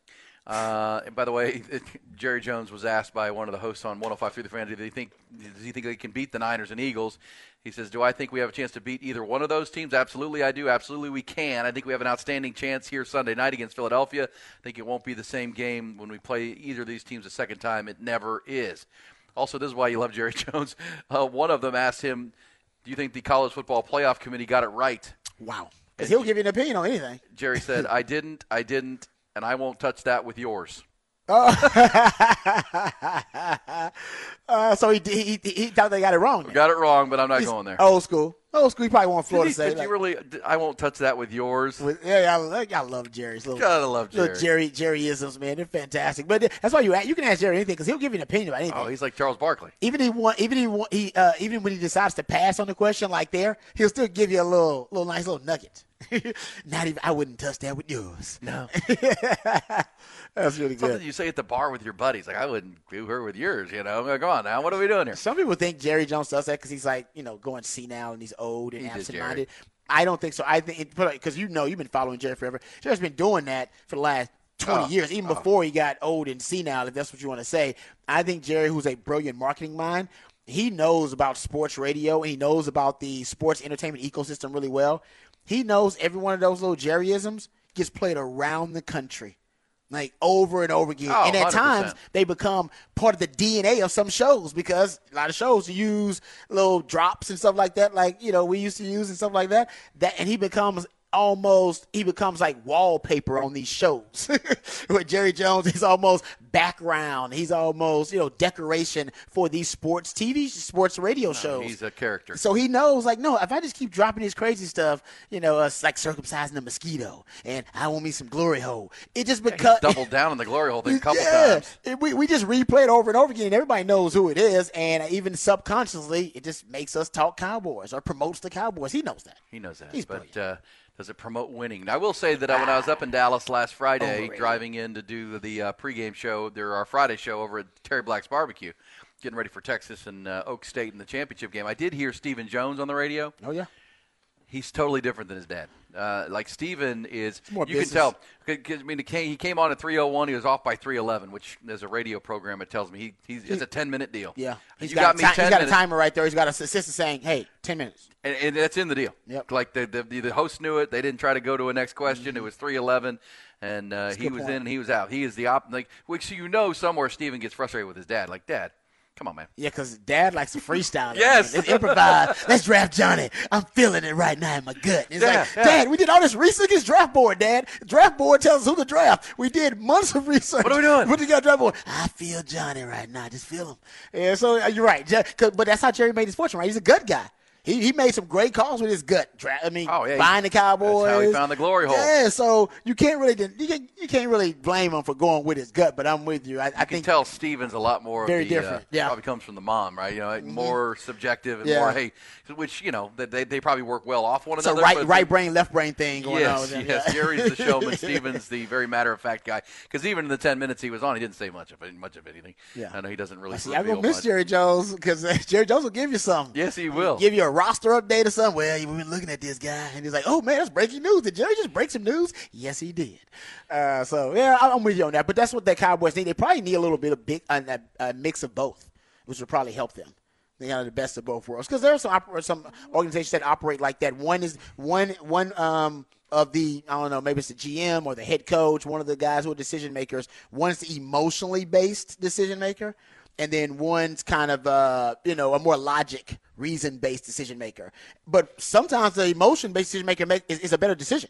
Uh, 0.47 1.01
and 1.05 1.13
by 1.13 1.25
the 1.25 1.31
way, 1.31 1.61
Jerry 2.15 2.39
Jones 2.39 2.71
was 2.71 2.85
asked 2.85 3.13
by 3.13 3.31
one 3.31 3.49
of 3.49 3.51
the 3.51 3.59
hosts 3.59 3.83
on 3.83 3.99
105 3.99 4.31
through 4.31 4.43
the 4.43 4.49
fan, 4.49 4.67
do 4.67 4.77
they 4.77 4.89
think 4.89 5.11
does 5.37 5.63
he 5.63 5.73
think 5.73 5.85
they 5.85 5.97
can 5.97 6.11
beat 6.11 6.31
the 6.31 6.39
Niners 6.39 6.71
and 6.71 6.79
Eagles? 6.79 7.19
He 7.65 7.71
says, 7.71 7.89
"Do 7.89 8.01
I 8.01 8.13
think 8.13 8.31
we 8.31 8.39
have 8.39 8.47
a 8.47 8.53
chance 8.53 8.71
to 8.71 8.81
beat 8.81 9.03
either 9.03 9.21
one 9.25 9.41
of 9.41 9.49
those 9.49 9.69
teams? 9.69 9.93
Absolutely, 9.93 10.43
I 10.43 10.53
do. 10.53 10.69
Absolutely, 10.69 11.09
we 11.09 11.21
can. 11.21 11.65
I 11.65 11.71
think 11.71 11.85
we 11.85 11.91
have 11.91 11.99
an 11.99 12.07
outstanding 12.07 12.53
chance 12.53 12.87
here 12.87 13.03
Sunday 13.03 13.35
night 13.35 13.53
against 13.53 13.75
Philadelphia. 13.75 14.23
I 14.23 14.63
think 14.63 14.77
it 14.77 14.85
won't 14.85 15.03
be 15.03 15.13
the 15.13 15.23
same 15.23 15.51
game 15.51 15.97
when 15.97 16.07
we 16.07 16.17
play 16.17 16.45
either 16.45 16.83
of 16.83 16.87
these 16.87 17.03
teams 17.03 17.25
a 17.25 17.29
second 17.29 17.57
time. 17.57 17.89
It 17.89 17.99
never 17.99 18.41
is. 18.47 18.85
Also, 19.35 19.57
this 19.57 19.67
is 19.67 19.75
why 19.75 19.89
you 19.89 19.99
love 19.99 20.13
Jerry 20.13 20.33
Jones. 20.51 20.77
Uh, 21.09 21.25
one 21.27 21.51
of 21.51 21.59
them 21.59 21.75
asked 21.75 22.01
him, 22.01 22.31
"Do 22.85 22.89
you 22.89 22.95
think 22.95 23.11
the 23.11 23.19
college 23.21 23.51
football 23.51 23.83
playoff 23.83 24.19
committee 24.19 24.45
got 24.45 24.63
it 24.63 24.67
right?" 24.67 25.13
Wow, 25.41 25.71
because 25.97 26.09
he'll 26.09 26.23
give 26.23 26.37
you 26.37 26.41
an 26.41 26.47
opinion 26.47 26.77
on 26.77 26.85
anything. 26.85 27.19
Jerry 27.35 27.59
said, 27.59 27.85
"I 27.89 28.01
didn't. 28.01 28.45
I 28.49 28.63
didn't." 28.63 29.09
And 29.37 29.45
I 29.45 29.53
won't 29.53 29.79
touch 29.79 30.01
that 30.05 30.25
with 30.25 30.39
yours. 30.39 30.83
Uh, 34.49 34.73
so 34.75 34.91
he, 34.91 35.01
he 35.03 35.37
he 35.43 35.49
he 35.49 35.67
thought 35.67 35.91
they 35.91 35.99
got 35.99 36.13
it 36.13 36.19
wrong. 36.19 36.43
Got 36.53 36.69
it 36.69 36.77
wrong, 36.77 37.09
but 37.09 37.19
I'm 37.19 37.27
not 37.27 37.41
He's 37.41 37.49
going 37.49 37.65
there. 37.65 37.81
Old 37.81 38.01
school, 38.01 38.37
old 38.53 38.71
school. 38.71 38.85
He 38.85 38.89
probably 38.89 39.07
want 39.07 39.27
Florida 39.27 39.49
Did 39.49 39.55
to 39.57 39.63
you, 39.63 39.69
say. 39.69 39.75
did 39.75 39.83
you 39.83 39.89
like- 39.89 39.91
really? 39.91 40.15
I 40.45 40.55
won't 40.55 40.77
touch 40.77 40.99
that 40.99 41.17
with 41.17 41.33
yours. 41.33 41.81
With, 41.81 41.99
yeah, 42.05 42.33
like, 42.37 42.71
y'all 42.71 42.87
love 42.87 43.11
Jerry's 43.11 43.45
little, 43.45 43.59
Gotta 43.59 43.85
love 43.85 44.13
little 44.13 44.33
Jerry 44.37 44.69
Jerryisms, 44.69 45.37
man. 45.37 45.57
They're 45.57 45.65
fantastic. 45.65 46.29
But 46.29 46.49
that's 46.61 46.73
why 46.73 46.79
you 46.79 46.95
you 47.01 47.13
can 47.13 47.25
ask 47.25 47.41
Jerry 47.41 47.57
anything 47.57 47.73
because 47.73 47.87
he'll 47.87 47.97
give 47.97 48.13
you 48.13 48.19
an 48.19 48.23
opinion 48.23 48.47
about 48.49 48.61
anything. 48.61 48.79
Oh, 48.79 48.87
he's 48.87 49.01
like 49.01 49.15
Charles 49.15 49.35
Barkley. 49.35 49.71
even 49.81 49.99
he 49.99 50.09
want, 50.09 50.39
even 50.39 50.57
he, 50.57 50.67
want, 50.67 50.93
he 50.93 51.11
uh, 51.13 51.33
even 51.41 51.61
when 51.61 51.73
he 51.73 51.79
decides 51.79 52.13
to 52.13 52.23
pass 52.23 52.57
on 52.61 52.67
the 52.67 52.75
question 52.75 53.11
like 53.11 53.31
there, 53.31 53.57
he'll 53.75 53.89
still 53.89 54.07
give 54.07 54.31
you 54.31 54.41
a 54.41 54.45
little 54.45 54.87
little 54.91 55.05
nice 55.05 55.27
little 55.27 55.45
nugget. 55.45 55.83
Not 56.65 56.87
even 56.87 56.99
I 57.03 57.11
wouldn't 57.11 57.39
touch 57.39 57.59
that 57.59 57.75
with 57.75 57.89
yours. 57.89 58.39
No, 58.41 58.67
that's 60.35 60.57
really 60.59 60.75
good. 60.75 60.79
something 60.79 61.01
you 61.01 61.11
say 61.11 61.27
at 61.27 61.35
the 61.35 61.43
bar 61.43 61.71
with 61.71 61.83
your 61.83 61.93
buddies. 61.93 62.27
Like 62.27 62.35
I 62.37 62.45
wouldn't 62.45 62.77
do 62.89 63.05
her 63.07 63.23
with 63.23 63.35
yours. 63.35 63.71
You 63.71 63.83
know, 63.83 64.01
Like, 64.03 64.21
come 64.21 64.29
on 64.29 64.43
now. 64.45 64.61
What 64.61 64.73
are 64.73 64.79
we 64.79 64.87
doing 64.87 65.07
here? 65.07 65.15
Some 65.15 65.35
people 65.35 65.55
think 65.55 65.79
Jerry 65.79 66.05
Jones 66.05 66.29
does 66.29 66.45
that 66.45 66.59
because 66.59 66.71
he's 66.71 66.85
like 66.85 67.07
you 67.13 67.23
know 67.23 67.37
going 67.37 67.63
senile 67.63 68.13
and 68.13 68.21
he's 68.21 68.33
old 68.37 68.73
and 68.73 68.87
absent-minded. 68.87 69.47
I 69.89 70.05
don't 70.05 70.19
think 70.19 70.33
so. 70.33 70.43
I 70.45 70.59
think 70.59 70.95
because 70.95 71.37
you 71.37 71.47
know 71.47 71.65
you've 71.65 71.77
been 71.77 71.87
following 71.87 72.19
Jerry 72.19 72.35
forever. 72.35 72.59
Jerry's 72.81 72.99
been 72.99 73.13
doing 73.13 73.45
that 73.45 73.71
for 73.87 73.95
the 73.95 74.01
last. 74.01 74.31
20 74.59 74.85
Oh, 74.85 74.87
years, 74.87 75.11
even 75.11 75.29
oh. 75.29 75.35
before 75.35 75.63
he 75.63 75.69
got 75.69 75.97
old 76.01 76.27
and 76.27 76.41
senile, 76.41 76.87
if 76.87 76.93
that's 76.95 77.13
what 77.13 77.21
you 77.21 77.27
want 77.27 77.39
to 77.39 77.45
say. 77.45 77.75
I 78.07 78.23
think 78.23 78.41
Jerry, 78.41 78.69
who's 78.69 78.87
a 78.87 78.95
brilliant 78.95 79.37
marketing 79.37 79.77
mind, 79.77 80.07
he 80.47 80.71
knows 80.71 81.13
about 81.13 81.37
sports 81.37 81.77
radio 81.77 82.23
and 82.23 82.31
he 82.31 82.37
knows 82.37 82.67
about 82.67 82.99
the 82.99 83.23
sports 83.23 83.61
entertainment 83.61 84.03
ecosystem 84.03 84.55
really 84.55 84.67
well. 84.67 85.03
He 85.47 85.63
knows 85.63 85.97
every 85.99 86.19
one 86.19 86.33
of 86.33 86.41
those 86.41 86.61
little 86.61 86.75
Jerryisms 86.75 87.47
gets 87.73 87.89
played 87.89 88.17
around 88.17 88.73
the 88.73 88.81
country, 88.81 89.37
like 89.89 90.13
over 90.21 90.61
and 90.61 90.73
over 90.73 90.91
again. 90.91 91.11
Oh, 91.15 91.23
and 91.25 91.35
at 91.37 91.47
100%. 91.47 91.51
times, 91.51 91.93
they 92.11 92.25
become 92.25 92.69
part 92.95 93.15
of 93.15 93.19
the 93.21 93.29
DNA 93.29 93.81
of 93.81 93.89
some 93.89 94.09
shows 94.09 94.51
because 94.51 94.99
a 95.11 95.15
lot 95.15 95.29
of 95.29 95.35
shows 95.35 95.69
use 95.69 96.19
little 96.49 96.81
drops 96.81 97.29
and 97.29 97.39
stuff 97.39 97.55
like 97.55 97.75
that, 97.75 97.95
like 97.95 98.21
you 98.21 98.33
know 98.33 98.43
we 98.43 98.59
used 98.59 98.75
to 98.77 98.83
use 98.83 99.07
and 99.07 99.15
stuff 99.17 99.31
like 99.31 99.49
that. 99.49 99.69
That 99.99 100.15
and 100.19 100.27
he 100.27 100.35
becomes 100.35 100.85
almost 101.13 101.87
he 101.93 102.03
becomes 102.03 102.39
like 102.41 102.57
wallpaper 102.65 103.41
on 103.41 103.53
these 103.53 103.67
shows. 103.67 104.29
With 104.89 105.07
Jerry 105.07 105.33
Jones, 105.33 105.65
he's 105.67 105.83
almost 105.83 106.23
background. 106.51 107.33
He's 107.33 107.51
almost 107.51 108.11
you 108.11 108.19
know 108.19 108.29
decoration 108.29 109.11
for 109.29 109.49
these 109.49 109.69
sports 109.69 110.13
TV, 110.13 110.47
sports 110.49 110.99
radio 110.99 111.33
shows. 111.33 111.63
He's 111.63 111.81
a 111.81 111.91
character. 111.91 112.37
So 112.37 112.53
he 112.53 112.67
knows, 112.67 113.05
like, 113.05 113.19
no, 113.19 113.37
if 113.37 113.51
I 113.51 113.59
just 113.61 113.75
keep 113.75 113.91
dropping 113.91 114.23
this 114.23 114.33
crazy 114.33 114.65
stuff, 114.65 115.01
you 115.29 115.39
know, 115.39 115.57
uh, 115.59 115.69
like 115.83 115.95
circumcising 115.95 116.55
a 116.57 116.61
mosquito 116.61 117.25
and 117.45 117.65
I 117.73 117.87
want 117.87 118.03
me 118.03 118.11
some 118.11 118.27
glory 118.27 118.59
hole, 118.59 118.91
it 119.15 119.27
just 119.27 119.43
becomes 119.43 119.79
Doubled 119.81 120.09
down 120.09 120.31
on 120.31 120.37
the 120.37 120.45
glory 120.45 120.71
hole 120.71 120.81
thing 120.81 120.95
a 120.95 120.99
couple 120.99 121.21
yeah, 121.23 121.53
times. 121.53 121.77
It- 121.83 121.99
we, 121.99 122.13
we 122.13 122.27
just 122.27 122.45
replay 122.45 122.83
it 122.83 122.89
over 122.89 123.09
and 123.09 123.17
over 123.17 123.31
again, 123.31 123.45
and 123.47 123.53
everybody 123.55 123.83
knows 123.83 124.13
who 124.13 124.29
it 124.29 124.37
is, 124.37 124.69
and 124.69 125.09
even 125.11 125.35
subconsciously, 125.35 126.31
it 126.35 126.43
just 126.43 126.69
makes 126.69 126.95
us 126.95 127.09
talk 127.09 127.37
Cowboys 127.37 127.93
or 127.93 128.01
promotes 128.01 128.39
the 128.39 128.49
Cowboys. 128.49 128.91
He 128.91 129.01
knows 129.01 129.23
that. 129.23 129.37
He 129.49 129.59
knows 129.59 129.79
that. 129.79 129.93
He's 129.93 130.05
but 130.05 130.35
uh, 130.37 130.57
does 130.97 131.09
it 131.09 131.17
promote 131.17 131.51
winning? 131.51 131.85
Now, 131.85 131.93
I 131.93 131.97
will 131.97 132.13
say 132.13 132.35
that 132.35 132.49
uh, 132.49 132.57
when 132.57 132.69
I 132.69 132.77
was 132.77 132.87
up 132.87 133.03
in 133.03 133.11
Dallas 133.11 133.49
last 133.49 133.75
Friday, 133.75 134.13
Overrated. 134.13 134.37
driving 134.37 134.73
in 134.73 134.95
to 134.95 135.01
do 135.01 135.37
the 135.37 135.61
uh, 135.61 135.73
pregame 135.73 136.15
show, 136.15 136.49
there 136.49 136.73
our 136.73 136.85
Friday 136.85 137.15
show 137.17 137.41
over 137.41 137.59
at 137.59 137.67
Terry 137.83 138.01
Black's 138.01 138.27
Barbecue, 138.27 138.73
getting 139.21 139.37
ready 139.37 139.49
for 139.49 139.61
Texas 139.61 140.07
and 140.07 140.27
uh, 140.27 140.43
Oak 140.47 140.65
State 140.65 140.93
in 140.93 140.97
the 140.99 141.05
championship 141.05 141.51
game. 141.51 141.67
I 141.67 141.75
did 141.75 141.93
hear 141.93 142.11
Stephen 142.13 142.47
Jones 142.47 142.79
on 142.79 142.87
the 142.87 142.95
radio. 142.95 143.31
Oh 143.45 143.51
yeah. 143.51 143.65
He's 144.49 144.71
totally 144.71 145.01
different 145.01 145.27
than 145.27 145.35
his 145.37 145.45
dad. 145.45 145.67
Uh, 145.95 146.25
like 146.29 146.47
Stephen 146.47 147.05
is, 147.05 147.41
more 147.51 147.65
you 147.67 147.79
can 147.79 147.89
tell. 147.89 148.15
I 148.47 148.57
mean, 148.85 148.97
he 148.99 149.03
came, 149.03 149.27
he 149.27 149.35
came 149.35 149.59
on 149.59 149.71
at 149.71 149.79
3:01. 149.79 150.29
He 150.29 150.35
was 150.35 150.45
off 150.45 150.63
by 150.63 150.75
3:11, 150.75 151.31
which 151.31 151.57
as 151.67 151.83
a 151.83 151.87
radio 151.87 152.19
program 152.19 152.61
it 152.61 152.69
tells 152.69 152.91
me 152.91 152.99
he, 152.99 153.13
he's 153.25 153.43
it's 153.43 153.61
a 153.61 153.65
10 153.65 153.89
minute 153.89 154.11
deal. 154.13 154.33
Yeah, 154.37 154.55
he's 154.79 154.91
you 154.91 154.95
got, 154.95 155.17
got, 155.17 155.17
me 155.17 155.23
ti- 155.29 155.35
10 155.35 155.45
he's 155.45 155.49
got 155.57 155.61
a 155.67 155.69
timer 155.69 155.97
right 155.97 156.13
there. 156.13 156.23
He's 156.23 156.33
got 156.35 156.47
a 156.47 156.51
assistant 156.51 156.85
saying, 156.85 157.21
"Hey, 157.21 157.47
ten 157.61 157.77
minutes." 157.77 158.09
And, 158.23 158.35
and 158.41 158.55
that's 158.55 158.77
in 158.77 158.87
the 158.87 158.95
deal. 158.95 159.13
Yep. 159.27 159.51
Like 159.51 159.73
the, 159.73 159.85
the 159.85 160.21
the 160.21 160.33
host 160.33 160.61
knew 160.61 160.77
it. 160.77 160.91
They 160.91 161.01
didn't 161.01 161.19
try 161.19 161.33
to 161.33 161.41
go 161.41 161.57
to 161.57 161.69
a 161.69 161.73
next 161.73 161.93
question. 161.93 162.37
It 162.37 162.43
was 162.43 162.55
three 162.55 162.75
eleven, 162.75 163.19
and 163.61 163.91
uh, 163.91 164.11
Mm-hmm. 164.11 164.21
he 164.21 164.29
was 164.29 164.41
point. 164.43 164.51
in 164.51 164.57
and 164.57 164.67
he 164.67 164.77
was 164.77 164.89
out. 164.89 165.11
He 165.11 165.23
is 165.23 165.35
the 165.35 165.47
op. 165.47 165.65
Like 165.71 165.89
which 166.05 166.29
you 166.31 166.47
know 166.47 166.71
somewhere 166.73 167.09
Stephen 167.09 167.39
gets 167.39 167.55
frustrated 167.55 167.87
with 167.87 167.97
his 167.97 168.05
dad. 168.05 168.29
Like 168.29 168.45
dad, 168.45 168.71
come 169.17 169.27
on 169.27 169.35
man. 169.35 169.47
Yeah, 169.55 169.69
because 169.69 169.97
Dad 169.97 170.33
likes 170.33 170.53
to 170.53 170.59
freestyle. 170.59 171.15
Yes. 171.17 171.53
man. 171.53 171.59
Let's 171.61 171.69
improvise. 171.69 172.45
Let's 172.47 172.63
draft 172.65 172.93
Johnny. 172.93 173.29
I'm 173.51 173.63
feeling 173.63 174.03
it 174.03 174.13
right 174.15 174.37
now 174.39 174.57
in 174.57 174.63
my 174.65 174.73
gut. 174.73 175.07
It's 175.09 175.21
Yeah, 175.23 175.39
like, 175.39 175.55
yeah. 175.55 175.63
Dad, 175.63 175.89
we 175.89 175.97
did 175.97 176.09
all 176.09 176.21
this 176.21 176.35
research. 176.35 176.69
It's 176.71 176.83
draft 176.83 177.13
board, 177.13 177.39
Dad. 177.39 177.67
Draft 177.85 178.17
board 178.17 178.41
tells 178.41 178.61
us 178.61 178.67
who 178.67 178.75
to 178.75 178.85
draft. 178.85 179.33
We 179.37 179.49
did 179.49 179.81
months 179.81 180.13
of 180.15 180.27
research. 180.27 180.63
What 180.63 180.71
are 180.73 180.77
we 180.77 180.81
doing? 180.83 181.09
What 181.09 181.17
do 181.17 181.25
you 181.25 181.29
got 181.29 181.43
draft 181.43 181.59
board? 181.59 181.75
I 181.85 182.07
feel 182.09 182.43
Johnny 182.43 182.83
right 182.83 183.09
now. 183.09 183.27
Just 183.29 183.45
feel 183.45 183.69
him. 183.71 183.77
Yeah, 184.13 184.35
so 184.35 184.61
uh, 184.61 184.67
you're 184.67 184.85
right. 184.85 185.07
But 185.37 185.65
that's 185.65 185.81
how 185.81 185.91
Jerry 185.91 186.13
made 186.13 186.27
his 186.27 186.35
fortune, 186.35 186.59
right? 186.59 186.67
He's 186.67 186.77
a 186.77 186.81
gut 186.81 187.07
guy. 187.07 187.25
He, 187.67 187.81
he 187.81 187.91
made 187.91 188.15
some 188.15 188.25
great 188.25 188.53
calls 188.53 188.79
with 188.81 188.89
his 188.89 189.03
gut. 189.03 189.29
I 189.61 189.69
mean, 189.69 189.89
Oh, 189.91 190.05
yeah, 190.05 190.17
buying 190.17 190.43
the 190.43 190.49
Cowboys. 190.49 191.03
that's 191.03 191.13
how 191.15 191.19
he 191.19 191.33
found 191.33 191.51
the 191.51 191.57
glory 191.57 191.85
hole. 191.85 191.97
Yeah, 191.97 192.29
so 192.29 192.69
you 192.85 192.95
can't 192.95 193.19
really 193.19 193.35
you 193.59 193.67
can't, 193.67 193.89
you 193.99 194.07
can't 194.07 194.29
really 194.29 194.53
blame 194.53 194.93
him 194.93 195.03
for 195.03 195.13
going 195.13 195.43
with 195.43 195.57
his 195.57 195.69
gut. 195.71 195.97
But 195.97 196.07
I'm 196.07 196.23
with 196.23 196.47
you. 196.47 196.61
I, 196.61 196.67
I 196.75 196.79
You 196.81 196.85
can 196.85 197.01
tell 197.01 197.25
Stephen's 197.25 197.73
a 197.73 197.79
lot 197.79 198.03
more 198.03 198.25
Very 198.25 198.43
of 198.43 198.49
the, 198.49 198.55
different, 198.55 198.83
Uh, 198.83 198.85
yeah. 198.91 199.01
Mm-hmm. 199.01 199.07
Probably 199.09 199.23
comes 199.23 199.43
from 199.43 199.55
the 199.55 199.61
mom, 199.61 199.97
right? 199.97 200.13
You 200.13 200.21
know, 200.21 200.39
more 200.41 200.95
subjective 200.95 201.59
and 201.59 201.69
Yeah. 201.69 201.79
more 201.81 201.91
hey, 201.91 202.13
which 202.55 202.81
you 202.81 202.91
know 202.93 203.11
they, 203.17 203.25
they 203.25 203.43
they 203.43 203.59
probably 203.59 203.81
work 203.83 204.05
well 204.05 204.23
off 204.23 204.47
one 204.47 204.57
it's 204.59 204.65
a 204.65 204.71
another. 204.71 204.83
right 204.83 205.05
right 205.05 205.27
brain 205.27 205.53
left 205.53 205.73
brain 205.73 205.93
thing 205.93 206.23
going 206.23 206.45
on. 206.45 206.59
Yes, 206.59 206.61
with 206.61 206.69
them. 206.71 206.85
yes. 206.87 207.03
Yeah. 207.07 207.13
Jerry's 207.13 207.49
the 207.49 207.55
showman. 207.57 207.97
Stephen's 207.97 208.47
the 208.47 208.65
very 208.65 208.87
matter 208.87 209.11
of 209.11 209.19
fact 209.19 209.45
guy. 209.45 209.61
Because 209.83 210.05
even 210.05 210.23
in 210.23 210.29
the 210.29 210.37
ten 210.37 210.57
minutes 210.57 210.81
he 210.81 210.89
was 210.89 211.03
on, 211.03 211.15
he 211.15 211.19
didn't 211.19 211.35
say 211.35 211.49
much 211.49 211.73
of 211.73 211.81
it, 211.81 211.93
much 211.95 212.15
of 212.15 212.25
anything. 212.27 212.55
Yeah. 212.75 212.91
I 212.93 213.01
know 213.01 213.09
he 213.09 213.17
doesn't 213.17 213.37
really. 213.39 213.55
I 213.55 213.57
see. 213.57 213.75
I 213.75 213.79
reveal 213.79 213.95
gonna 213.95 214.07
miss 214.07 214.17
much. 214.17 214.23
Jerry 214.23 214.45
Jones 214.45 214.93
because 214.95 215.23
Jerry 215.45 215.65
Jones 215.65 215.83
will 215.83 215.89
give 215.91 216.13
you 216.13 216.17
something. 216.17 216.55
Yes, 216.55 216.75
he 216.75 216.89
will. 216.89 217.17
Give 217.17 217.33
you 217.33 217.43
a 217.43 217.49
roster 217.57 217.89
update 217.89 218.25
or 218.25 218.29
something. 218.29 218.55
Well, 218.55 218.79
we've 218.79 218.97
been 218.97 219.09
looking 219.09 219.29
at 219.29 219.41
this 219.41 219.57
guy, 219.57 219.89
and 219.95 220.03
he's 220.05 220.13
like, 220.13 220.25
"Oh 220.27 220.41
man, 220.41 220.59
that's 220.59 220.69
breaking 220.69 221.01
news." 221.01 221.23
Did 221.23 221.35
Jerry 221.35 221.55
just 221.55 221.73
break 221.73 221.89
some 221.89 222.03
news? 222.03 222.33
Yes, 222.51 222.79
he 222.79 222.91
did. 222.91 223.19
Uh, 223.69 224.03
so 224.03 224.35
yeah, 224.35 224.57
I'm 224.61 224.83
with 224.83 224.97
you 224.97 225.05
on 225.05 225.13
that. 225.13 225.25
But 225.27 225.35
that's 225.35 225.53
what 225.53 225.65
the 225.65 225.75
Cowboys 225.75 226.15
need. 226.15 226.25
They 226.25 226.33
probably 226.33 226.61
need 226.61 226.75
a 226.75 226.79
little 226.79 226.97
bit 226.97 227.11
of 227.11 227.25
big 227.25 227.41
a, 227.49 228.13
mix 228.13 228.43
of 228.43 228.53
both, 228.53 228.89
which 229.25 229.39
would 229.39 229.49
probably 229.49 229.73
help 229.73 229.93
them. 229.93 230.13
They 230.59 230.67
have 230.67 230.85
the 230.85 230.91
best 230.91 231.17
of 231.17 231.25
both 231.25 231.47
worlds 231.47 231.67
because 231.67 231.81
there 231.81 231.93
are 231.93 231.97
some 231.99 232.21
some 232.41 232.65
organizations 232.93 233.31
that 233.31 233.43
operate 233.43 233.81
like 233.81 233.99
that. 233.99 234.15
One 234.15 234.43
is 234.43 234.57
one 234.75 235.09
one 235.21 235.53
um 235.57 236.05
of 236.31 236.51
the 236.51 236.83
I 236.87 236.99
don't 236.99 237.11
know 237.11 237.21
maybe 237.21 237.39
it's 237.39 237.47
the 237.47 237.53
GM 237.53 238.05
or 238.05 238.15
the 238.15 238.23
head 238.23 238.45
coach, 238.45 238.85
one 238.85 239.01
of 239.01 239.07
the 239.07 239.15
guys 239.15 239.45
who 239.45 239.51
are 239.51 239.55
decision 239.55 239.93
makers. 239.93 240.27
One 240.49 240.71
is 240.71 240.79
the 240.79 240.97
emotionally 240.97 241.65
based 241.65 242.19
decision 242.19 242.59
maker, 242.59 242.95
and 243.39 243.51
then 243.51 243.77
one's 243.77 244.23
kind 244.23 244.51
of 244.51 244.65
uh 244.67 245.15
you 245.23 245.35
know 245.35 245.53
a 245.53 245.59
more 245.59 245.77
logic 245.77 246.37
reason 246.55 246.97
based 246.97 247.25
decision 247.25 247.57
maker. 247.57 247.91
But 248.25 248.59
sometimes 248.61 249.15
the 249.15 249.27
emotion 249.27 249.73
based 249.73 249.91
decision 249.91 250.05
maker 250.05 250.25
make, 250.25 250.43
is, 250.47 250.59
is 250.59 250.73
a 250.73 250.77
better 250.77 250.95
decision. 250.95 251.29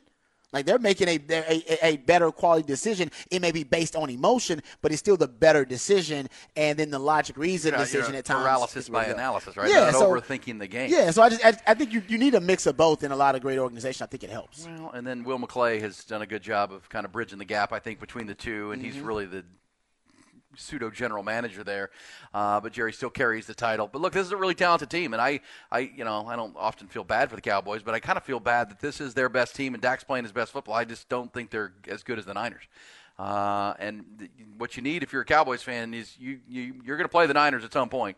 Like 0.53 0.65
they're 0.65 0.79
making 0.79 1.09
a, 1.09 1.19
a 1.29 1.85
a 1.85 1.97
better 1.97 2.31
quality 2.31 2.65
decision. 2.65 3.11
It 3.29 3.41
may 3.41 3.51
be 3.51 3.65
based 3.65 3.97
on 3.97 4.09
emotion, 4.09 4.61
but 4.81 4.93
it's 4.93 4.99
still 4.99 5.17
the 5.17 5.27
better 5.27 5.65
decision. 5.65 6.29
And 6.55 6.79
then 6.79 6.89
the 6.89 6.99
logic 6.99 7.35
reason 7.37 7.73
Yeah, 7.73 7.79
decision 7.79 8.11
you're 8.11 8.19
at 8.19 8.25
times 8.25 8.43
paralysis 8.43 8.87
by 8.87 9.05
analysis, 9.07 9.57
right? 9.57 9.69
Yeah, 9.69 9.91
Not 9.91 9.95
so, 9.95 10.09
overthinking 10.09 10.57
the 10.59 10.67
game. 10.67 10.89
Yeah, 10.89 11.11
so 11.11 11.21
I 11.21 11.29
just 11.29 11.45
I, 11.45 11.53
I 11.67 11.73
think 11.73 11.91
you, 11.91 12.01
you 12.07 12.17
need 12.17 12.33
a 12.33 12.39
mix 12.39 12.65
of 12.65 12.77
both 12.77 13.03
in 13.03 13.11
a 13.11 13.15
lot 13.15 13.35
of 13.35 13.41
great 13.41 13.59
organizations. 13.59 14.01
I 14.01 14.05
think 14.05 14.23
it 14.23 14.29
helps. 14.29 14.65
Well, 14.65 14.91
and 14.91 15.05
then 15.05 15.25
Will 15.25 15.37
McClay 15.37 15.81
has 15.81 16.05
done 16.05 16.21
a 16.21 16.25
good 16.25 16.43
job 16.43 16.71
of 16.71 16.87
kind 16.87 17.05
of 17.05 17.11
bridging 17.11 17.39
the 17.39 17.45
gap, 17.45 17.73
I 17.73 17.79
think, 17.79 17.99
between 17.99 18.25
the 18.25 18.35
two, 18.35 18.71
and 18.71 18.81
he's 18.81 18.95
Mhm. 18.95 19.05
really 19.05 19.25
the 19.25 19.43
pseudo 20.57 20.89
general 20.89 21.23
manager 21.23 21.63
there. 21.63 21.89
Uh, 22.33 22.59
but 22.59 22.73
Jerry 22.73 22.93
still 22.93 23.09
carries 23.09 23.45
the 23.45 23.53
title. 23.53 23.87
But 23.87 24.01
look, 24.01 24.13
this 24.13 24.25
is 24.25 24.31
a 24.31 24.37
really 24.37 24.55
talented 24.55 24.89
team, 24.89 25.13
and 25.13 25.21
I, 25.21 25.39
I, 25.71 25.79
you 25.79 26.03
know, 26.03 26.25
I 26.27 26.35
don't 26.35 26.55
often 26.57 26.87
feel 26.87 27.03
bad 27.03 27.29
for 27.29 27.35
the 27.35 27.41
Cowboys, 27.41 27.83
but 27.83 27.93
I 27.93 27.99
kind 27.99 28.17
of 28.17 28.23
feel 28.23 28.39
bad 28.39 28.69
that 28.69 28.79
this 28.79 28.99
is 28.99 29.13
their 29.13 29.29
best 29.29 29.55
team, 29.55 29.73
and 29.73 29.81
Dak's 29.81 30.03
playing 30.03 30.25
his 30.25 30.31
best 30.31 30.51
football. 30.51 30.75
I 30.75 30.85
just 30.85 31.07
don't 31.09 31.31
think 31.31 31.49
they're 31.49 31.73
as 31.87 32.03
good 32.03 32.19
as 32.19 32.25
the 32.25 32.33
Niners. 32.33 32.63
Uh, 33.17 33.73
and 33.79 34.05
th- 34.19 34.31
what 34.57 34.77
you 34.77 34.83
need 34.83 35.01
if 35.01 35.11
you're 35.11 35.23
a 35.23 35.25
Cowboys 35.25 35.63
fan 35.63 35.93
is 35.93 36.15
you, 36.19 36.39
you 36.47 36.75
you're 36.85 36.97
going 36.97 37.05
to 37.05 37.11
play 37.11 37.25
the 37.25 37.33
Niners 37.33 37.63
at 37.63 37.73
some 37.73 37.89
point. 37.89 38.17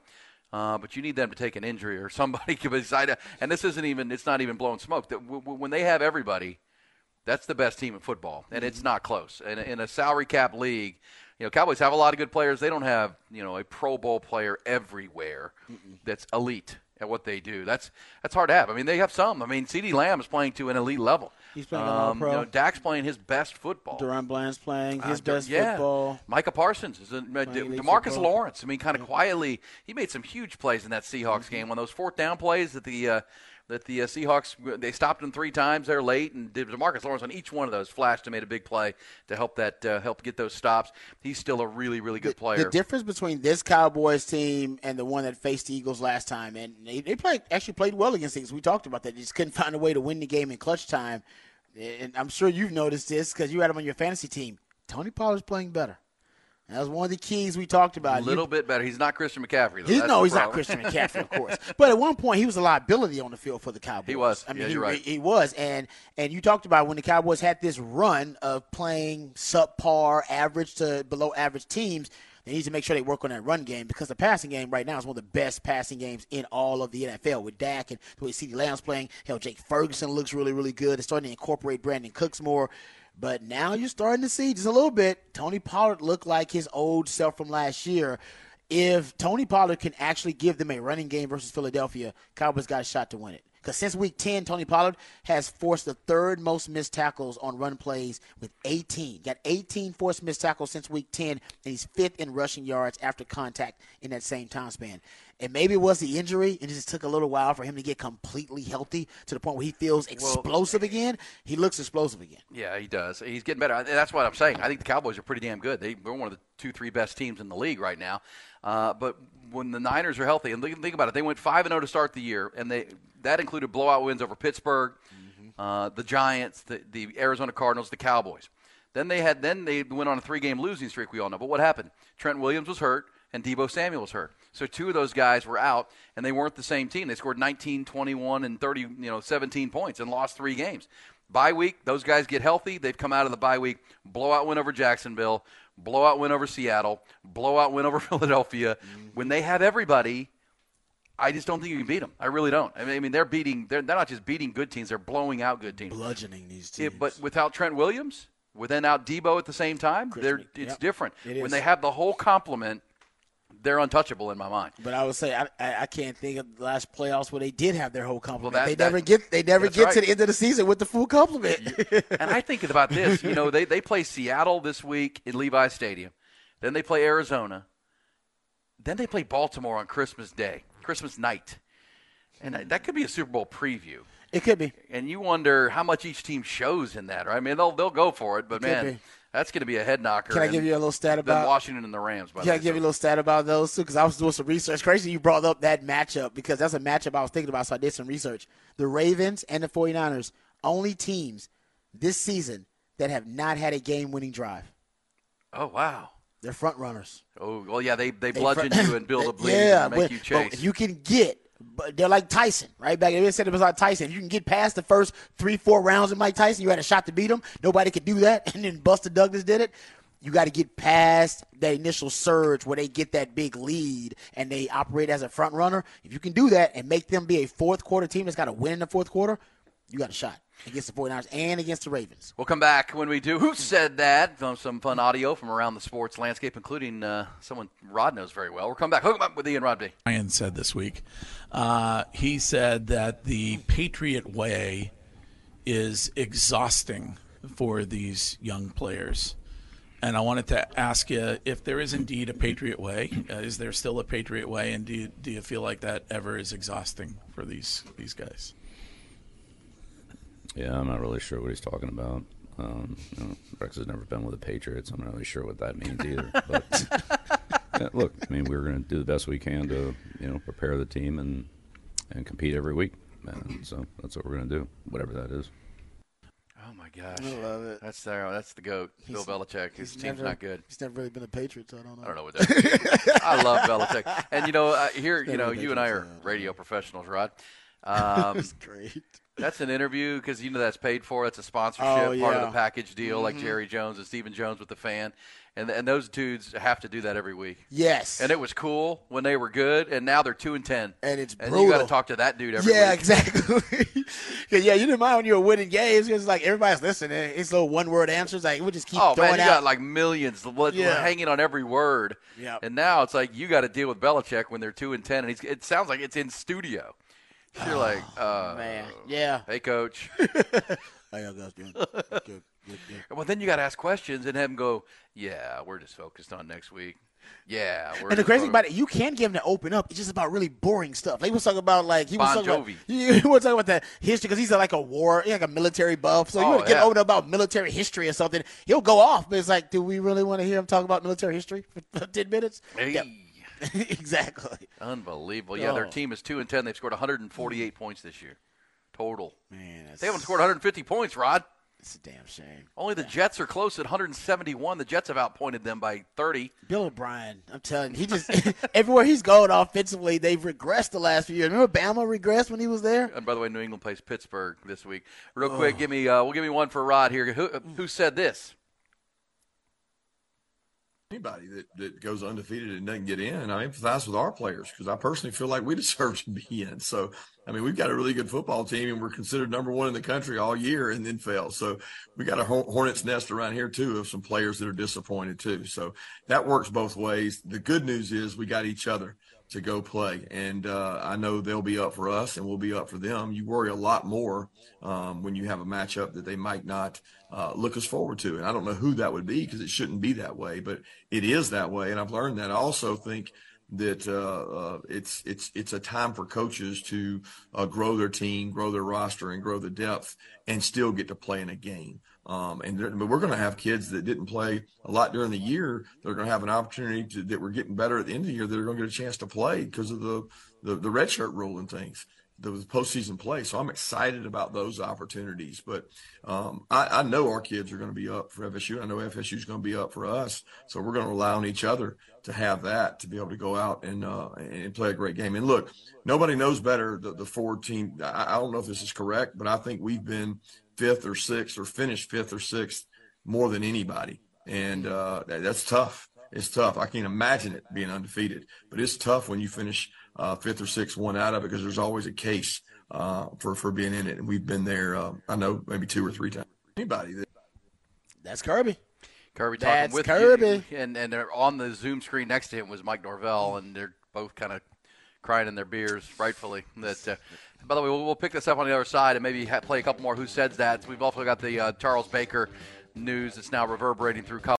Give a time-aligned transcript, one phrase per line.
[0.52, 3.16] Uh, but you need them to take an injury or somebody beside.
[3.40, 4.12] And this isn't even.
[4.12, 5.08] It's not even blowing smoke.
[5.10, 6.58] That w- w- when they have everybody,
[7.26, 9.42] that's the best team in football, and it's not close.
[9.46, 10.98] And in a salary cap league,
[11.40, 12.60] you know, Cowboys have a lot of good players.
[12.60, 15.54] They don't have you know a Pro Bowl player everywhere
[16.06, 17.64] that's elite at what they do.
[17.66, 18.70] That's that's hard to have.
[18.70, 19.42] I mean, they have some.
[19.42, 21.32] I mean, CeeDee Lamb is playing to an elite level.
[21.56, 22.30] He's playing an all-pro.
[22.32, 23.98] You know, Dak's playing his best football.
[24.00, 25.72] DaRon Bland's playing his Uh, best yeah.
[25.72, 26.20] football.
[26.28, 28.22] Micah Parsons is a, uh, De- DeMarcus football.
[28.24, 28.64] Lawrence.
[28.64, 31.56] I mean, kind of quietly, he made some huge plays in that Seahawks Mm-hmm.
[31.56, 31.70] game.
[31.70, 33.22] When those fourth down plays that the uh,
[33.70, 37.24] that the uh, Seahawks they stopped him three times there late, and did- DeMarcus Lawrence
[37.24, 38.94] on each one of those flashed and made a big play
[39.28, 40.92] to help that uh, help get those stops.
[41.22, 42.66] He's still a really really good player.
[42.66, 46.56] The difference between this Cowboys team and the one that faced the Eagles last time,
[46.56, 48.54] and they, they played actually played well against the Eagles.
[48.54, 49.16] We talked about that.
[49.16, 51.24] They just couldn't find a way to win the game in clutch time.
[51.80, 54.58] And I'm sure you've noticed this because you had him on your fantasy team.
[54.88, 56.00] Tony Pollard's playing better.
[56.70, 58.22] That was one of the keys we talked about.
[58.22, 58.84] a little You- bit better.
[58.84, 59.86] He's not Christian McCaffrey.
[59.86, 59.92] Though.
[59.94, 60.52] He's, no, he's not.
[60.52, 61.58] Christian McCaffrey, of course.
[61.78, 64.08] But at one point, he was a liability on the field for the Cowboys.
[64.08, 64.46] He was.
[64.48, 65.02] I mean, Yeah, he, right.
[65.02, 65.54] he was.
[65.54, 70.76] And and you talked about when the Cowboys had this run of playing subpar, average
[70.76, 72.10] to below average teams.
[72.46, 74.72] They need to make sure they work on that run game because the passing game
[74.72, 77.58] right now is one of the best passing games in all of the NFL with
[77.60, 79.10] Dak and the way CeeDee Lamb's playing.
[79.26, 80.98] Hell, Jake Ferguson looks really, really good.
[80.98, 82.70] They're starting to incorporate Brandin Cooks more.
[83.20, 85.34] But now you're starting to see just a little bit.
[85.34, 88.20] Tony Pollard look like his old self from last year.
[88.70, 92.84] If Tony Pollard can actually give them a running game versus Philadelphia, Cowboys got a
[92.84, 93.44] shot to win it.
[93.62, 97.76] Because since week 10, Tony Pollard has forced the third most missed tackles on run
[97.76, 99.22] plays with 18.
[99.22, 103.26] Got 18 forced missed tackles since week 10, and he's fifth in rushing yards after
[103.26, 105.02] contact in that same time span.
[105.42, 107.76] And maybe it was the injury, and it just took a little while for him
[107.78, 111.18] to get completely healthy to the point where he feels explosive again.
[111.46, 112.42] He looks explosive again.
[112.52, 113.20] Yeah, he does.
[113.26, 113.82] He's getting better.
[113.84, 114.58] That's what I'm saying.
[114.60, 115.80] I think the Cowboys are pretty damn good.
[115.80, 118.22] They, they're one of the two, three best teams in the league right now.
[118.64, 119.16] Uh, but
[119.52, 121.80] when the Niners are healthy, and think think about it, they went five and zero
[121.80, 122.88] to start the year, and they
[123.22, 124.94] that included blowout wins over Pittsburgh,
[125.58, 128.50] uh, the Giants, the, the Arizona Cardinals, the Cowboys.
[128.94, 131.14] Then they had then they went on a three game losing streak.
[131.14, 131.38] We all know.
[131.38, 131.92] But what happened?
[132.18, 134.34] Trent Williams was hurt, and Deebo Samuel was hurt.
[134.52, 137.08] So two of those guys were out, and they weren't the same team.
[137.08, 140.88] They scored 19, 21, and 30, you know, 17 points, and lost three games.
[141.30, 142.80] Bye week, those guys get healthy.
[142.80, 145.46] They've come out of the bye week, blowout win over Jacksonville,
[145.78, 148.78] blowout win over Seattle, blowout win over Philadelphia.
[148.82, 149.08] Mm-hmm.
[149.14, 150.30] When they have everybody,
[151.20, 152.14] I just don't think you can beat them.
[152.20, 152.74] I really don't.
[152.76, 153.68] I mean, I mean they're beating.
[153.68, 155.94] They're, they're not just beating good teams; they're blowing out good teams.
[155.94, 156.94] Bludgeoning these teams.
[156.94, 160.80] It, but without Trent Williams, without Deebo at the same time, they're, it's yep.
[160.80, 161.14] different.
[161.26, 161.52] It when is.
[161.52, 162.82] they have the whole complement,
[163.62, 164.72] they're untouchable in my mind.
[164.82, 167.52] But I would say I, I, I can't think of the last playoffs where they
[167.52, 168.54] did have their whole complement.
[168.54, 169.94] that- they that- never get they never get right.
[169.94, 171.60] to the end of the season with the full complement.
[172.10, 173.24] and I think about this.
[173.24, 176.12] You know, they they play Seattle this week in Levi Stadium,
[176.62, 177.66] then they play Arizona,
[178.82, 181.60] then they play Baltimore on Christmas Day, Christmas night,
[182.42, 184.00] and that could be a Super Bowl preview.
[184.32, 184.72] It could be.
[184.92, 187.26] And you wonder how much each team shows in that.
[187.26, 187.38] Right?
[187.38, 189.00] I mean, they'll they'll go for it, but It could man, be.
[189.32, 190.34] That's going to be a head knocker.
[190.34, 192.32] Can I give you a little stat about- Washington and the Rams?
[192.32, 193.82] By Can I the way, give you a little stat about those too?
[193.82, 194.84] Because I was doing some research.
[194.84, 197.76] Crazy you brought up that matchup because that's a matchup I was thinking about, so
[197.76, 198.48] I did some research.
[198.78, 200.32] The Ravens and the 49ers,
[200.64, 201.50] only teams
[201.94, 202.66] this season
[202.98, 204.72] that have not had a game winning drive.
[205.54, 206.10] Oh wow.
[206.42, 207.24] They're front runners.
[207.40, 209.92] Oh well, yeah, they they They bludgeon front- you and build a lead yeah, and
[209.96, 210.54] make but, you chase.
[210.54, 211.49] if you can get, but
[211.94, 213.00] they're like Tyson, right?
[213.00, 214.08] Back they said it was like Tyson.
[214.08, 216.80] If you can get past the first three, four rounds of Mike Tyson, you had
[216.80, 217.42] a shot to beat him.
[217.64, 219.72] Nobody could do that, and then Buster Douglas did it.
[220.22, 224.50] You got to get past that initial surge where they get that big lead and
[224.50, 225.86] they operate as a front runner.
[226.04, 228.46] If you can do that and make them be a fourth quarter team that's got
[228.46, 229.40] to win in the fourth quarter,
[229.88, 230.38] you got a shot
[230.68, 232.34] against the 49ers and against the Ravens.
[232.38, 233.40] We'll come back when we do.
[233.40, 234.38] Who said that?
[234.38, 238.50] From some fun audio from around the sports landscape, including uh, someone Rod knows very
[238.50, 238.68] well.
[238.68, 239.04] We'll come back.
[239.04, 239.92] Hook 'em up with Ian Rodby.
[240.06, 241.02] Ryan said this week.
[241.52, 244.92] Uh, he said that the Patriot way
[245.66, 247.18] is exhausting
[247.56, 249.36] for these young players.
[250.02, 253.12] And I wanted to ask you if there is indeed a Patriot way.
[253.30, 256.06] Uh, is there still a Patriot way, and do you, do you feel like that
[256.10, 258.54] ever is exhausting for these these guys?
[260.56, 262.24] Yeah, I'm not really sure what he's talking about.
[262.58, 264.90] Um, you know, Rex has never been with the Patriots.
[264.92, 266.32] I'm not really sure what that means either.
[267.80, 270.28] But yeah, look, I mean, we're going to do the best we can to you
[270.28, 271.46] know prepare the team and
[272.12, 272.94] and compete every week.
[273.28, 275.50] And so that's what we're going to do, whatever that is.
[276.68, 277.80] Oh my gosh, I love it.
[277.82, 278.30] That's there.
[278.32, 279.76] That's the goat, Bill He's- Belichick.
[279.76, 280.64] His team's never- not good.
[280.68, 282.04] He's never really been a Patriot, so I don't know.
[282.04, 283.22] I don't know what that.
[283.24, 286.52] I love Belichick, and you know, uh, here, you know, you and I are radio
[286.54, 287.32] professionals, Rod.
[287.82, 289.02] Um, That's great.
[289.40, 291.24] That's an interview because you know that's paid for.
[291.26, 293.42] That's a sponsorship Oh, part of the package deal, like Mhm.
[293.42, 295.14] Jerry Jones and Stephen Jones with the fan,
[295.56, 297.58] and and those dudes have to do that every week.
[297.70, 298.22] Yes.
[298.22, 300.94] And it was cool when they were good, and now they're two and ten.
[301.02, 303.00] And it's and you got to talk to that dude every yeah, week.
[303.00, 303.86] exactly.
[304.52, 306.08] yeah, you didn't mind when you were winning games.
[306.08, 307.32] It's like everybody's listening.
[307.36, 308.44] It's little one word answers.
[308.44, 309.48] Like we just keep Oh man, you out.
[309.48, 311.02] got like millions Yeah.
[311.02, 312.16] hanging on every word.
[312.38, 315.04] Yeah, And now it's like you got to deal with Belichick when they're two and
[315.04, 316.96] ten, and he's, it sounds like it's in studio.
[317.66, 319.42] You're like, uh, man, yeah.
[319.48, 320.10] Hey, coach.
[321.12, 321.74] How y'all guys doing?
[321.74, 323.04] Good, good, good.
[323.16, 324.86] Well, then you got to ask questions and have him go,
[325.16, 326.98] "Yeah, we're just focused on next week."
[327.48, 329.88] Yeah, we're And the crazy thing about it, you can get him to open up.
[329.90, 331.24] It's just about really boring stuff.
[331.24, 332.76] He was talking about like he was Bon talking about, Jovi.
[333.22, 335.96] he was talking about the history because he's like a war, he's like a military
[335.96, 336.30] buff.
[336.30, 336.84] So you Oh, want to get yeah.
[336.86, 338.44] open up about military history or something.
[338.66, 341.04] He'll go off, but it's like, do we really want to hear him talk about
[341.04, 342.62] military history for ten minutes?
[342.76, 342.92] Hey.
[342.94, 343.06] Yep.
[343.74, 344.68] exactly.
[344.82, 345.58] Unbelievable.
[345.58, 345.90] Yeah, their Oh.
[345.90, 346.66] team is two and ten.
[346.66, 348.38] They've scored 148 points this year,
[348.94, 349.34] total.
[349.52, 351.44] Man, that's, They haven't scored 150 points, Rod.
[351.80, 352.68] it's a damn shame.
[352.78, 354.78] Only the Jets are close at 171.
[354.78, 356.52] The Jets have outpointed them by 30.
[356.68, 358.30] Bill O'Brien, I'm telling you, he just
[358.74, 361.50] everywhere he's going offensively, they've regressed the last few years.
[361.52, 363.06] Remember Bama regressed when he was there?
[363.16, 365.04] And by the way, New England plays Pittsburgh this week.
[365.36, 367.32] Real quick, give me uh, we'll give me one for Rod here.
[367.34, 367.48] Who,
[367.78, 368.56] who said this?
[371.12, 373.50] Anybody that, that goes undefeated and doesn't get in.
[373.50, 376.80] I empathize with our players because I personally feel like we deserve to be in.
[376.80, 377.10] So,
[377.48, 379.96] I mean, we've got a really good football team and we're considered number one in
[379.96, 381.50] the country all year and then fail.
[381.50, 381.80] So
[382.16, 385.66] we got a hornet's nest around here too of some players that are disappointed too.
[385.66, 385.96] So
[386.28, 387.42] that works both ways.
[387.44, 389.16] The good news is we got each other
[389.50, 390.26] to go play.
[390.30, 393.32] And uh, I know they'll be up for us and we'll be up for them.
[393.32, 394.50] You worry a lot more
[394.82, 398.38] um, when you have a matchup that they might not uh, look us forward to.
[398.38, 400.82] And I don't know who that would be because it shouldn't be that way, but
[401.12, 401.92] it is that way.
[401.92, 402.52] And I've learned that.
[402.52, 403.32] I also think
[403.72, 407.22] that uh, uh, it's it's it's a time for coaches to
[407.54, 410.16] uh, grow their team, grow their roster, and grow the depth,
[410.48, 412.00] and still get to play in a game.
[412.30, 415.38] Um, and but we're going to have kids that didn't play a lot during the
[415.38, 415.86] year.
[416.04, 418.28] They're going to have an opportunity to, that we're getting better at the end of
[418.28, 418.46] the year.
[418.46, 420.28] They're going to get a chance to play because of the
[420.62, 422.06] the, the red shirt rule and things.
[422.38, 425.62] The postseason play, so I'm excited about those opportunities.
[425.66, 425.90] But
[426.24, 428.82] um, I, I know our kids are going to be up for FSU.
[428.82, 430.44] I know FSU is going to be up for us.
[430.68, 433.38] So we're going to rely on each other to have that to be able to
[433.38, 435.36] go out and uh, and play a great game.
[435.36, 435.74] And look,
[436.06, 437.98] nobody knows better the, the Ford team.
[438.04, 440.40] I, I don't know if this is correct, but I think we've been
[440.80, 442.86] fifth or sixth or finished fifth or sixth
[443.26, 446.08] more than anybody, and uh, that's tough.
[446.32, 446.78] it's tough.
[446.78, 450.66] I can't imagine it being undefeated, but it's tough when you finish uh, fifth or
[450.68, 452.62] sixth one out of it because there's always a case
[452.92, 454.96] uh, for for being in it, and we've been there.
[454.96, 456.48] Uh, I know maybe two or three times.
[456.78, 457.28] Anybody that
[458.24, 458.78] That's Kirby.
[459.36, 460.64] Kirby talking That's with Kirby.
[460.72, 463.76] you, and and they're on the Zoom screen next to him was Mike Norvell, and
[463.76, 464.62] they're both kind of
[465.22, 466.64] crying in their beers, rightfully.
[466.78, 467.08] That.
[467.08, 467.16] Uh,
[467.68, 469.80] by the way, we'll, we'll pick this up on the other side and maybe play
[469.80, 470.16] a couple more.
[470.16, 470.88] Who said that?
[470.88, 472.50] We've also got the uh, Charles Baker
[472.96, 474.40] news that's now reverberating through.
[474.40, 474.58] College